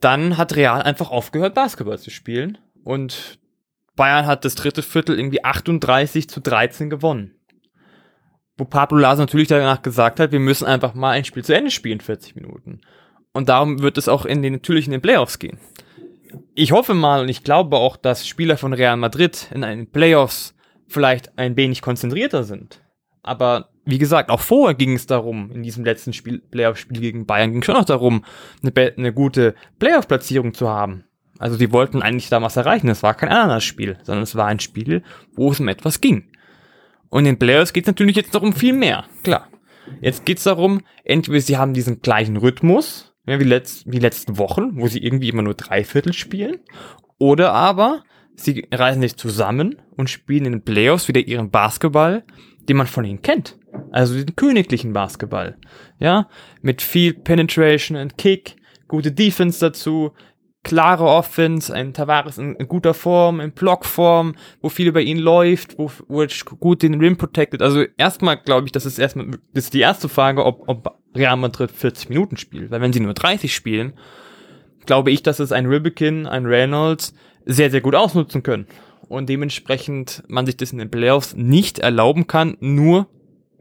dann 0.00 0.36
hat 0.36 0.54
Real 0.56 0.82
einfach 0.82 1.10
aufgehört, 1.10 1.54
Basketball 1.54 1.98
zu 1.98 2.10
spielen. 2.10 2.58
und 2.84 3.38
Bayern 3.96 4.26
hat 4.26 4.44
das 4.44 4.54
dritte 4.54 4.82
Viertel 4.82 5.18
irgendwie 5.18 5.42
38 5.42 6.28
zu 6.28 6.40
13 6.40 6.90
gewonnen. 6.90 7.34
Wo 8.58 8.64
Pablo 8.64 8.98
Lars 8.98 9.18
natürlich 9.18 9.48
danach 9.48 9.82
gesagt 9.82 10.20
hat, 10.20 10.32
wir 10.32 10.38
müssen 10.38 10.66
einfach 10.66 10.94
mal 10.94 11.12
ein 11.12 11.24
Spiel 11.24 11.44
zu 11.44 11.54
Ende 11.54 11.70
spielen, 11.70 12.00
40 12.00 12.36
Minuten. 12.36 12.82
Und 13.32 13.48
darum 13.48 13.80
wird 13.80 13.98
es 13.98 14.08
auch 14.08 14.26
in 14.26 14.42
den 14.42 14.52
natürlich 14.52 14.86
in 14.86 14.92
den 14.92 15.02
Playoffs 15.02 15.38
gehen. 15.38 15.58
Ich 16.54 16.72
hoffe 16.72 16.94
mal 16.94 17.22
und 17.22 17.28
ich 17.28 17.44
glaube 17.44 17.76
auch, 17.76 17.96
dass 17.96 18.26
Spieler 18.26 18.56
von 18.56 18.72
Real 18.72 18.96
Madrid 18.96 19.50
in 19.54 19.62
den 19.62 19.90
Playoffs 19.90 20.54
vielleicht 20.88 21.38
ein 21.38 21.56
wenig 21.56 21.82
konzentrierter 21.82 22.44
sind. 22.44 22.82
Aber 23.22 23.70
wie 23.84 23.98
gesagt, 23.98 24.30
auch 24.30 24.40
vorher 24.40 24.74
ging 24.74 24.94
es 24.94 25.06
darum, 25.06 25.50
in 25.52 25.62
diesem 25.62 25.84
letzten 25.84 26.12
Spiel, 26.12 26.38
Playoff-Spiel 26.38 27.00
gegen 27.00 27.26
Bayern 27.26 27.52
ging 27.52 27.60
es 27.60 27.66
schon 27.66 27.76
noch 27.76 27.84
darum, 27.84 28.24
eine, 28.62 28.92
eine 28.96 29.12
gute 29.12 29.54
Playoff-Platzierung 29.78 30.54
zu 30.54 30.68
haben. 30.68 31.04
Also 31.38 31.56
sie 31.56 31.72
wollten 31.72 32.02
eigentlich 32.02 32.28
da 32.28 32.40
was 32.40 32.56
erreichen. 32.56 32.88
Es 32.88 33.02
war 33.02 33.14
kein 33.14 33.28
Ananas-Spiel, 33.28 33.98
sondern 34.02 34.22
es 34.22 34.34
war 34.34 34.46
ein 34.46 34.60
Spiel, 34.60 35.02
wo 35.34 35.50
es 35.50 35.60
um 35.60 35.68
etwas 35.68 36.00
ging. 36.00 36.30
Und 37.08 37.20
in 37.20 37.34
den 37.34 37.38
Playoffs 37.38 37.72
geht 37.72 37.84
es 37.84 37.88
natürlich 37.88 38.16
jetzt 38.16 38.34
noch 38.34 38.42
um 38.42 38.52
viel 38.52 38.72
mehr, 38.72 39.04
klar. 39.22 39.48
Jetzt 40.00 40.24
geht 40.24 40.38
es 40.38 40.44
darum, 40.44 40.80
entweder 41.04 41.40
sie 41.40 41.56
haben 41.56 41.74
diesen 41.74 42.00
gleichen 42.00 42.36
Rhythmus, 42.36 43.14
ja, 43.26 43.40
wie, 43.40 43.44
letzt, 43.44 43.90
wie 43.90 43.98
letzten 43.98 44.38
Wochen, 44.38 44.80
wo 44.80 44.86
sie 44.86 45.02
irgendwie 45.02 45.28
immer 45.28 45.42
nur 45.42 45.54
drei 45.54 45.84
Viertel 45.84 46.12
spielen, 46.12 46.60
oder 47.18 47.52
aber 47.52 48.02
sie 48.36 48.66
reisen 48.72 49.02
sich 49.02 49.16
zusammen 49.16 49.76
und 49.96 50.10
spielen 50.10 50.46
in 50.46 50.52
den 50.52 50.64
Playoffs 50.64 51.08
wieder 51.08 51.20
ihren 51.20 51.50
Basketball, 51.50 52.24
den 52.68 52.76
man 52.76 52.86
von 52.86 53.04
ihnen 53.04 53.22
kennt. 53.22 53.58
Also 53.90 54.14
den 54.14 54.36
königlichen 54.36 54.92
Basketball. 54.92 55.56
Ja, 55.98 56.28
mit 56.62 56.82
viel 56.82 57.14
Penetration 57.14 57.96
and 57.96 58.18
Kick, 58.18 58.56
gute 58.88 59.12
Defense 59.12 59.60
dazu, 59.60 60.12
klare 60.62 61.04
Offense, 61.04 61.72
ein 61.72 61.94
Tavares 61.94 62.38
in, 62.38 62.56
guter 62.66 62.92
Form, 62.92 63.40
in 63.40 63.52
Blockform, 63.52 64.34
wo 64.60 64.68
viel 64.68 64.88
über 64.88 65.00
ihn 65.00 65.18
läuft, 65.18 65.78
wo, 65.78 65.90
wo 66.08 66.22
er 66.22 66.28
gut 66.58 66.82
den 66.82 66.98
Rim 66.98 67.16
protected. 67.16 67.62
Also 67.62 67.84
erstmal 67.96 68.36
glaube 68.36 68.66
ich, 68.66 68.72
das 68.72 68.84
ist 68.84 68.98
erstmal, 68.98 69.30
das 69.52 69.64
ist 69.64 69.74
die 69.74 69.80
erste 69.80 70.08
Frage, 70.08 70.44
ob, 70.44 70.68
ob 70.68 70.98
Real 71.16 71.36
Madrid 71.36 71.70
40 71.70 72.08
Minuten 72.08 72.36
spielt. 72.36 72.70
Weil 72.70 72.80
wenn 72.80 72.92
sie 72.92 73.00
nur 73.00 73.14
30 73.14 73.54
spielen, 73.54 73.94
glaube 74.86 75.10
ich, 75.10 75.22
dass 75.22 75.40
es 75.40 75.52
ein 75.52 75.66
Ribikin, 75.66 76.26
ein 76.26 76.46
Reynolds 76.46 77.14
sehr, 77.44 77.70
sehr 77.70 77.80
gut 77.80 77.94
ausnutzen 77.94 78.42
können. 78.42 78.66
Und 79.08 79.28
dementsprechend 79.28 80.22
man 80.28 80.46
sich 80.46 80.56
das 80.56 80.72
in 80.72 80.78
den 80.78 80.90
Playoffs 80.90 81.34
nicht 81.36 81.78
erlauben 81.78 82.26
kann, 82.26 82.56
nur 82.60 83.08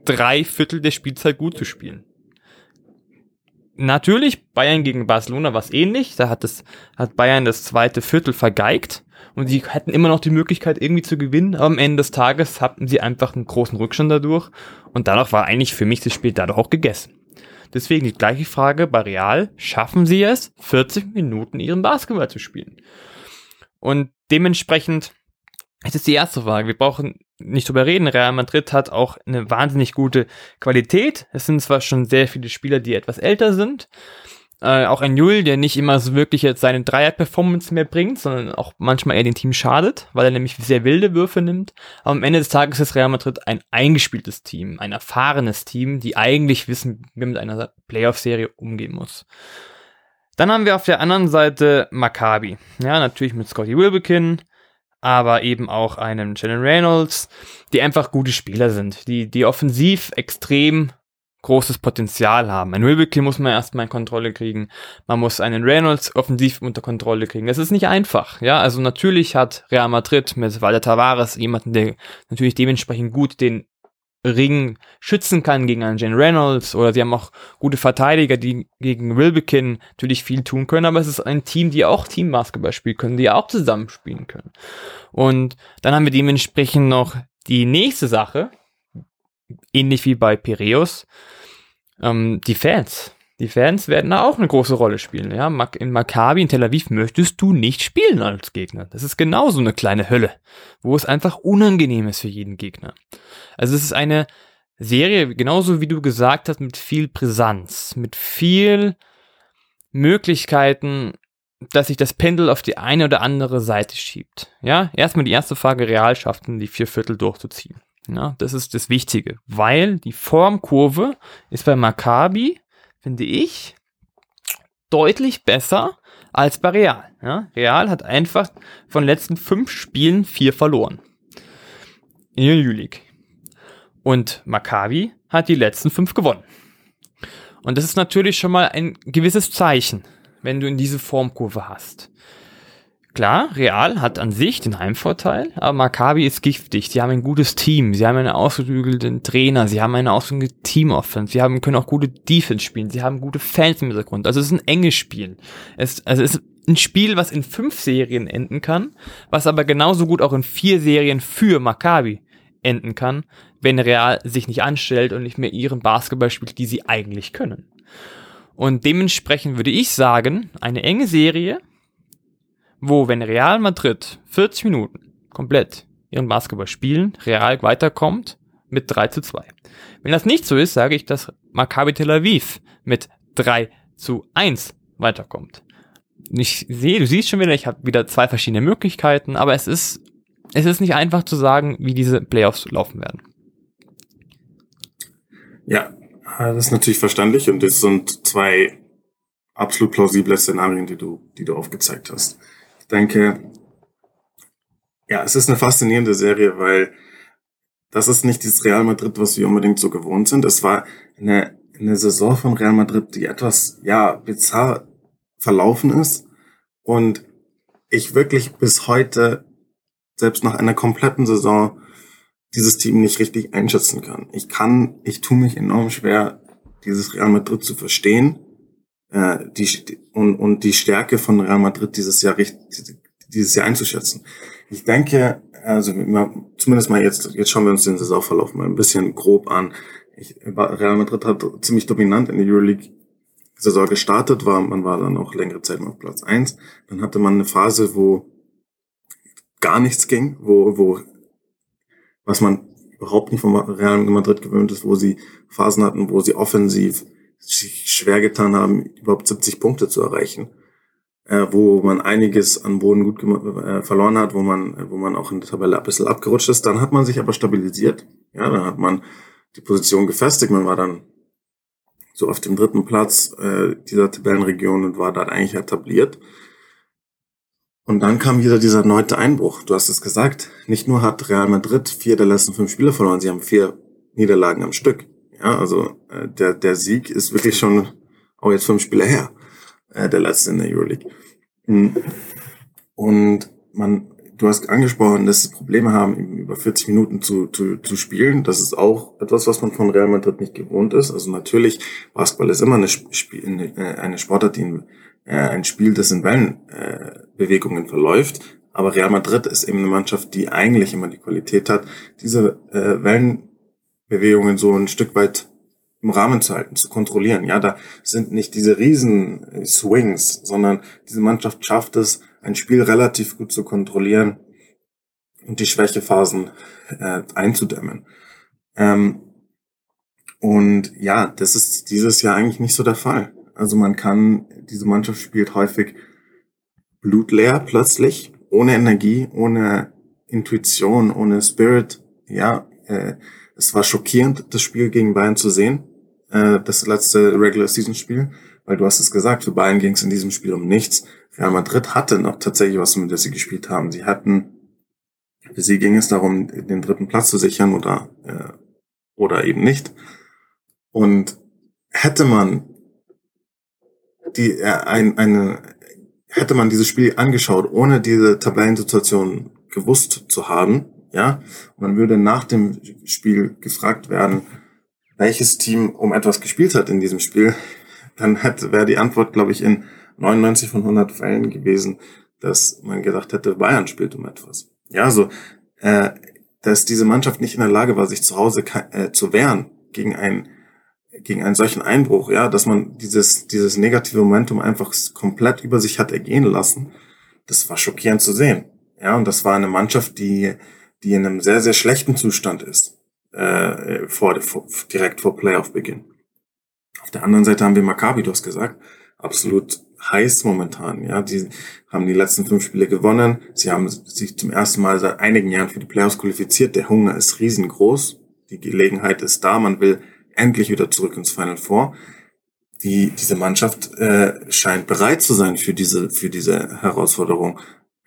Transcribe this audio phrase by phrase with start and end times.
[0.06, 2.03] drei Viertel der Spielzeit gut zu spielen.
[3.78, 6.16] Natürlich, Bayern gegen Barcelona war es ähnlich.
[6.16, 6.64] Da hat, das,
[6.95, 9.03] hat Bayern das zweite Viertel vergeigt
[9.36, 11.56] und sie hätten immer noch die Möglichkeit irgendwie zu gewinnen.
[11.56, 14.49] Aber am Ende des Tages hatten sie einfach einen großen Rückstand dadurch
[14.93, 17.14] und dadurch war eigentlich für mich das Spiel dadurch auch gegessen.
[17.74, 19.49] Deswegen die gleiche Frage bei Real.
[19.57, 22.78] Schaffen sie es, 40 Minuten ihren Basketball zu spielen?
[23.80, 25.13] Und dementsprechend
[25.86, 26.68] es ist die erste Frage.
[26.68, 28.07] Wir brauchen nicht drüber reden.
[28.07, 30.26] Real Madrid hat auch eine wahnsinnig gute
[30.59, 31.28] Qualität.
[31.32, 33.88] Es sind zwar schon sehr viele Spieler, die etwas älter sind.
[34.66, 38.51] Äh, auch ein Jul, der nicht immer so wirklich jetzt seine Dreier-Performance mehr bringt, sondern
[38.51, 41.76] auch manchmal eher dem Team schadet, weil er nämlich sehr wilde Würfe nimmt.
[42.01, 46.18] Aber am Ende des Tages ist Real Madrid ein eingespieltes Team, ein erfahrenes Team, die
[46.18, 49.28] eigentlich wissen, wie man mit einer Playoff-Serie umgehen muss.
[50.36, 52.57] Dann haben wir auf der anderen Seite Maccabi.
[52.80, 54.41] Ja, natürlich mit Scotty Wilbekin,
[54.99, 57.30] aber eben auch einem Jalen Reynolds,
[57.72, 60.91] die einfach gute Spieler sind, die, die offensiv extrem
[61.46, 62.74] großes Potenzial haben.
[62.74, 64.70] Ein Wilbekin muss man erstmal in Kontrolle kriegen.
[65.06, 67.46] Man muss einen Reynolds offensiv unter Kontrolle kriegen.
[67.46, 68.41] Das ist nicht einfach.
[68.41, 71.96] Ja, also natürlich hat Real Madrid mit Walter Tavares jemanden, der
[72.30, 73.68] natürlich dementsprechend gut den
[74.26, 79.16] Ring schützen kann gegen einen Jane Reynolds oder sie haben auch gute Verteidiger, die gegen
[79.16, 83.18] Wilbekin natürlich viel tun können, aber es ist ein Team, die auch Teambasketball spielen können,
[83.18, 84.52] die auch zusammen spielen können.
[85.12, 87.16] Und dann haben wir dementsprechend noch
[87.46, 88.50] die nächste Sache,
[89.74, 91.06] ähnlich wie bei Piraeus,
[92.02, 93.16] ähm, die Fans.
[93.39, 95.32] Die Fans werden da auch eine große Rolle spielen.
[95.32, 98.86] Ja, in Maccabi in Tel Aviv möchtest du nicht spielen als Gegner.
[98.86, 100.32] Das ist genauso eine kleine Hölle,
[100.82, 102.93] wo es einfach unangenehm ist für jeden Gegner.
[103.58, 104.26] Also es ist eine
[104.78, 108.96] Serie, genauso wie du gesagt hast, mit viel Brisanz, mit viel
[109.91, 111.14] Möglichkeiten,
[111.72, 114.52] dass sich das Pendel auf die eine oder andere Seite schiebt.
[114.62, 117.82] Ja, erstmal die erste Frage, Realschaften, die vier Viertel durchzuziehen.
[118.08, 121.18] Ja, das ist das Wichtige, weil die Formkurve
[121.49, 122.60] ist bei Maccabi
[123.06, 123.76] finde ich,
[124.89, 125.99] deutlich besser
[126.34, 127.12] als bei Real.
[127.22, 127.51] Ja?
[127.56, 128.49] Real hat einfach
[128.88, 130.99] von den letzten fünf Spielen vier verloren.
[132.36, 133.03] In der Jülich.
[134.01, 136.43] Und Maccabi hat die letzten fünf gewonnen.
[137.62, 140.03] Und das ist natürlich schon mal ein gewisses Zeichen,
[140.41, 142.10] wenn du in diese Formkurve hast.
[143.16, 146.89] Klar, Real hat an sich den Heimvorteil, aber Maccabi ist giftig.
[146.89, 151.32] Sie haben ein gutes Team, sie haben einen ausgeklügelten Trainer, sie haben eine ausgeklügelte Team-Offense,
[151.32, 154.28] sie haben, können auch gute Defense spielen, sie haben gute Fans im Hintergrund.
[154.28, 155.38] Also es ist ein enges Spiel.
[155.78, 158.93] Es, also es ist ein Spiel, was in fünf Serien enden kann,
[159.30, 162.20] was aber genauso gut auch in vier Serien für Maccabi
[162.63, 163.24] enden kann,
[163.61, 167.63] wenn Real sich nicht anstellt und nicht mehr ihren Basketball spielt, die sie eigentlich können.
[168.55, 171.59] Und dementsprechend würde ich sagen, eine enge Serie,
[172.88, 178.38] wo, wenn Real Madrid 40 Minuten komplett ihren Basketball spielen, Real weiterkommt
[178.70, 179.44] mit 3 zu 2.
[180.02, 184.76] Wenn das nicht so ist, sage ich, dass Maccabi Tel Aviv mit 3 zu 1
[184.98, 185.64] weiterkommt.
[186.30, 190.02] Ich sehe, du siehst schon wieder, ich habe wieder zwei verschiedene Möglichkeiten, aber es ist,
[190.54, 193.22] es ist nicht einfach zu sagen, wie diese Playoffs laufen werden.
[195.66, 195.94] Ja,
[196.38, 198.80] das ist natürlich verständlich und es sind zwei
[199.54, 202.40] absolut plausible Szenarien, die du, die du aufgezeigt hast
[202.92, 203.52] denke,
[205.08, 206.94] ja, es ist eine faszinierende Serie, weil
[207.92, 210.44] das ist nicht dieses Real Madrid, was wir unbedingt so gewohnt sind.
[210.46, 210.86] Es war
[211.18, 214.88] eine, eine Saison von Real Madrid, die etwas, ja, bizarr
[215.40, 216.26] verlaufen ist.
[216.84, 217.24] Und
[217.90, 219.46] ich wirklich bis heute,
[220.18, 221.82] selbst nach einer kompletten Saison,
[222.54, 224.30] dieses Team nicht richtig einschätzen kann.
[224.32, 226.42] Ich kann, ich tue mich enorm schwer,
[226.86, 228.45] dieses Real Madrid zu verstehen
[229.16, 232.36] äh, die, und, und die Stärke von Real Madrid dieses Jahr,
[233.30, 234.26] dieses Jahr einzuschätzen.
[234.70, 235.93] Ich denke, also
[236.57, 239.74] zumindest mal jetzt, jetzt schauen wir uns den Saisonverlauf mal ein bisschen grob an.
[240.18, 242.91] Ich, Real Madrid hat ziemlich dominant in der Euroleague
[243.57, 246.57] Saison gestartet, war, man war dann auch längere Zeit auf Platz eins.
[246.88, 248.30] Dann hatte man eine Phase, wo
[249.61, 250.99] gar nichts ging, wo, wo,
[252.26, 256.36] was man überhaupt nicht von Real Madrid gewöhnt ist, wo sie Phasen hatten, wo sie
[256.36, 257.05] offensiv
[257.40, 260.50] sich schwer getan haben, überhaupt 70 Punkte zu erreichen,
[261.26, 265.32] äh, wo man einiges an Boden gut äh, verloren hat, wo man, wo man auch
[265.32, 266.66] in der Tabelle ein bisschen abgerutscht ist.
[266.66, 268.08] Dann hat man sich aber stabilisiert.
[268.34, 269.04] Ja, dann hat man
[269.56, 270.52] die Position gefestigt.
[270.52, 271.04] Man war dann
[272.14, 276.20] so auf dem dritten Platz äh, dieser Tabellenregion und war dann eigentlich etabliert.
[277.86, 279.62] Und dann kam wieder dieser erneute Einbruch.
[279.64, 280.50] Du hast es gesagt.
[280.66, 283.78] Nicht nur hat Real Madrid vier der letzten fünf Spiele verloren, sie haben vier
[284.16, 285.06] Niederlagen am Stück.
[285.40, 287.88] Ja, also äh, der, der Sieg ist wirklich schon
[288.38, 289.32] auch jetzt fünf Spiele her,
[289.94, 291.10] äh, der letzte in der Euroleague.
[291.66, 291.96] Hm.
[292.96, 297.96] Und man, du hast angesprochen, dass sie Probleme haben, über 40 Minuten zu, zu, zu
[297.96, 298.44] spielen.
[298.44, 301.12] Das ist auch etwas, was man von Real Madrid nicht gewohnt ist.
[301.12, 301.80] Also natürlich,
[302.14, 304.80] Basketball ist immer eine, Spiel, äh, eine Sportart, die
[305.26, 308.42] äh, ein Spiel, das in Wellenbewegungen äh, verläuft.
[308.74, 311.86] Aber Real Madrid ist eben eine Mannschaft, die eigentlich immer die Qualität hat,
[312.22, 313.04] diese äh,
[314.16, 315.47] Wellenbewegungen so ein Stück weit
[316.01, 317.45] im Rahmen zu halten, zu kontrollieren.
[317.45, 323.38] Ja, da sind nicht diese riesen Swings, sondern diese Mannschaft schafft es, ein Spiel relativ
[323.38, 324.39] gut zu kontrollieren
[325.47, 326.51] und die Schwächephasen
[326.99, 328.05] äh, einzudämmen.
[328.76, 329.22] Ähm,
[330.39, 333.34] und ja, das ist dieses Jahr eigentlich nicht so der Fall.
[333.55, 335.95] Also man kann, diese Mannschaft spielt häufig
[337.01, 339.93] blutleer plötzlich, ohne Energie, ohne
[340.28, 342.03] Intuition, ohne Spirit.
[342.28, 343.16] Ja, äh,
[343.56, 345.84] es war schockierend, das Spiel gegen Bayern zu sehen,
[346.30, 348.32] äh, das letzte Regular Season Spiel,
[348.66, 351.06] weil du hast es gesagt, für Bayern ging es in diesem Spiel um nichts.
[351.38, 353.91] Real Madrid hatte noch tatsächlich was, mit dem sie gespielt haben.
[353.91, 354.80] Sie hatten,
[355.53, 358.53] für sie ging es darum, den dritten Platz zu sichern oder, äh,
[359.16, 359.93] oder eben nicht.
[360.91, 361.38] Und
[361.89, 362.70] hätte man
[364.36, 365.62] die, äh, ein, eine,
[366.28, 370.86] hätte man dieses Spiel angeschaut, ohne diese Tabellensituation gewusst zu haben,
[371.16, 371.41] ja,
[371.78, 374.41] man würde nach dem Spiel gefragt werden,
[375.18, 377.55] welches Team um etwas gespielt hat in diesem Spiel,
[378.18, 379.86] dann wäre die Antwort, glaube ich, in
[380.18, 381.99] 99 von 100 Fällen gewesen,
[382.41, 384.72] dass man gedacht hätte, Bayern spielt um etwas.
[384.89, 385.30] Ja, so,
[385.78, 386.11] äh,
[386.61, 390.16] dass diese Mannschaft nicht in der Lage war, sich zu Hause äh, zu wehren gegen
[390.16, 390.49] einen
[391.24, 395.97] gegen einen solchen Einbruch, ja, dass man dieses, dieses negative Momentum einfach komplett über sich
[395.97, 396.91] hat ergehen lassen,
[397.47, 398.66] das war schockierend zu sehen.
[399.01, 400.55] Ja, und das war eine Mannschaft, die,
[401.06, 402.97] die in einem sehr, sehr schlechten Zustand ist,
[403.32, 406.03] äh, vor, vor, direkt vor Playoff-Beginn.
[407.03, 408.82] Auf der anderen Seite haben wir Maccabi, du hast gesagt,
[409.20, 409.80] absolut
[410.12, 411.03] heiß momentan.
[411.03, 411.47] Ja, die
[411.89, 413.38] haben die letzten fünf Spiele gewonnen.
[413.53, 416.76] Sie haben sich zum ersten Mal seit einigen Jahren für die Playoffs qualifiziert.
[416.76, 418.20] Der Hunger ist riesengroß.
[418.49, 419.60] Die Gelegenheit ist da.
[419.60, 420.01] Man will
[420.36, 421.95] endlich wieder zurück ins Final Four.
[422.84, 427.60] Die, diese Mannschaft äh, scheint bereit zu sein für diese, für diese Herausforderung.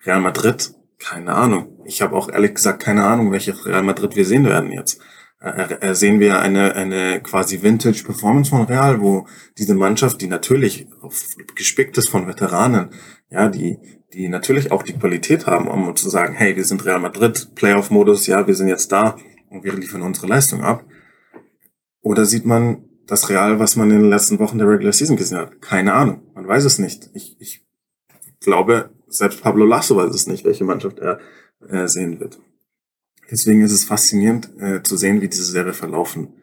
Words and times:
Real 0.05 0.19
Madrid, 0.19 0.73
keine 0.99 1.33
Ahnung. 1.33 1.79
Ich 1.85 2.01
habe 2.01 2.15
auch 2.15 2.29
ehrlich 2.29 2.53
gesagt 2.53 2.83
keine 2.83 3.05
Ahnung, 3.05 3.31
welche 3.31 3.53
Real 3.65 3.83
Madrid 3.83 4.15
wir 4.15 4.25
sehen 4.25 4.45
werden 4.45 4.71
jetzt. 4.71 5.01
Äh, 5.41 5.75
äh, 5.79 5.95
sehen 5.95 6.19
wir 6.19 6.39
eine, 6.39 6.75
eine 6.75 7.21
quasi 7.21 7.63
Vintage 7.63 8.03
Performance 8.03 8.49
von 8.49 8.65
Real, 8.65 8.99
wo 8.99 9.25
diese 9.57 9.73
Mannschaft, 9.73 10.19
die 10.21 10.27
natürlich 10.27 10.87
gespickt 11.55 11.97
ist 11.97 12.09
von 12.09 12.27
Veteranen, 12.27 12.89
ja, 13.29 13.47
die, 13.47 13.77
die 14.13 14.27
natürlich 14.27 14.71
auch 14.71 14.83
die 14.83 14.97
Qualität 14.97 15.47
haben, 15.47 15.67
um 15.67 15.95
zu 15.95 16.09
sagen, 16.09 16.33
hey, 16.35 16.57
wir 16.57 16.65
sind 16.65 16.83
Real 16.85 16.99
Madrid, 16.99 17.55
Playoff-Modus, 17.55 18.27
ja, 18.27 18.45
wir 18.45 18.55
sind 18.55 18.67
jetzt 18.67 18.91
da 18.91 19.15
und 19.49 19.63
wir 19.63 19.73
liefern 19.73 20.01
unsere 20.01 20.27
Leistung 20.27 20.61
ab. 20.61 20.85
Oder 22.01 22.25
sieht 22.25 22.45
man 22.45 22.83
das 23.07 23.29
Real, 23.29 23.59
was 23.59 23.75
man 23.75 23.91
in 23.91 24.01
den 24.01 24.09
letzten 24.09 24.39
Wochen 24.39 24.57
der 24.57 24.67
Regular 24.67 24.93
Season 24.93 25.15
gesehen 25.15 25.37
hat? 25.37 25.61
Keine 25.61 25.93
Ahnung. 25.93 26.21
Man 26.35 26.47
weiß 26.47 26.65
es 26.65 26.79
nicht. 26.79 27.09
Ich, 27.13 27.37
ich 27.39 27.65
glaube, 28.41 28.91
selbst 29.09 29.41
Pablo 29.41 29.65
Lasso 29.65 29.95
weiß 29.95 30.13
es 30.13 30.27
nicht, 30.27 30.45
welche 30.45 30.63
Mannschaft 30.63 30.99
er 30.99 31.19
äh, 31.67 31.87
sehen 31.87 32.19
wird. 32.19 32.39
Deswegen 33.31 33.61
ist 33.61 33.71
es 33.71 33.83
faszinierend 33.83 34.49
äh, 34.59 34.81
zu 34.83 34.97
sehen, 34.97 35.21
wie 35.21 35.27
diese 35.27 35.43
Serie 35.43 35.73
verlaufen 35.73 36.33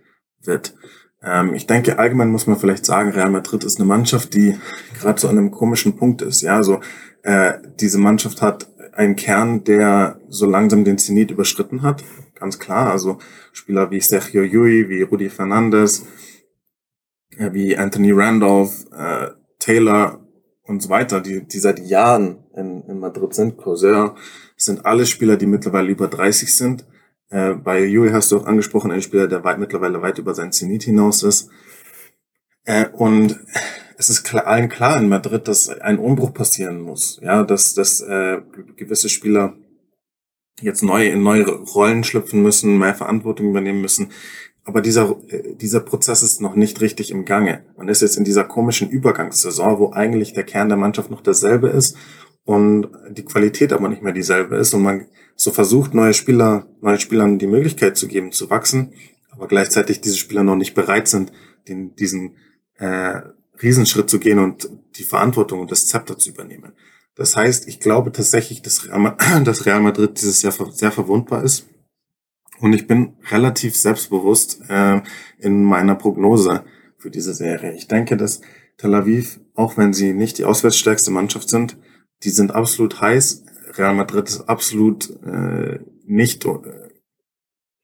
wird. 0.43 0.75
Ähm, 1.23 1.55
ich 1.55 1.67
denke, 1.67 1.99
allgemein 1.99 2.31
muss 2.31 2.47
man 2.47 2.59
vielleicht 2.59 2.85
sagen, 2.85 3.11
Real 3.11 3.31
Madrid 3.31 3.65
ist 3.65 3.79
eine 3.79 3.87
Mannschaft, 3.87 4.35
die 4.35 4.57
gerade 5.01 5.19
zu 5.19 5.29
einem 5.29 5.51
komischen 5.51 5.97
Punkt 5.97 6.23
ist. 6.23 6.43
Ja, 6.43 6.57
also 6.57 6.81
äh, 7.23 7.55
diese 7.81 7.99
Mannschaft 7.99 8.43
hat 8.43 8.69
einen 8.93 9.17
Kern, 9.17 9.65
der 9.65 10.21
so 10.29 10.47
langsam 10.47 10.85
den 10.85 10.99
Zenit 10.99 11.31
überschritten 11.31 11.83
hat 11.83 12.05
ganz 12.39 12.59
klar. 12.59 12.91
Also 12.91 13.19
Spieler 13.53 13.91
wie 13.91 14.01
Sergio 14.01 14.43
Yui, 14.43 14.89
wie 14.89 15.03
Rudi 15.03 15.29
Fernandes, 15.29 16.07
äh, 17.37 17.53
wie 17.53 17.77
Anthony 17.77 18.13
Randolph, 18.13 18.87
äh, 18.93 19.31
Taylor 19.59 20.26
und 20.67 20.83
so 20.83 20.89
weiter, 20.89 21.21
die, 21.21 21.47
die 21.47 21.59
seit 21.59 21.79
Jahren 21.79 22.39
in, 22.55 22.83
in 22.85 22.99
Madrid 22.99 23.35
sind, 23.35 23.57
Corsair, 23.57 24.15
sind 24.57 24.85
alle 24.85 25.07
Spieler, 25.07 25.37
die 25.37 25.47
mittlerweile 25.47 25.91
über 25.91 26.09
30 26.09 26.55
sind. 26.55 26.85
Äh, 27.31 27.55
bei 27.55 27.85
Yui 27.85 28.11
hast 28.11 28.33
du 28.33 28.39
auch 28.39 28.47
angesprochen, 28.47 28.91
ein 28.91 29.03
Spieler, 29.03 29.29
der 29.29 29.45
weit, 29.45 29.59
mittlerweile 29.59 30.03
weit 30.03 30.19
über 30.19 30.35
sein 30.35 30.53
Zenit 30.53 30.85
hinaus 30.85 31.23
ist. 31.23 31.51
Äh, 32.65 32.89
und 32.93 33.39
es 33.97 34.09
ist 34.09 34.25
klar, 34.25 34.47
allen 34.47 34.69
klar 34.69 34.99
in 34.99 35.09
Madrid, 35.09 35.49
dass 35.49 35.69
ein 35.69 35.99
Umbruch 35.99 36.35
passieren 36.35 36.81
muss. 36.81 37.19
Ja, 37.23 37.45
dass, 37.45 37.75
dass 37.75 38.01
äh, 38.01 38.43
gewisse 38.77 39.09
Spieler 39.09 39.55
jetzt 40.61 40.83
neu 40.83 41.07
in 41.09 41.23
neue 41.23 41.47
Rollen 41.47 42.05
schlüpfen 42.05 42.43
müssen, 42.43 42.79
mehr 42.79 42.95
Verantwortung 42.95 43.51
übernehmen 43.51 43.81
müssen. 43.81 44.11
Aber 44.67 44.81
dieser, 44.83 45.17
äh, 45.29 45.55
dieser 45.55 45.81
Prozess 45.81 46.23
ist 46.23 46.41
noch 46.41 46.57
nicht 46.57 46.81
richtig 46.81 47.11
im 47.11 47.25
Gange. 47.25 47.65
Man 47.77 47.89
ist 47.89 48.03
jetzt 48.03 48.17
in 48.17 48.25
dieser 48.25 48.45
komischen 48.45 48.91
Übergangssaison, 48.91 49.79
wo 49.79 49.93
eigentlich 49.93 50.35
der 50.35 50.45
Kern 50.45 50.69
der 50.69 50.77
Mannschaft 50.77 51.11
noch 51.11 51.23
derselbe 51.23 51.69
ist 51.69 51.97
und 52.45 52.89
die 53.11 53.25
Qualität 53.25 53.73
aber 53.73 53.89
nicht 53.89 54.03
mehr 54.03 54.13
dieselbe 54.13 54.57
ist 54.57 54.75
und 54.75 54.83
man 54.83 55.07
so 55.37 55.53
versucht, 55.53 55.95
neue 55.95 56.15
Spieler, 56.15 56.67
neuen 56.81 56.99
Spielern 56.99 57.39
die 57.39 57.47
Möglichkeit 57.47 57.97
zu 57.97 58.09
geben, 58.09 58.33
zu 58.33 58.51
wachsen, 58.51 58.93
aber 59.31 59.47
gleichzeitig 59.47 60.01
diese 60.01 60.17
Spieler 60.17 60.43
noch 60.43 60.57
nicht 60.57 60.75
bereit 60.75 61.07
sind, 61.07 61.31
den, 61.69 61.95
diesen 61.95 62.37
äh, 62.79 63.21
Riesenschritt 63.63 64.11
zu 64.11 64.19
gehen 64.19 64.41
und 64.41 64.69
die 64.97 65.05
Verantwortung 65.05 65.61
und 65.61 65.71
das 65.71 65.87
Zepter 65.87 66.19
zu 66.19 66.31
übernehmen. 66.31 66.73
Das 67.15 67.37
heißt, 67.37 67.69
ich 67.69 67.81
glaube 67.81 68.13
tatsächlich, 68.13 68.63
dass 68.63 68.89
Real, 68.89 69.17
dass 69.45 69.65
Real 69.65 69.81
Madrid 69.81 70.19
dieses 70.21 70.43
Jahr 70.43 70.53
sehr 70.73 70.91
verwundbar 70.91 71.45
ist. 71.45 71.67
Und 72.61 72.73
ich 72.73 72.87
bin 72.87 73.17
relativ 73.31 73.77
selbstbewusst 73.77 74.63
äh, 74.69 75.03
in 75.39 75.63
meiner 75.63 75.95
Prognose 75.95 76.65
für 76.99 77.11
diese 77.11 77.35
Serie. 77.35 77.75
Ich 77.75 77.89
denke, 77.89 78.17
dass 78.17 78.41
Tel 78.79 78.95
Aviv, 78.95 79.41
auch 79.55 79.77
wenn 79.77 79.93
sie 79.93 80.13
nicht 80.13 80.39
die 80.39 80.45
auswärtsstärkste 80.45 81.11
Mannschaft 81.11 81.49
sind, 81.49 81.77
die 82.25 82.31
sind 82.31 82.55
absolut 82.55 83.01
heiß. 83.01 83.45
Real 83.75 83.95
Madrid 83.95 84.29
ist 84.29 84.49
absolut 84.49 85.11
äh, 85.25 85.81
nicht 86.07 86.45
äh, 86.45 86.59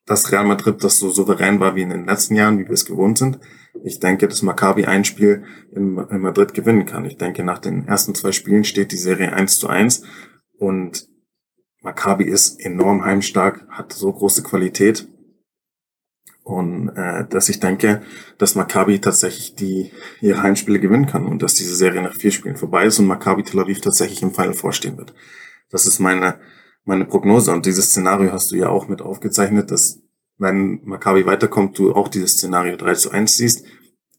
das 0.06 0.32
Real 0.32 0.44
Madrid, 0.44 0.82
das 0.82 0.98
so 0.98 1.10
souverän 1.10 1.60
war 1.60 1.76
wie 1.76 1.82
in 1.82 1.90
den 1.90 2.06
letzten 2.06 2.34
Jahren, 2.34 2.58
wie 2.58 2.64
wir 2.64 2.72
es 2.72 2.86
gewohnt 2.86 3.18
sind. 3.18 3.38
Ich 3.84 4.00
denke, 4.00 4.28
dass 4.28 4.42
Maccabi 4.42 4.84
ein 4.84 5.04
Spiel 5.04 5.44
in, 5.70 5.96
in 5.98 6.20
Madrid 6.20 6.54
gewinnen 6.54 6.86
kann. 6.86 7.04
Ich 7.04 7.16
denke, 7.16 7.44
nach 7.44 7.58
den 7.58 7.86
ersten 7.86 8.14
zwei 8.14 8.32
Spielen 8.32 8.64
steht 8.64 8.92
die 8.92 8.96
Serie 8.96 9.32
1 9.32 9.58
zu 9.58 9.68
1 9.68 10.02
und 10.58 11.08
Maccabi 11.82 12.24
ist 12.24 12.60
enorm 12.60 13.04
heimstark, 13.04 13.66
hat 13.68 13.92
so 13.92 14.12
große 14.12 14.42
Qualität 14.42 15.08
und 16.44 16.88
äh, 16.96 17.26
dass 17.28 17.48
ich 17.48 17.60
denke, 17.60 18.02
dass 18.38 18.54
Maccabi 18.54 19.00
tatsächlich 19.00 19.54
die 19.54 19.92
ihre 20.20 20.42
Heimspiele 20.42 20.80
gewinnen 20.80 21.06
kann 21.06 21.26
und 21.26 21.42
dass 21.42 21.54
diese 21.54 21.74
Serie 21.74 22.02
nach 22.02 22.14
vier 22.14 22.32
Spielen 22.32 22.56
vorbei 22.56 22.84
ist 22.86 22.98
und 22.98 23.06
Maccabi 23.06 23.42
Tel 23.42 23.60
Aviv 23.60 23.80
tatsächlich 23.80 24.22
im 24.22 24.32
Final 24.32 24.54
vorstehen 24.54 24.96
wird. 24.96 25.14
Das 25.70 25.86
ist 25.86 25.98
meine 25.98 26.38
meine 26.84 27.04
Prognose 27.04 27.52
und 27.52 27.66
dieses 27.66 27.90
Szenario 27.90 28.32
hast 28.32 28.50
du 28.50 28.56
ja 28.56 28.68
auch 28.68 28.88
mit 28.88 29.02
aufgezeichnet, 29.02 29.70
dass 29.70 30.00
wenn 30.38 30.80
Maccabi 30.84 31.26
weiterkommt, 31.26 31.78
du 31.78 31.94
auch 31.94 32.08
dieses 32.08 32.32
Szenario 32.32 32.76
3 32.76 32.94
zu 32.94 33.10
1 33.10 33.36
siehst. 33.36 33.64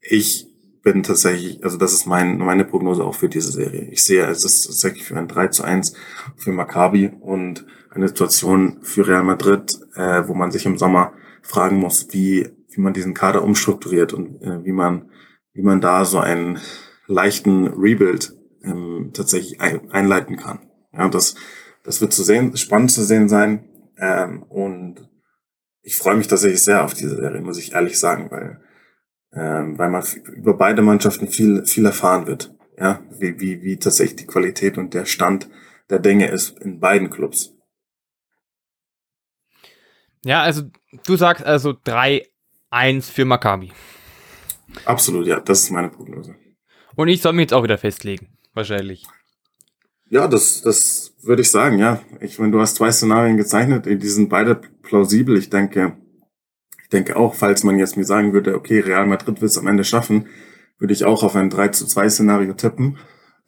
Ich 0.02 0.53
bin 0.84 1.02
tatsächlich, 1.02 1.64
also 1.64 1.78
das 1.78 1.94
ist 1.94 2.06
mein, 2.06 2.38
meine 2.38 2.66
Prognose 2.66 3.04
auch 3.04 3.16
für 3.16 3.30
diese 3.30 3.52
Serie. 3.52 3.88
Ich 3.90 4.06
sehe, 4.06 4.26
es 4.28 4.44
ist 4.44 4.66
tatsächlich 4.68 5.06
für 5.06 5.16
ein 5.16 5.28
3 5.28 5.48
zu 5.48 5.64
1 5.64 5.94
für 6.36 6.52
Maccabi 6.52 7.12
und 7.22 7.66
eine 7.90 8.10
Situation 8.10 8.80
für 8.82 9.08
Real 9.08 9.24
Madrid, 9.24 9.72
äh, 9.96 10.28
wo 10.28 10.34
man 10.34 10.52
sich 10.52 10.66
im 10.66 10.78
Sommer 10.78 11.14
fragen 11.42 11.78
muss, 11.78 12.08
wie, 12.12 12.50
wie 12.70 12.82
man 12.82 12.94
diesen 12.94 13.14
Kader 13.14 13.44
umstrukturiert 13.44 14.14
und 14.14 14.42
äh, 14.42 14.64
wie 14.66 14.74
man, 14.74 15.10
wie 15.54 15.62
man 15.62 15.80
da 15.80 16.04
so 16.04 16.20
einen 16.20 16.60
leichten 17.08 17.68
Rebuild 17.68 18.34
ähm, 18.64 19.12
tatsächlich 19.14 19.62
ein, 19.62 19.90
einleiten 19.92 20.36
kann. 20.36 20.60
Ja, 20.92 21.08
das, 21.08 21.36
das 21.84 22.02
wird 22.02 22.14
zu 22.14 22.24
sehen, 22.24 22.56
spannend 22.58 22.92
zu 22.92 23.04
sehen 23.04 23.30
sein. 23.30 23.70
Ähm, 23.98 24.44
und 24.44 25.10
ich 25.82 25.96
freue 25.96 26.16
mich 26.16 26.28
tatsächlich 26.28 26.62
sehr 26.62 26.84
auf 26.84 26.94
diese 26.94 27.16
Serie, 27.16 27.42
muss 27.42 27.60
ich 27.60 27.74
ehrlich 27.74 28.00
sagen, 28.00 28.32
weil, 28.32 28.62
ähm, 29.36 29.78
weil 29.78 29.90
man 29.90 30.04
über 30.34 30.56
beide 30.56 30.82
Mannschaften 30.82 31.28
viel, 31.28 31.66
viel 31.66 31.86
erfahren 31.86 32.28
wird. 32.28 32.54
Ja, 32.78 33.02
wie, 33.20 33.40
wie, 33.40 33.62
wie 33.62 33.78
tatsächlich 33.78 34.18
die 34.18 34.28
Qualität 34.28 34.78
und 34.78 34.94
der 34.94 35.06
Stand 35.06 35.50
der 35.90 36.00
Dinge 36.00 36.28
ist 36.28 36.60
in 36.60 36.80
beiden 36.80 37.10
Clubs. 37.10 37.54
Ja, 40.26 40.42
also 40.42 40.64
du 41.06 41.16
sagst 41.16 41.46
also 41.46 41.72
3-1 41.72 42.24
für 43.02 43.26
Maccabi. 43.26 43.72
Absolut, 44.86 45.28
ja, 45.28 45.40
das 45.40 45.64
ist 45.64 45.72
meine 45.72 45.90
Prognose. 45.90 46.36
Und 46.96 47.08
ich 47.10 47.22
soll 47.22 47.34
mich 47.34 47.44
jetzt 47.44 47.54
auch 47.54 47.64
wieder 47.64 47.78
festlegen, 47.78 48.38
wahrscheinlich. 48.54 49.06
Ja, 50.10 50.28
das, 50.28 50.62
das 50.62 51.14
würde 51.22 51.42
ich 51.42 51.52
sagen, 51.52 51.80
ja. 51.80 52.02
Ich 52.22 52.40
meine, 52.40 52.52
du 52.52 52.60
hast 52.60 52.76
zwei 52.76 52.92
Szenarien 52.92 53.38
gezeichnet, 53.38 53.86
die 53.86 54.08
sind 54.08 54.30
beide 54.30 54.56
plausibel. 54.56 55.38
Ich 55.38 55.50
denke, 55.50 55.98
denke 56.94 57.16
auch, 57.16 57.36
falls 57.36 57.64
man 57.64 57.80
jetzt 57.80 57.98
mir 57.98 58.06
sagen 58.06 58.34
würde, 58.34 58.56
okay, 58.56 58.80
Real 58.80 59.06
Madrid 59.06 59.42
wird 59.42 59.52
es 59.52 59.58
am 59.58 59.68
Ende 59.68 59.84
schaffen, 59.84 60.28
würde 60.78 60.94
ich 60.94 61.06
auch 61.06 61.24
auf 61.24 61.36
ein 61.36 61.50
3 61.50 61.70
zu 61.70 61.86
2 61.86 62.10
Szenario 62.10 62.54
tippen. 62.54 62.98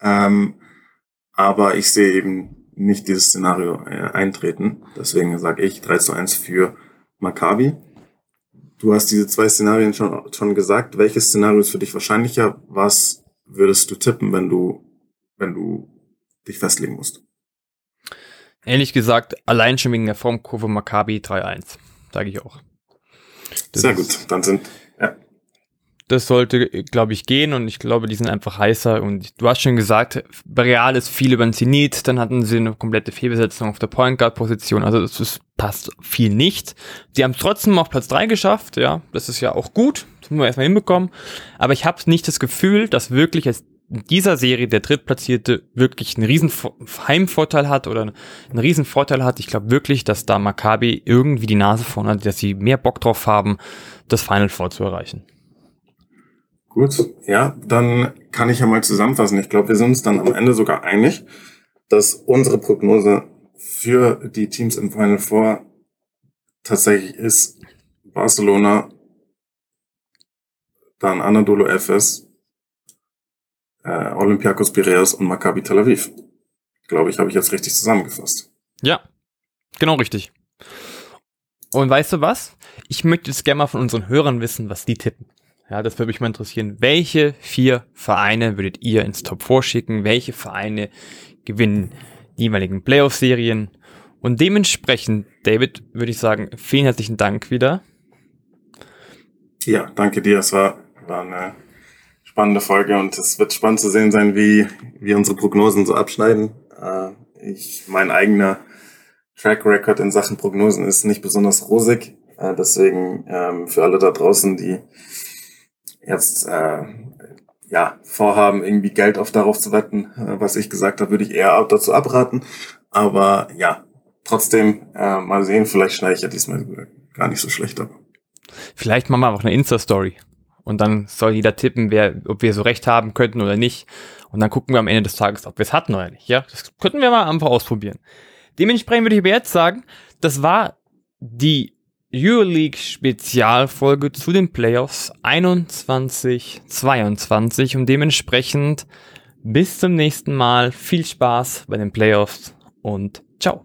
Ähm, 0.00 0.54
aber 1.32 1.76
ich 1.76 1.90
sehe 1.90 2.12
eben 2.12 2.68
nicht 2.74 3.08
dieses 3.08 3.28
Szenario 3.28 3.82
äh, 3.86 4.10
eintreten. 4.12 4.82
Deswegen 4.96 5.38
sage 5.38 5.62
ich 5.62 5.80
3 5.80 5.98
zu 5.98 6.12
1 6.12 6.34
für 6.34 6.76
Maccabi. 7.18 7.74
Du 8.78 8.92
hast 8.92 9.10
diese 9.10 9.26
zwei 9.26 9.48
Szenarien 9.48 9.94
schon, 9.94 10.30
schon 10.32 10.54
gesagt. 10.54 10.98
Welches 10.98 11.28
Szenario 11.28 11.60
ist 11.60 11.70
für 11.70 11.78
dich 11.78 11.94
wahrscheinlicher? 11.94 12.60
Was 12.68 13.24
würdest 13.46 13.90
du 13.90 13.94
tippen, 13.94 14.32
wenn 14.32 14.50
du, 14.50 14.84
wenn 15.38 15.54
du 15.54 15.88
dich 16.46 16.58
festlegen 16.58 16.94
musst. 16.94 17.22
Ehrlich 18.64 18.92
gesagt, 18.92 19.36
allein 19.46 19.78
schon 19.78 19.92
wegen 19.92 20.06
der 20.06 20.14
Formkurve 20.14 20.68
Maccabi 20.68 21.18
3-1, 21.18 21.78
sage 22.12 22.30
ich 22.30 22.44
auch. 22.44 22.60
Das 23.72 23.82
Sehr 23.82 23.94
gut, 23.94 24.18
dann 24.28 24.42
sind, 24.42 24.62
ja. 25.00 25.16
Das 26.08 26.28
sollte, 26.28 26.68
glaube 26.68 27.12
ich, 27.12 27.26
gehen 27.26 27.52
und 27.52 27.66
ich 27.66 27.80
glaube, 27.80 28.06
die 28.06 28.14
sind 28.14 28.28
einfach 28.28 28.58
heißer 28.58 29.02
und 29.02 29.40
du 29.40 29.48
hast 29.48 29.60
schon 29.60 29.74
gesagt, 29.74 30.22
Real 30.56 30.94
ist 30.94 31.08
viel 31.08 31.32
über 31.32 31.44
den 31.44 31.52
Zenit, 31.52 32.06
dann 32.06 32.20
hatten 32.20 32.44
sie 32.44 32.58
eine 32.58 32.74
komplette 32.74 33.10
Fehlbesetzung 33.10 33.68
auf 33.68 33.80
der 33.80 33.88
Point 33.88 34.18
Guard 34.18 34.36
Position, 34.36 34.84
also 34.84 35.00
das 35.00 35.18
ist, 35.18 35.40
passt 35.56 35.90
viel 36.00 36.32
nicht. 36.32 36.76
Die 37.16 37.24
haben 37.24 37.32
es 37.32 37.38
trotzdem 37.38 37.78
auf 37.78 37.90
Platz 37.90 38.06
3 38.08 38.26
geschafft, 38.26 38.76
ja, 38.76 39.02
das 39.12 39.28
ist 39.28 39.40
ja 39.40 39.54
auch 39.54 39.74
gut, 39.74 40.06
das 40.20 40.30
müssen 40.30 40.40
wir 40.40 40.46
erstmal 40.46 40.66
hinbekommen, 40.66 41.10
aber 41.58 41.72
ich 41.72 41.84
habe 41.84 42.00
nicht 42.06 42.28
das 42.28 42.38
Gefühl, 42.38 42.88
dass 42.88 43.10
wirklich 43.10 43.48
als 43.48 43.64
in 43.88 44.02
dieser 44.04 44.36
Serie 44.36 44.68
der 44.68 44.80
Drittplatzierte 44.80 45.62
wirklich 45.74 46.16
einen 46.16 46.26
riesen 46.26 46.50
Heimvorteil 47.06 47.68
hat 47.68 47.86
oder 47.86 48.02
einen 48.02 48.58
riesen 48.58 48.84
Vorteil 48.84 49.22
hat. 49.22 49.38
Ich 49.38 49.46
glaube 49.46 49.70
wirklich, 49.70 50.04
dass 50.04 50.26
da 50.26 50.38
Maccabi 50.38 51.02
irgendwie 51.04 51.46
die 51.46 51.54
Nase 51.54 51.84
vorne 51.84 52.10
hat, 52.10 52.26
dass 52.26 52.38
sie 52.38 52.54
mehr 52.54 52.78
Bock 52.78 53.00
drauf 53.00 53.26
haben, 53.26 53.58
das 54.08 54.22
Final 54.22 54.48
Four 54.48 54.70
zu 54.70 54.84
erreichen. 54.84 55.24
Gut, 56.68 56.98
ja, 57.26 57.56
dann 57.64 58.12
kann 58.32 58.50
ich 58.50 58.58
ja 58.58 58.66
mal 58.66 58.82
zusammenfassen. 58.82 59.38
Ich 59.38 59.48
glaube, 59.48 59.68
wir 59.68 59.76
sind 59.76 59.90
uns 59.90 60.02
dann 60.02 60.20
am 60.20 60.34
Ende 60.34 60.52
sogar 60.52 60.82
einig, 60.82 61.24
dass 61.88 62.14
unsere 62.14 62.58
Prognose 62.58 63.24
für 63.56 64.28
die 64.28 64.48
Teams 64.48 64.76
im 64.76 64.90
Final 64.90 65.18
Four 65.18 65.64
tatsächlich 66.64 67.14
ist 67.14 67.62
Barcelona, 68.04 68.90
dann 70.98 71.20
Anadolu 71.20 71.66
FS, 71.66 72.25
äh, 73.86 74.12
Olympiakos 74.14 74.72
Piraeus 74.72 75.14
und 75.14 75.26
Maccabi 75.26 75.62
Tel 75.62 75.78
Aviv. 75.78 76.10
Glaube 76.88 77.10
ich, 77.10 77.18
habe 77.18 77.28
ich 77.28 77.34
jetzt 77.34 77.52
richtig 77.52 77.74
zusammengefasst. 77.74 78.52
Ja, 78.82 79.00
genau 79.78 79.94
richtig. 79.94 80.32
Und 81.72 81.88
weißt 81.88 82.14
du 82.14 82.20
was? 82.20 82.56
Ich 82.88 83.04
möchte 83.04 83.30
jetzt 83.30 83.44
gerne 83.44 83.58
mal 83.58 83.66
von 83.66 83.80
unseren 83.80 84.08
Hörern 84.08 84.40
wissen, 84.40 84.68
was 84.68 84.84
die 84.84 84.94
tippen. 84.94 85.26
Ja, 85.68 85.82
das 85.82 85.98
würde 85.98 86.08
mich 86.08 86.20
mal 86.20 86.28
interessieren. 86.28 86.76
Welche 86.78 87.34
vier 87.40 87.86
Vereine 87.92 88.56
würdet 88.56 88.82
ihr 88.82 89.04
ins 89.04 89.22
Top 89.22 89.42
4 89.42 89.62
schicken? 89.62 90.04
Welche 90.04 90.32
Vereine 90.32 90.90
gewinnen 91.44 91.92
die 92.38 92.44
jeweiligen 92.44 92.84
Playoff-Serien? 92.84 93.70
Und 94.20 94.40
dementsprechend, 94.40 95.26
David, 95.42 95.82
würde 95.92 96.10
ich 96.10 96.18
sagen, 96.18 96.50
vielen 96.56 96.84
herzlichen 96.84 97.16
Dank 97.16 97.50
wieder. 97.50 97.82
Ja, 99.64 99.90
danke 99.94 100.22
dir. 100.22 100.38
Es 100.38 100.52
war, 100.52 100.78
war 101.06 101.22
eine 101.22 101.54
spannende 102.36 102.60
Folge 102.60 102.98
und 102.98 103.16
es 103.16 103.38
wird 103.38 103.54
spannend 103.54 103.80
zu 103.80 103.88
sehen 103.88 104.12
sein, 104.12 104.36
wie, 104.36 104.66
wie 105.00 105.14
unsere 105.14 105.38
Prognosen 105.38 105.86
so 105.86 105.94
abschneiden. 105.94 106.50
Äh, 106.78 107.12
ich, 107.50 107.84
mein 107.86 108.10
eigener 108.10 108.58
Track 109.38 109.64
Record 109.64 110.00
in 110.00 110.12
Sachen 110.12 110.36
Prognosen 110.36 110.84
ist 110.84 111.04
nicht 111.04 111.22
besonders 111.22 111.70
rosig. 111.70 112.18
Äh, 112.36 112.54
deswegen 112.54 113.24
ähm, 113.26 113.68
für 113.68 113.84
alle 113.84 113.98
da 113.98 114.10
draußen, 114.10 114.58
die 114.58 114.80
jetzt 116.06 116.46
äh, 116.46 116.82
ja, 117.70 117.98
vorhaben, 118.02 118.62
irgendwie 118.62 118.90
Geld 118.90 119.16
auf 119.16 119.30
darauf 119.30 119.58
zu 119.58 119.72
wetten, 119.72 120.12
äh, 120.18 120.38
was 120.38 120.56
ich 120.56 120.68
gesagt 120.68 121.00
habe, 121.00 121.12
würde 121.12 121.24
ich 121.24 121.30
eher 121.30 121.64
dazu 121.64 121.94
abraten. 121.94 122.42
Aber 122.90 123.48
ja, 123.56 123.86
trotzdem 124.24 124.88
äh, 124.94 125.20
mal 125.20 125.42
sehen, 125.42 125.64
vielleicht 125.64 125.94
schneide 125.94 126.16
ich 126.16 126.20
ja 126.20 126.28
diesmal 126.28 126.66
gar 127.14 127.28
nicht 127.28 127.40
so 127.40 127.48
schlecht 127.48 127.80
ab. 127.80 127.88
Vielleicht 128.74 129.08
machen 129.08 129.22
wir 129.22 129.30
auch 129.30 129.40
eine 129.40 129.54
Insta-Story. 129.54 130.18
Und 130.66 130.80
dann 130.80 131.06
soll 131.06 131.34
jeder 131.34 131.54
tippen, 131.54 131.92
wer, 131.92 132.16
ob 132.26 132.42
wir 132.42 132.52
so 132.52 132.62
recht 132.62 132.88
haben 132.88 133.14
könnten 133.14 133.40
oder 133.40 133.56
nicht. 133.56 133.86
Und 134.30 134.40
dann 134.40 134.50
gucken 134.50 134.74
wir 134.74 134.80
am 134.80 134.88
Ende 134.88 135.02
des 135.02 135.14
Tages, 135.14 135.46
ob 135.46 135.58
wir 135.58 135.62
es 135.62 135.72
hatten 135.72 135.94
oder 135.94 136.10
nicht. 136.10 136.26
Ja, 136.26 136.44
das 136.50 136.76
könnten 136.78 137.00
wir 137.00 137.10
mal 137.10 137.30
einfach 137.30 137.46
ausprobieren. 137.46 138.00
Dementsprechend 138.58 139.04
würde 139.04 139.14
ich 139.14 139.20
aber 139.20 139.28
jetzt 139.28 139.52
sagen, 139.52 139.84
das 140.20 140.42
war 140.42 140.76
die 141.20 141.76
Euroleague 142.12 142.78
Spezialfolge 142.78 144.10
zu 144.10 144.32
den 144.32 144.52
Playoffs 144.52 145.12
21-22 145.22 147.76
und 147.76 147.88
dementsprechend 147.88 148.88
bis 149.44 149.78
zum 149.78 149.94
nächsten 149.94 150.34
Mal. 150.34 150.72
Viel 150.72 151.04
Spaß 151.04 151.66
bei 151.68 151.76
den 151.76 151.92
Playoffs 151.92 152.56
und 152.82 153.22
ciao. 153.38 153.64